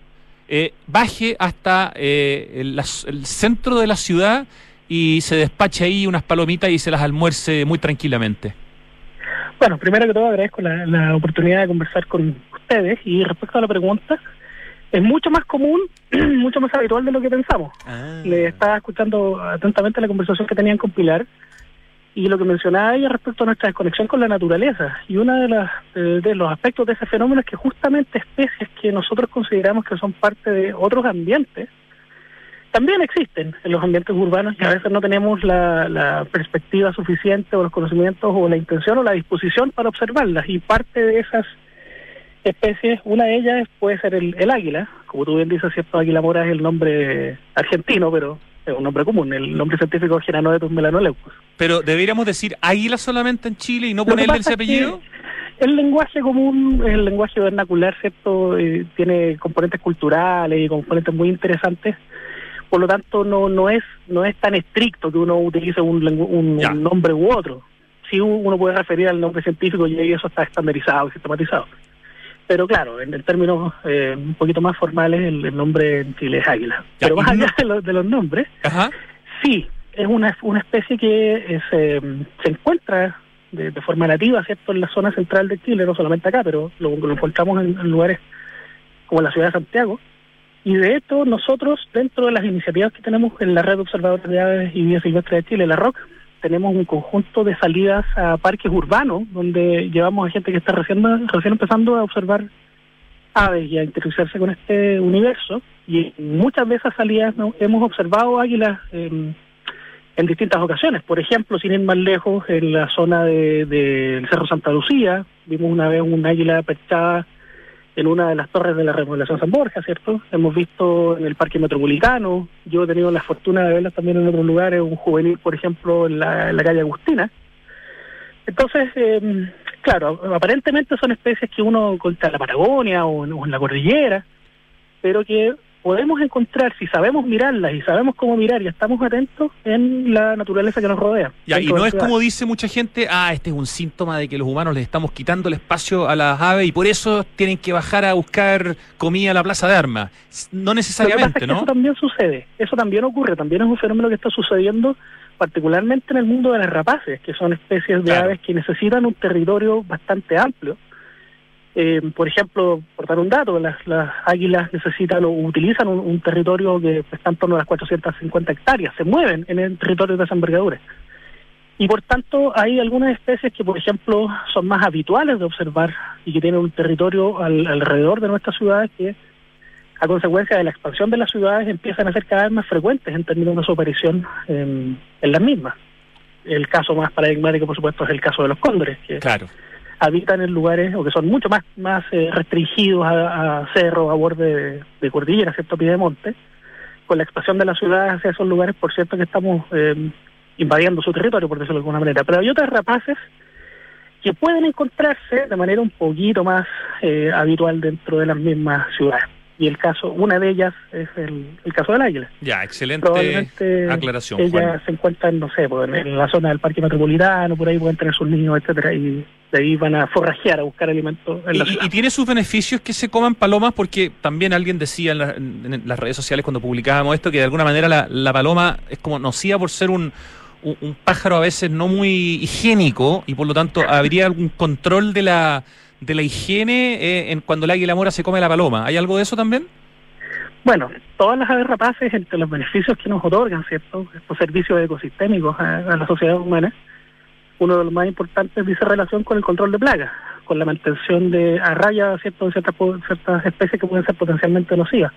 eh, 0.48 0.74
baje 0.86 1.36
hasta 1.38 1.92
eh, 1.94 2.60
el, 2.60 2.82
centro 3.24 3.78
de 3.78 3.86
la 3.86 3.96
ciudad 3.96 4.46
y 4.88 5.20
se 5.20 5.36
despache 5.36 5.84
ahí 5.84 6.06
unas 6.06 6.22
palomitas 6.22 6.70
y 6.70 6.78
se 6.78 6.90
las 6.90 7.00
almuerce 7.00 7.64
muy 7.64 7.78
tranquilamente? 7.78 8.54
Bueno, 9.58 9.78
primero 9.78 10.06
que 10.06 10.12
todo 10.12 10.26
agradezco 10.26 10.60
la 10.60 11.14
oportunidad 11.14 11.62
de 11.62 11.68
conversar 11.68 12.06
con 12.06 12.36
ustedes 12.52 12.98
y 13.04 13.22
respecto 13.22 13.58
a 13.58 13.60
la 13.60 13.68
pregunta, 13.68 14.18
es 14.94 15.02
mucho 15.02 15.28
más 15.28 15.44
común, 15.44 15.80
mucho 16.12 16.60
más 16.60 16.72
habitual 16.72 17.04
de 17.04 17.10
lo 17.10 17.20
que 17.20 17.28
pensamos. 17.28 17.72
Ah. 17.84 18.22
Le 18.24 18.46
estaba 18.46 18.76
escuchando 18.76 19.42
atentamente 19.42 20.00
la 20.00 20.06
conversación 20.06 20.46
que 20.46 20.54
tenían 20.54 20.78
con 20.78 20.92
Pilar 20.92 21.26
y 22.14 22.28
lo 22.28 22.38
que 22.38 22.44
mencionaba 22.44 22.94
ella 22.94 23.08
respecto 23.08 23.42
a 23.42 23.46
nuestra 23.46 23.68
desconexión 23.68 24.06
con 24.06 24.20
la 24.20 24.28
naturaleza. 24.28 24.96
Y 25.08 25.16
uno 25.16 25.34
de, 25.34 25.48
las, 25.48 25.70
de, 25.94 26.20
de 26.20 26.34
los 26.36 26.50
aspectos 26.50 26.86
de 26.86 26.92
ese 26.92 27.06
fenómeno 27.06 27.40
es 27.40 27.46
que 27.46 27.56
justamente 27.56 28.18
especies 28.18 28.70
que 28.80 28.92
nosotros 28.92 29.28
consideramos 29.30 29.84
que 29.84 29.96
son 29.96 30.12
parte 30.12 30.48
de 30.48 30.72
otros 30.72 31.04
ambientes, 31.04 31.68
también 32.70 33.02
existen 33.02 33.54
en 33.64 33.72
los 33.72 33.82
ambientes 33.82 34.14
urbanos 34.14 34.54
y 34.60 34.64
a 34.64 34.74
veces 34.74 34.92
no 34.92 35.00
tenemos 35.00 35.42
la, 35.42 35.88
la 35.88 36.24
perspectiva 36.24 36.92
suficiente 36.92 37.56
o 37.56 37.64
los 37.64 37.72
conocimientos 37.72 38.32
o 38.32 38.48
la 38.48 38.56
intención 38.56 38.98
o 38.98 39.02
la 39.02 39.12
disposición 39.12 39.72
para 39.72 39.88
observarlas. 39.88 40.48
Y 40.48 40.60
parte 40.60 41.00
de 41.00 41.18
esas 41.18 41.46
especies, 42.50 43.00
una 43.04 43.24
de 43.24 43.36
ellas 43.36 43.68
puede 43.78 43.98
ser 44.00 44.14
el, 44.14 44.34
el 44.38 44.50
águila, 44.50 44.88
como 45.06 45.24
tú 45.24 45.36
bien 45.36 45.48
dices, 45.48 45.72
cierto, 45.72 45.98
águila 45.98 46.20
mora 46.20 46.44
es 46.44 46.52
el 46.52 46.62
nombre 46.62 47.38
argentino, 47.54 48.10
pero 48.10 48.38
es 48.66 48.74
un 48.76 48.82
nombre 48.82 49.04
común, 49.04 49.32
el 49.32 49.56
nombre 49.56 49.76
científico 49.78 50.18
es 50.18 50.24
Geranodetus 50.24 50.70
melanoleucus. 50.70 51.32
Pero 51.56 51.82
deberíamos 51.82 52.26
decir 52.26 52.56
águila 52.60 52.96
solamente 52.96 53.48
en 53.48 53.56
Chile 53.56 53.88
y 53.88 53.94
no 53.94 54.04
ponerle 54.04 54.38
ese 54.38 54.50
es 54.50 54.54
apellido. 54.54 55.00
El 55.58 55.76
lenguaje 55.76 56.20
común, 56.20 56.82
el 56.84 57.04
lenguaje 57.04 57.38
vernacular, 57.38 57.94
¿cierto? 58.00 58.58
Eh, 58.58 58.86
tiene 58.96 59.36
componentes 59.38 59.80
culturales 59.80 60.60
y 60.60 60.68
componentes 60.68 61.14
muy 61.14 61.28
interesantes. 61.28 61.96
Por 62.68 62.80
lo 62.80 62.88
tanto, 62.88 63.22
no 63.22 63.48
no 63.48 63.70
es 63.70 63.84
no 64.08 64.24
es 64.24 64.34
tan 64.36 64.54
estricto 64.54 65.12
que 65.12 65.18
uno 65.18 65.38
utilice 65.38 65.80
un, 65.80 66.04
un, 66.04 66.60
un 66.64 66.82
nombre 66.82 67.12
u 67.12 67.30
otro. 67.30 67.62
Sí 68.10 68.18
uno 68.20 68.58
puede 68.58 68.76
referir 68.76 69.08
al 69.08 69.20
nombre 69.20 69.42
científico 69.42 69.86
y 69.86 70.12
eso 70.12 70.26
está 70.26 70.42
estandarizado 70.42 71.08
y 71.08 71.12
sistematizado. 71.12 71.66
Pero 72.46 72.66
claro, 72.66 73.00
en, 73.00 73.14
en 73.14 73.22
términos 73.22 73.72
eh, 73.84 74.14
un 74.16 74.34
poquito 74.34 74.60
más 74.60 74.76
formales, 74.76 75.20
el, 75.22 75.44
el 75.46 75.56
nombre 75.56 76.00
en 76.00 76.14
Chile 76.16 76.38
es 76.38 76.48
águila. 76.48 76.84
Pero 76.98 77.16
más 77.16 77.30
allá 77.30 77.46
de, 77.56 77.64
los- 77.64 77.84
de 77.84 77.92
los 77.92 78.04
nombres, 78.04 78.46
sí, 79.42 79.66
es 79.94 80.06
una, 80.06 80.36
una 80.42 80.58
especie 80.60 80.98
que 80.98 81.34
eh, 81.36 81.60
se, 81.70 82.00
se 82.42 82.50
encuentra 82.50 83.16
de, 83.52 83.70
de 83.70 83.80
forma 83.80 84.06
nativa, 84.06 84.44
¿cierto?, 84.44 84.72
en 84.72 84.80
la 84.80 84.88
zona 84.88 85.12
central 85.12 85.48
de 85.48 85.58
Chile, 85.58 85.86
no 85.86 85.94
solamente 85.94 86.28
acá, 86.28 86.42
pero 86.44 86.70
lo, 86.80 86.96
lo 86.96 87.12
encontramos 87.12 87.60
en, 87.62 87.78
en 87.78 87.90
lugares 87.90 88.18
como 89.06 89.22
la 89.22 89.30
ciudad 89.30 89.46
de 89.48 89.52
Santiago. 89.52 90.00
Y 90.64 90.74
de 90.76 90.96
hecho, 90.96 91.24
nosotros, 91.24 91.78
dentro 91.92 92.26
de 92.26 92.32
las 92.32 92.44
iniciativas 92.44 92.92
que 92.92 93.02
tenemos 93.02 93.32
en 93.40 93.54
la 93.54 93.62
Red 93.62 93.76
de 93.76 93.82
Observadores 93.82 94.26
de 94.28 94.40
Aves 94.40 94.70
y 94.74 94.82
Vida 94.82 95.00
Silvestre 95.00 95.36
de 95.36 95.42
Chile, 95.44 95.66
la 95.66 95.76
ROC, 95.76 95.96
tenemos 96.44 96.74
un 96.74 96.84
conjunto 96.84 97.42
de 97.42 97.56
salidas 97.56 98.04
a 98.18 98.36
parques 98.36 98.70
urbanos, 98.70 99.22
donde 99.32 99.88
llevamos 99.90 100.28
a 100.28 100.30
gente 100.30 100.52
que 100.52 100.58
está 100.58 100.74
recién, 100.74 101.02
recién 101.28 101.52
empezando 101.52 101.96
a 101.96 102.02
observar 102.02 102.44
aves 103.32 103.66
y 103.70 103.78
a 103.78 103.84
interesarse 103.84 104.38
con 104.38 104.50
este 104.50 105.00
universo. 105.00 105.62
Y 105.88 106.12
muchas 106.18 106.68
de 106.68 106.74
esas 106.74 106.94
salidas 106.96 107.34
¿no? 107.34 107.54
hemos 107.60 107.82
observado 107.82 108.38
águilas 108.38 108.78
en, 108.92 109.34
distintas 110.18 110.60
ocasiones. 110.60 111.02
Por 111.04 111.18
ejemplo, 111.18 111.58
sin 111.58 111.72
ir 111.72 111.80
más 111.80 111.96
lejos, 111.96 112.44
en 112.48 112.72
la 112.72 112.90
zona 112.90 113.24
del 113.24 113.66
de, 113.66 113.76
del 113.76 114.28
Cerro 114.28 114.46
Santa 114.46 114.70
Lucía, 114.70 115.24
vimos 115.46 115.72
una 115.72 115.88
vez 115.88 116.02
un 116.02 116.26
águila 116.26 116.60
perchada 116.60 117.26
en 117.96 118.06
una 118.06 118.28
de 118.28 118.34
las 118.34 118.48
torres 118.50 118.76
de 118.76 118.84
la 118.84 118.92
remodelación 118.92 119.38
San 119.38 119.50
Borja, 119.50 119.82
¿cierto? 119.82 120.20
Hemos 120.32 120.54
visto 120.54 121.16
en 121.16 121.26
el 121.26 121.36
Parque 121.36 121.58
Metropolitano, 121.58 122.48
yo 122.64 122.84
he 122.84 122.86
tenido 122.86 123.10
la 123.10 123.22
fortuna 123.22 123.62
de 123.64 123.74
verlas 123.74 123.94
también 123.94 124.16
en 124.16 124.28
otros 124.28 124.44
lugares, 124.44 124.80
un 124.80 124.96
juvenil, 124.96 125.38
por 125.38 125.54
ejemplo, 125.54 126.06
en 126.06 126.18
la, 126.18 126.50
en 126.50 126.56
la 126.56 126.64
calle 126.64 126.80
Agustina. 126.80 127.30
Entonces, 128.46 128.90
eh, 128.96 129.52
claro, 129.80 130.20
aparentemente 130.34 130.96
son 130.96 131.12
especies 131.12 131.50
que 131.50 131.62
uno 131.62 131.92
encuentra 131.92 132.28
en 132.28 132.32
la 132.32 132.38
Patagonia 132.38 133.04
o 133.04 133.24
en, 133.24 133.32
o 133.32 133.44
en 133.44 133.50
la 133.50 133.58
cordillera, 133.58 134.24
pero 135.00 135.24
que 135.24 135.54
podemos 135.84 136.18
encontrar, 136.22 136.74
si 136.78 136.86
sabemos 136.86 137.26
mirarlas 137.26 137.74
y 137.74 137.82
sabemos 137.82 138.14
cómo 138.14 138.38
mirar 138.38 138.62
y 138.62 138.68
estamos 138.68 139.00
atentos 139.02 139.52
en 139.64 140.14
la 140.14 140.34
naturaleza 140.34 140.80
que 140.80 140.88
nos 140.88 140.98
rodea. 140.98 141.30
Ya, 141.46 141.60
y 141.60 141.66
no 141.66 141.84
es 141.84 141.90
ciudad. 141.90 142.06
como 142.06 142.18
dice 142.18 142.46
mucha 142.46 142.68
gente, 142.68 143.06
ah, 143.10 143.34
este 143.34 143.50
es 143.50 143.56
un 143.56 143.66
síntoma 143.66 144.18
de 144.18 144.26
que 144.26 144.38
los 144.38 144.48
humanos 144.48 144.72
les 144.72 144.82
estamos 144.82 145.12
quitando 145.12 145.48
el 145.48 145.56
espacio 145.56 146.08
a 146.08 146.16
las 146.16 146.40
aves 146.40 146.66
y 146.66 146.72
por 146.72 146.86
eso 146.86 147.22
tienen 147.36 147.58
que 147.58 147.74
bajar 147.74 148.06
a 148.06 148.14
buscar 148.14 148.78
comida 148.96 149.32
a 149.32 149.34
la 149.34 149.42
plaza 149.42 149.68
de 149.68 149.74
armas. 149.74 150.10
No 150.52 150.70
es 150.70 150.76
necesariamente, 150.76 151.40
que 151.40 151.46
¿no? 151.46 151.56
Eso 151.56 151.66
también 151.66 151.94
sucede, 151.96 152.46
eso 152.58 152.74
también 152.76 153.04
ocurre, 153.04 153.36
también 153.36 153.60
es 153.60 153.68
un 153.68 153.76
fenómeno 153.76 154.08
que 154.08 154.14
está 154.14 154.30
sucediendo 154.30 154.96
particularmente 155.36 156.06
en 156.12 156.16
el 156.16 156.24
mundo 156.24 156.50
de 156.52 156.60
las 156.60 156.70
rapaces, 156.70 157.20
que 157.20 157.34
son 157.34 157.52
especies 157.52 158.02
de 158.02 158.16
aves 158.16 158.40
que 158.40 158.54
necesitan 158.54 159.04
un 159.04 159.12
territorio 159.12 159.82
bastante 159.82 160.38
amplio. 160.38 160.78
Eh, 161.76 162.00
por 162.14 162.28
ejemplo, 162.28 162.82
por 162.94 163.06
dar 163.06 163.18
un 163.18 163.28
dato, 163.28 163.58
las, 163.58 163.84
las 163.86 164.12
águilas 164.26 164.72
necesitan 164.72 165.24
o 165.24 165.30
utilizan 165.30 165.88
un, 165.88 166.20
territorio 166.20 166.80
que 166.80 167.04
está 167.10 167.30
en 167.30 167.36
torno 167.36 167.56
a 167.56 167.58
las 167.58 167.66
450 167.66 168.52
hectáreas, 168.52 168.94
se 168.96 169.02
mueven 169.02 169.44
en 169.48 169.58
el 169.58 169.76
territorio 169.78 170.16
de 170.16 170.24
esa 170.24 170.34
envergadura. 170.34 170.78
Y 171.76 171.88
por 171.88 172.00
tanto, 172.02 172.52
hay 172.56 172.78
algunas 172.78 173.12
especies 173.12 173.52
que, 173.52 173.64
por 173.64 173.76
ejemplo, 173.76 174.28
son 174.52 174.68
más 174.68 174.86
habituales 174.86 175.40
de 175.40 175.44
observar 175.44 175.92
y 176.24 176.32
que 176.32 176.40
tienen 176.40 176.60
un 176.60 176.70
territorio 176.70 177.42
al- 177.42 177.66
alrededor 177.66 178.20
de 178.20 178.28
nuestras 178.28 178.56
ciudades 178.56 178.92
que, 178.96 179.16
a 180.00 180.06
consecuencia 180.06 180.56
de 180.56 180.62
la 180.64 180.70
expansión 180.70 181.10
de 181.10 181.16
las 181.16 181.30
ciudades, 181.30 181.66
empiezan 181.66 182.06
a 182.06 182.12
ser 182.12 182.26
cada 182.26 182.44
vez 182.44 182.52
más 182.52 182.66
frecuentes 182.66 183.12
en 183.12 183.24
términos 183.24 183.56
de 183.56 183.64
su 183.64 183.72
aparición 183.72 184.24
en, 184.46 184.96
en 185.20 185.32
las 185.32 185.40
mismas. 185.40 185.74
El 186.44 186.68
caso 186.68 186.94
más 186.94 187.10
paradigmático, 187.10 187.66
por 187.66 187.74
supuesto, 187.74 188.04
es 188.04 188.10
el 188.10 188.20
caso 188.20 188.42
de 188.42 188.48
los 188.50 188.58
cóndores, 188.58 188.98
que 189.08 189.18
Claro. 189.18 189.46
Habitan 189.98 190.40
en 190.42 190.50
lugares 190.52 190.94
o 190.94 191.04
que 191.04 191.10
son 191.10 191.26
mucho 191.26 191.48
más 191.48 191.62
más 191.76 192.04
eh, 192.12 192.30
restringidos 192.32 193.04
a, 193.06 193.68
cerros, 193.74 194.10
a 194.10 194.14
borde 194.14 194.54
de, 194.54 194.84
de 195.00 195.10
cordillera, 195.10 195.52
¿cierto? 195.52 195.76
Pie 195.76 195.90
de 195.90 195.96
monte. 195.96 196.34
Con 197.06 197.18
la 197.18 197.24
expansión 197.24 197.58
de 197.58 197.66
las 197.66 197.78
ciudades 197.78 198.14
hacia 198.14 198.30
esos 198.30 198.46
lugares, 198.46 198.74
por 198.80 198.92
cierto, 198.94 199.16
que 199.16 199.24
estamos 199.24 199.64
eh, 199.72 200.10
invadiendo 200.56 201.02
su 201.02 201.12
territorio, 201.12 201.48
por 201.48 201.58
decirlo 201.58 201.76
de 201.76 201.80
alguna 201.80 201.98
manera. 201.98 202.24
Pero 202.24 202.40
hay 202.40 202.48
otras 202.48 202.70
rapaces 202.70 203.18
que 204.22 204.32
pueden 204.32 204.64
encontrarse 204.64 205.46
de 205.48 205.56
manera 205.56 205.82
un 205.82 205.90
poquito 205.90 206.42
más 206.44 206.66
eh, 207.02 207.30
habitual 207.32 207.80
dentro 207.80 208.18
de 208.18 208.26
las 208.26 208.36
mismas 208.36 208.86
ciudades. 208.96 209.26
Y 209.56 209.68
el 209.68 209.78
caso, 209.78 210.10
una 210.10 210.38
de 210.40 210.50
ellas 210.50 210.74
es 210.92 211.08
el, 211.16 211.46
el 211.64 211.72
caso 211.72 211.92
del 211.92 212.02
águila. 212.02 212.28
Ya, 212.40 212.64
excelente 212.64 213.06
Probablemente 213.06 213.88
aclaración, 213.90 214.40
ella 214.40 214.50
Juan. 214.50 214.82
se 214.84 214.90
encuentran, 214.92 215.38
no 215.38 215.48
sé, 215.54 215.68
pues, 215.68 215.88
en, 215.94 216.18
la 216.18 216.28
zona 216.28 216.48
del 216.48 216.58
parque 216.58 216.82
metropolitano, 216.82 217.54
por 217.56 217.68
ahí 217.68 217.78
pueden 217.78 217.96
tener 217.96 218.12
sus 218.14 218.28
niños, 218.28 218.58
etcétera, 218.60 218.92
y 218.92 219.24
de 219.52 219.58
ahí 219.60 219.76
van 219.76 219.94
a 219.94 220.08
forrajear, 220.08 220.58
a 220.58 220.64
buscar 220.64 220.90
alimentos 220.90 221.40
en 221.46 221.58
la 221.58 221.64
Y, 221.64 221.68
ciudad. 221.68 221.84
y 221.84 221.88
tiene 221.88 222.10
sus 222.10 222.26
beneficios 222.26 222.80
que 222.80 222.92
se 222.92 223.08
coman 223.08 223.36
palomas 223.36 223.72
porque 223.74 224.10
también 224.20 224.52
alguien 224.52 224.76
decía 224.76 225.12
en, 225.12 225.18
la- 225.18 225.34
en- 225.34 225.82
las 225.86 226.00
redes 226.00 226.16
sociales 226.16 226.42
cuando 226.44 226.58
publicábamos 226.60 227.14
esto 227.14 227.30
que 227.30 227.38
de 227.38 227.44
alguna 227.44 227.62
manera 227.62 227.88
la, 227.88 228.08
la 228.10 228.32
paloma 228.32 228.78
es 228.90 228.98
como 228.98 229.20
nociva 229.20 229.56
por 229.56 229.70
ser 229.70 229.90
un, 229.90 230.12
un, 230.64 230.76
un 230.80 230.96
pájaro 231.04 231.36
a 231.36 231.40
veces 231.40 231.70
no 231.70 231.86
muy 231.86 232.40
higiénico 232.42 233.22
y 233.28 233.34
por 233.36 233.46
lo 233.46 233.54
tanto 233.54 233.82
habría 233.88 234.26
algún 234.26 234.48
control 234.48 235.12
de 235.12 235.22
la 235.22 235.62
de 236.04 236.14
la 236.14 236.22
higiene 236.22 236.94
eh, 236.94 237.32
en 237.32 237.40
cuando 237.40 237.64
el 237.64 237.70
águila 237.70 237.94
mora 237.94 238.10
se 238.10 238.22
come 238.22 238.40
la 238.40 238.48
paloma. 238.48 238.84
¿Hay 238.86 238.96
algo 238.96 239.16
de 239.16 239.22
eso 239.22 239.36
también? 239.36 239.66
Bueno, 240.64 240.90
todas 241.18 241.38
las 241.38 241.50
aves 241.50 241.66
rapaces, 241.66 242.12
entre 242.14 242.38
los 242.38 242.48
beneficios 242.48 242.96
que 242.96 243.10
nos 243.10 243.22
otorgan, 243.22 243.64
¿cierto? 243.64 244.06
Estos 244.14 244.38
servicios 244.38 244.80
ecosistémicos 244.80 245.54
a, 245.58 245.80
la 245.80 246.06
sociedad 246.06 246.36
humana, 246.36 246.72
uno 247.58 247.76
de 247.78 247.84
los 247.84 247.92
más 247.92 248.06
importantes 248.06 248.64
dice 248.64 248.84
relación 248.84 249.24
con 249.24 249.36
el 249.36 249.44
control 249.44 249.72
de 249.72 249.78
plagas, 249.78 250.10
con 250.44 250.58
la 250.58 250.64
mantención 250.64 251.30
de 251.30 251.60
a 251.60 251.74
raya, 251.74 252.16
¿cierto? 252.18 252.46
De 252.46 252.52
ciertas, 252.52 252.74
ciertas 253.06 253.44
especies 253.44 253.80
que 253.80 253.86
pueden 253.86 254.06
ser 254.06 254.14
potencialmente 254.14 254.76
nocivas. 254.76 255.12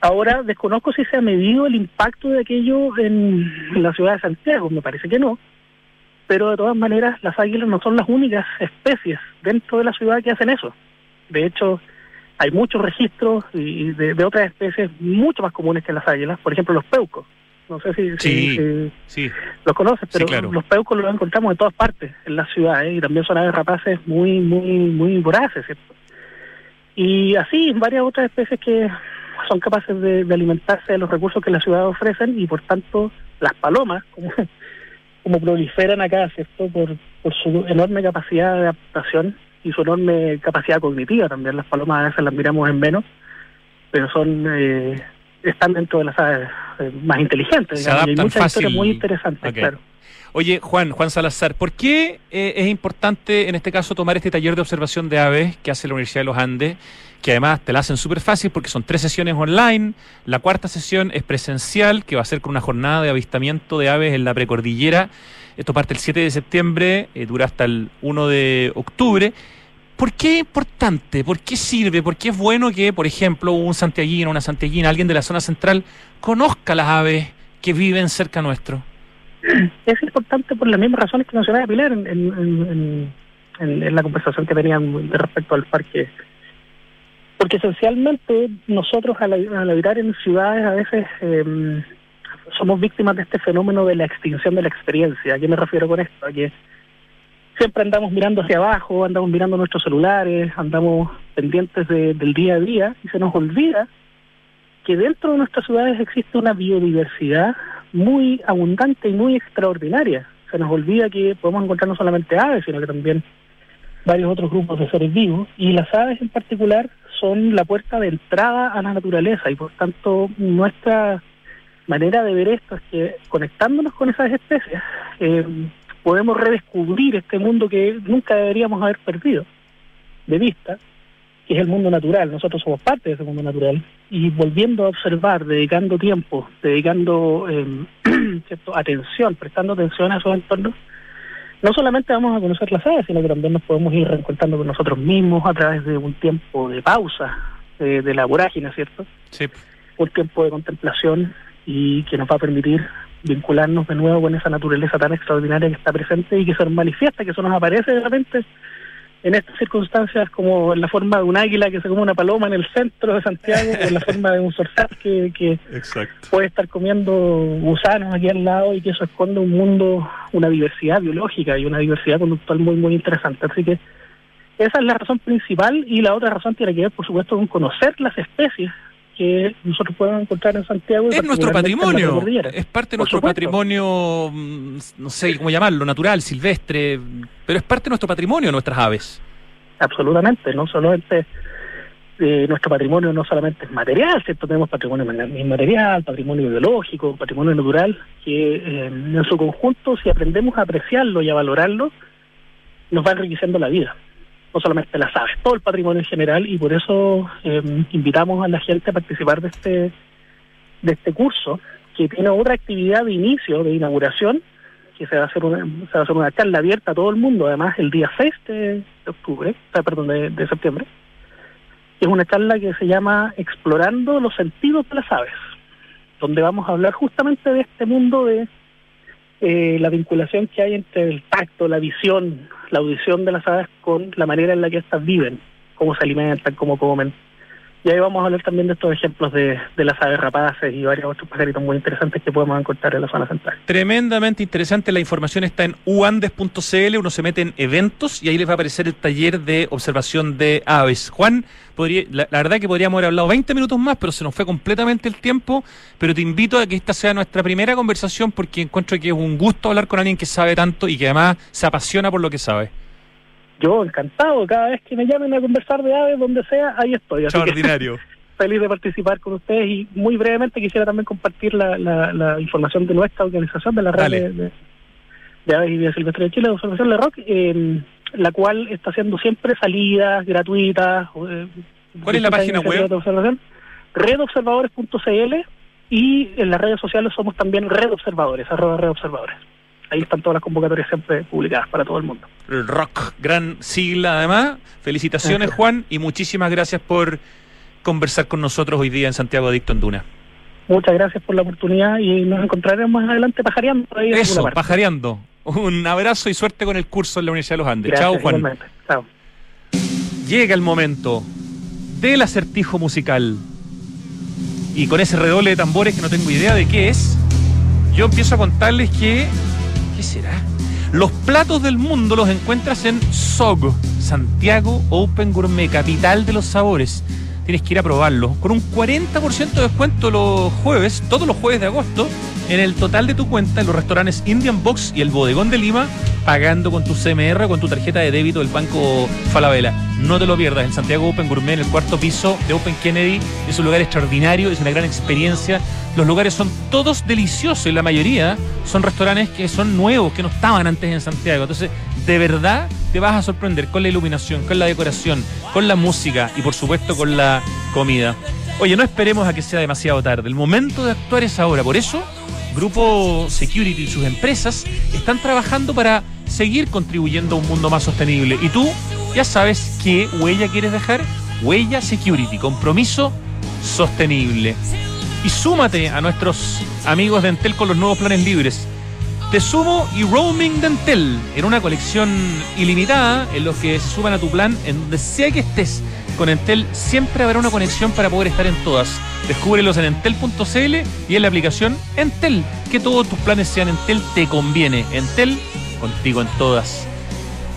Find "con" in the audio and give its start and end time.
62.40-62.50, 95.88-96.00, 123.94-124.08, 144.58-144.66, 154.22-154.34, 177.36-177.46, 233.80-234.10, 259.86-259.98, 269.20-269.34, 298.28-298.40, 306.64-306.76, 314.86-315.00, 328.40-328.52, 336.70-336.84, 337.48-337.58, 353.66-353.82, 354.46-354.60, 355.52-355.66, 356.96-357.16, 377.54-377.68, 386.18-386.28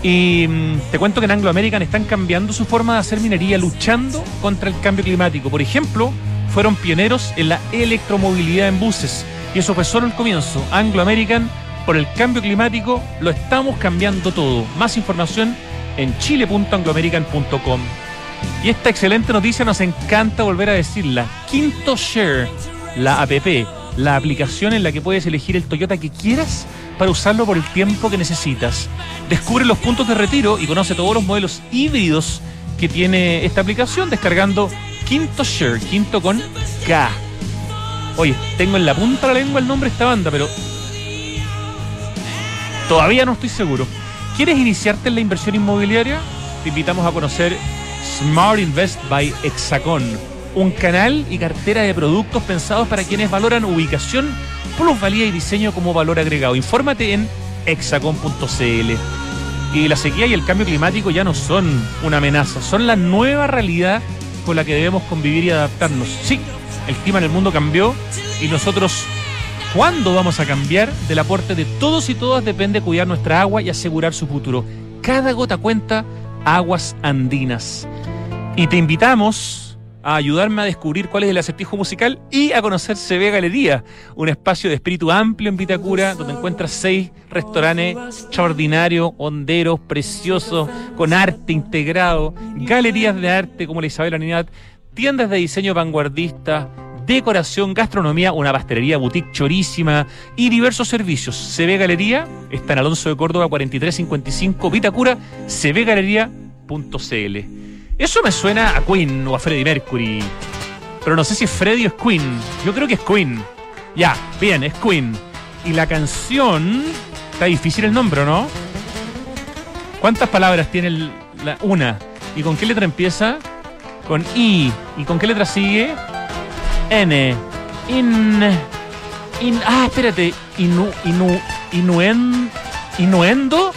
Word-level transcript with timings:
Y 0.02 0.46
mm, 0.48 0.90
te 0.90 0.98
cuento 0.98 1.20
que 1.20 1.24
en 1.24 1.30
Anglo 1.30 1.50
American 1.50 1.82
están 1.82 2.04
cambiando 2.04 2.52
su 2.52 2.64
forma 2.64 2.94
de 2.94 3.00
hacer 3.00 3.20
minería 3.20 3.56
luchando 3.58 4.22
contra 4.42 4.68
el 4.68 4.78
cambio 4.80 5.04
climático. 5.04 5.50
Por 5.50 5.62
ejemplo, 5.62 6.12
fueron 6.50 6.76
pioneros 6.76 7.32
en 7.36 7.48
la 7.48 7.60
electromovilidad 7.72 8.68
en 8.68 8.78
buses. 8.78 9.24
Y 9.54 9.60
eso 9.60 9.74
fue 9.74 9.84
solo 9.84 10.06
el 10.06 10.12
comienzo. 10.12 10.62
Anglo 10.70 11.00
American, 11.00 11.50
por 11.86 11.96
el 11.96 12.06
cambio 12.12 12.42
climático, 12.42 13.02
lo 13.20 13.30
estamos 13.30 13.78
cambiando 13.78 14.32
todo. 14.32 14.64
Más 14.78 14.96
información 14.96 15.56
en 15.96 16.16
chile.angloamerican.com. 16.18 17.80
Y 18.62 18.68
esta 18.68 18.90
excelente 18.90 19.32
noticia 19.32 19.64
nos 19.64 19.80
encanta 19.80 20.42
volver 20.42 20.68
a 20.70 20.74
decirla. 20.74 21.26
Quinto 21.50 21.96
Share, 21.96 22.48
la 22.96 23.22
APP, 23.22 23.66
la 23.96 24.16
aplicación 24.16 24.72
en 24.72 24.82
la 24.82 24.92
que 24.92 25.00
puedes 25.00 25.26
elegir 25.26 25.56
el 25.56 25.64
Toyota 25.64 25.96
que 25.96 26.10
quieras 26.10 26.66
para 26.98 27.10
usarlo 27.10 27.46
por 27.46 27.56
el 27.56 27.64
tiempo 27.72 28.10
que 28.10 28.18
necesitas. 28.18 28.88
Descubre 29.28 29.64
los 29.64 29.78
puntos 29.78 30.08
de 30.08 30.14
retiro 30.14 30.58
y 30.58 30.66
conoce 30.66 30.94
todos 30.94 31.14
los 31.14 31.24
modelos 31.24 31.62
híbridos 31.72 32.40
que 32.78 32.88
tiene 32.88 33.44
esta 33.44 33.60
aplicación 33.60 34.10
descargando 34.10 34.70
Quinto 35.06 35.44
Share, 35.44 35.80
quinto 35.80 36.20
con 36.20 36.42
K. 36.86 37.10
Oye, 38.16 38.34
tengo 38.56 38.76
en 38.76 38.86
la 38.86 38.94
punta 38.94 39.26
de 39.26 39.34
la 39.34 39.40
lengua 39.40 39.60
el 39.60 39.66
nombre 39.66 39.88
de 39.88 39.92
esta 39.92 40.06
banda, 40.06 40.30
pero 40.30 40.48
todavía 42.88 43.24
no 43.24 43.32
estoy 43.32 43.48
seguro. 43.48 43.86
¿Quieres 44.36 44.58
iniciarte 44.58 45.08
en 45.08 45.14
la 45.14 45.20
inversión 45.20 45.54
inmobiliaria? 45.54 46.20
Te 46.62 46.70
invitamos 46.70 47.06
a 47.06 47.12
conocer 47.12 47.56
Smart 48.18 48.58
Invest 48.58 48.98
by 49.08 49.32
Hexacon, 49.42 50.02
un 50.54 50.70
canal 50.70 51.24
y 51.30 51.38
cartera 51.38 51.82
de 51.82 51.94
productos 51.94 52.42
pensados 52.44 52.88
para 52.88 53.04
quienes 53.04 53.30
valoran 53.30 53.64
ubicación, 53.64 54.30
plusvalía 54.78 55.26
y 55.26 55.30
diseño 55.30 55.72
como 55.72 55.92
valor 55.92 56.18
agregado. 56.18 56.56
Infórmate 56.56 57.12
en 57.12 57.28
hexacon.cl. 57.66 58.94
Y 59.74 59.88
la 59.88 59.96
sequía 59.96 60.26
y 60.26 60.32
el 60.32 60.44
cambio 60.44 60.66
climático 60.66 61.10
ya 61.10 61.24
no 61.24 61.34
son 61.34 61.82
una 62.04 62.18
amenaza, 62.18 62.62
son 62.62 62.86
la 62.86 62.94
nueva 62.94 63.48
realidad 63.48 64.00
con 64.46 64.56
la 64.56 64.64
que 64.64 64.74
debemos 64.74 65.02
convivir 65.04 65.44
y 65.44 65.50
adaptarnos. 65.50 66.08
Sí, 66.22 66.38
el 66.86 66.94
clima 66.96 67.18
en 67.18 67.24
el 67.24 67.30
mundo 67.30 67.50
cambió 67.50 67.94
y 68.40 68.46
nosotros, 68.46 69.04
¿cuándo 69.74 70.14
vamos 70.14 70.38
a 70.38 70.46
cambiar? 70.46 70.92
Del 71.08 71.18
aporte 71.18 71.54
de 71.56 71.64
todos 71.64 72.08
y 72.08 72.14
todas 72.14 72.44
depende 72.44 72.80
cuidar 72.82 73.08
nuestra 73.08 73.40
agua 73.40 73.62
y 73.62 73.70
asegurar 73.70 74.14
su 74.14 74.28
futuro. 74.28 74.64
Cada 75.02 75.32
gota 75.32 75.56
cuenta, 75.56 76.04
aguas 76.44 76.94
andinas. 77.02 77.88
Y 78.56 78.68
te 78.68 78.76
invitamos 78.76 79.63
a 80.04 80.16
ayudarme 80.16 80.62
a 80.62 80.64
descubrir 80.66 81.08
cuál 81.08 81.24
es 81.24 81.30
el 81.30 81.38
acertijo 81.38 81.76
musical 81.76 82.20
y 82.30 82.52
a 82.52 82.60
conocer 82.60 82.96
CB 82.96 83.32
Galería, 83.32 83.82
un 84.14 84.28
espacio 84.28 84.68
de 84.68 84.76
espíritu 84.76 85.10
amplio 85.10 85.48
en 85.48 85.56
Vitacura, 85.56 86.14
donde 86.14 86.34
encuentras 86.34 86.70
seis 86.70 87.10
restaurantes 87.30 87.96
extraordinarios, 88.20 89.12
honderos, 89.16 89.80
preciosos, 89.80 90.68
con 90.96 91.12
arte 91.12 91.52
integrado, 91.52 92.34
galerías 92.56 93.16
de 93.16 93.30
arte 93.30 93.66
como 93.66 93.80
la 93.80 93.86
Isabel 93.86 94.14
Unidad, 94.14 94.46
tiendas 94.92 95.30
de 95.30 95.38
diseño 95.38 95.72
vanguardista, 95.72 96.68
decoración, 97.06 97.74
gastronomía, 97.74 98.32
una 98.32 98.52
pastelería 98.52 98.98
boutique 98.98 99.32
chorísima 99.32 100.06
y 100.36 100.50
diversos 100.50 100.88
servicios. 100.88 101.56
CB 101.56 101.78
Galería 101.78 102.28
está 102.50 102.74
en 102.74 102.80
Alonso 102.80 103.08
de 103.08 103.16
Córdoba 103.16 103.48
4355 103.48 104.70
Vitacura, 104.70 105.16
cbgalería.cl. 105.48 107.73
Eso 107.98 108.20
me 108.22 108.32
suena 108.32 108.76
a 108.76 108.80
Queen 108.84 109.26
o 109.28 109.34
a 109.34 109.38
Freddie 109.38 109.64
Mercury. 109.64 110.22
Pero 111.04 111.16
no 111.16 111.24
sé 111.24 111.34
si 111.34 111.44
es 111.44 111.50
Freddie 111.50 111.86
es 111.86 111.92
Queen. 111.92 112.22
Yo 112.64 112.74
creo 112.74 112.88
que 112.88 112.94
es 112.94 113.00
Queen. 113.00 113.42
Ya, 113.94 114.16
bien, 114.40 114.64
es 114.64 114.74
Queen. 114.74 115.16
Y 115.64 115.72
la 115.72 115.86
canción. 115.86 116.84
Está 117.32 117.46
difícil 117.46 117.84
el 117.84 117.92
nombre, 117.92 118.24
¿no? 118.24 118.48
¿Cuántas 120.00 120.28
palabras 120.28 120.70
tiene 120.70 120.88
el- 120.88 121.12
la, 121.44 121.56
una? 121.62 121.98
¿Y 122.36 122.42
con 122.42 122.56
qué 122.56 122.66
letra 122.66 122.84
empieza? 122.84 123.36
Con 124.08 124.24
I. 124.34 124.72
¿Y 124.96 125.04
con 125.04 125.18
qué 125.18 125.26
letra 125.26 125.44
sigue? 125.44 125.94
N. 126.90 127.34
In. 127.88 128.42
in 129.40 129.60
ah, 129.66 129.84
espérate. 129.86 130.34
Inu. 130.58 130.90
Inu. 131.04 131.40
Inuen, 131.72 132.50
inuendo. 132.98 133.72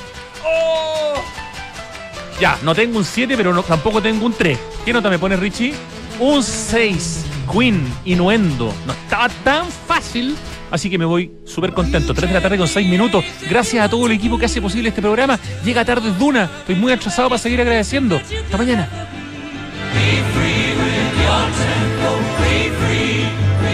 Ya, 2.39 2.57
no 2.61 2.75
tengo 2.75 2.99
un 2.99 3.05
7, 3.05 3.35
pero 3.35 3.53
no, 3.53 3.63
tampoco 3.63 4.01
tengo 4.01 4.25
un 4.25 4.33
3. 4.33 4.57
¿Qué 4.85 4.93
nota 4.93 5.09
me 5.09 5.17
pone 5.17 5.35
Richie? 5.35 5.73
Un 6.19 6.43
6. 6.43 7.25
Queen, 7.51 7.81
Innuendo. 8.05 8.73
No 8.85 8.93
estaba 8.93 9.29
tan 9.43 9.65
fácil. 9.87 10.35
Así 10.69 10.89
que 10.89 10.97
me 10.97 11.05
voy 11.05 11.31
súper 11.45 11.73
contento. 11.73 12.13
3 12.13 12.29
de 12.29 12.33
la 12.35 12.41
tarde 12.41 12.57
con 12.57 12.67
6 12.67 12.87
minutos. 12.87 13.23
Gracias 13.49 13.83
a 13.83 13.89
todo 13.89 14.05
el 14.05 14.11
equipo 14.11 14.37
que 14.37 14.45
hace 14.45 14.61
posible 14.61 14.89
este 14.89 15.01
programa. 15.01 15.39
Llega 15.63 15.83
tarde 15.83 16.11
Duna. 16.11 16.49
Estoy 16.59 16.75
muy 16.75 16.91
atrasado 16.91 17.29
para 17.29 17.39
seguir 17.39 17.59
agradeciendo. 17.61 18.17
Hasta 18.17 18.57
mañana. 18.57 18.87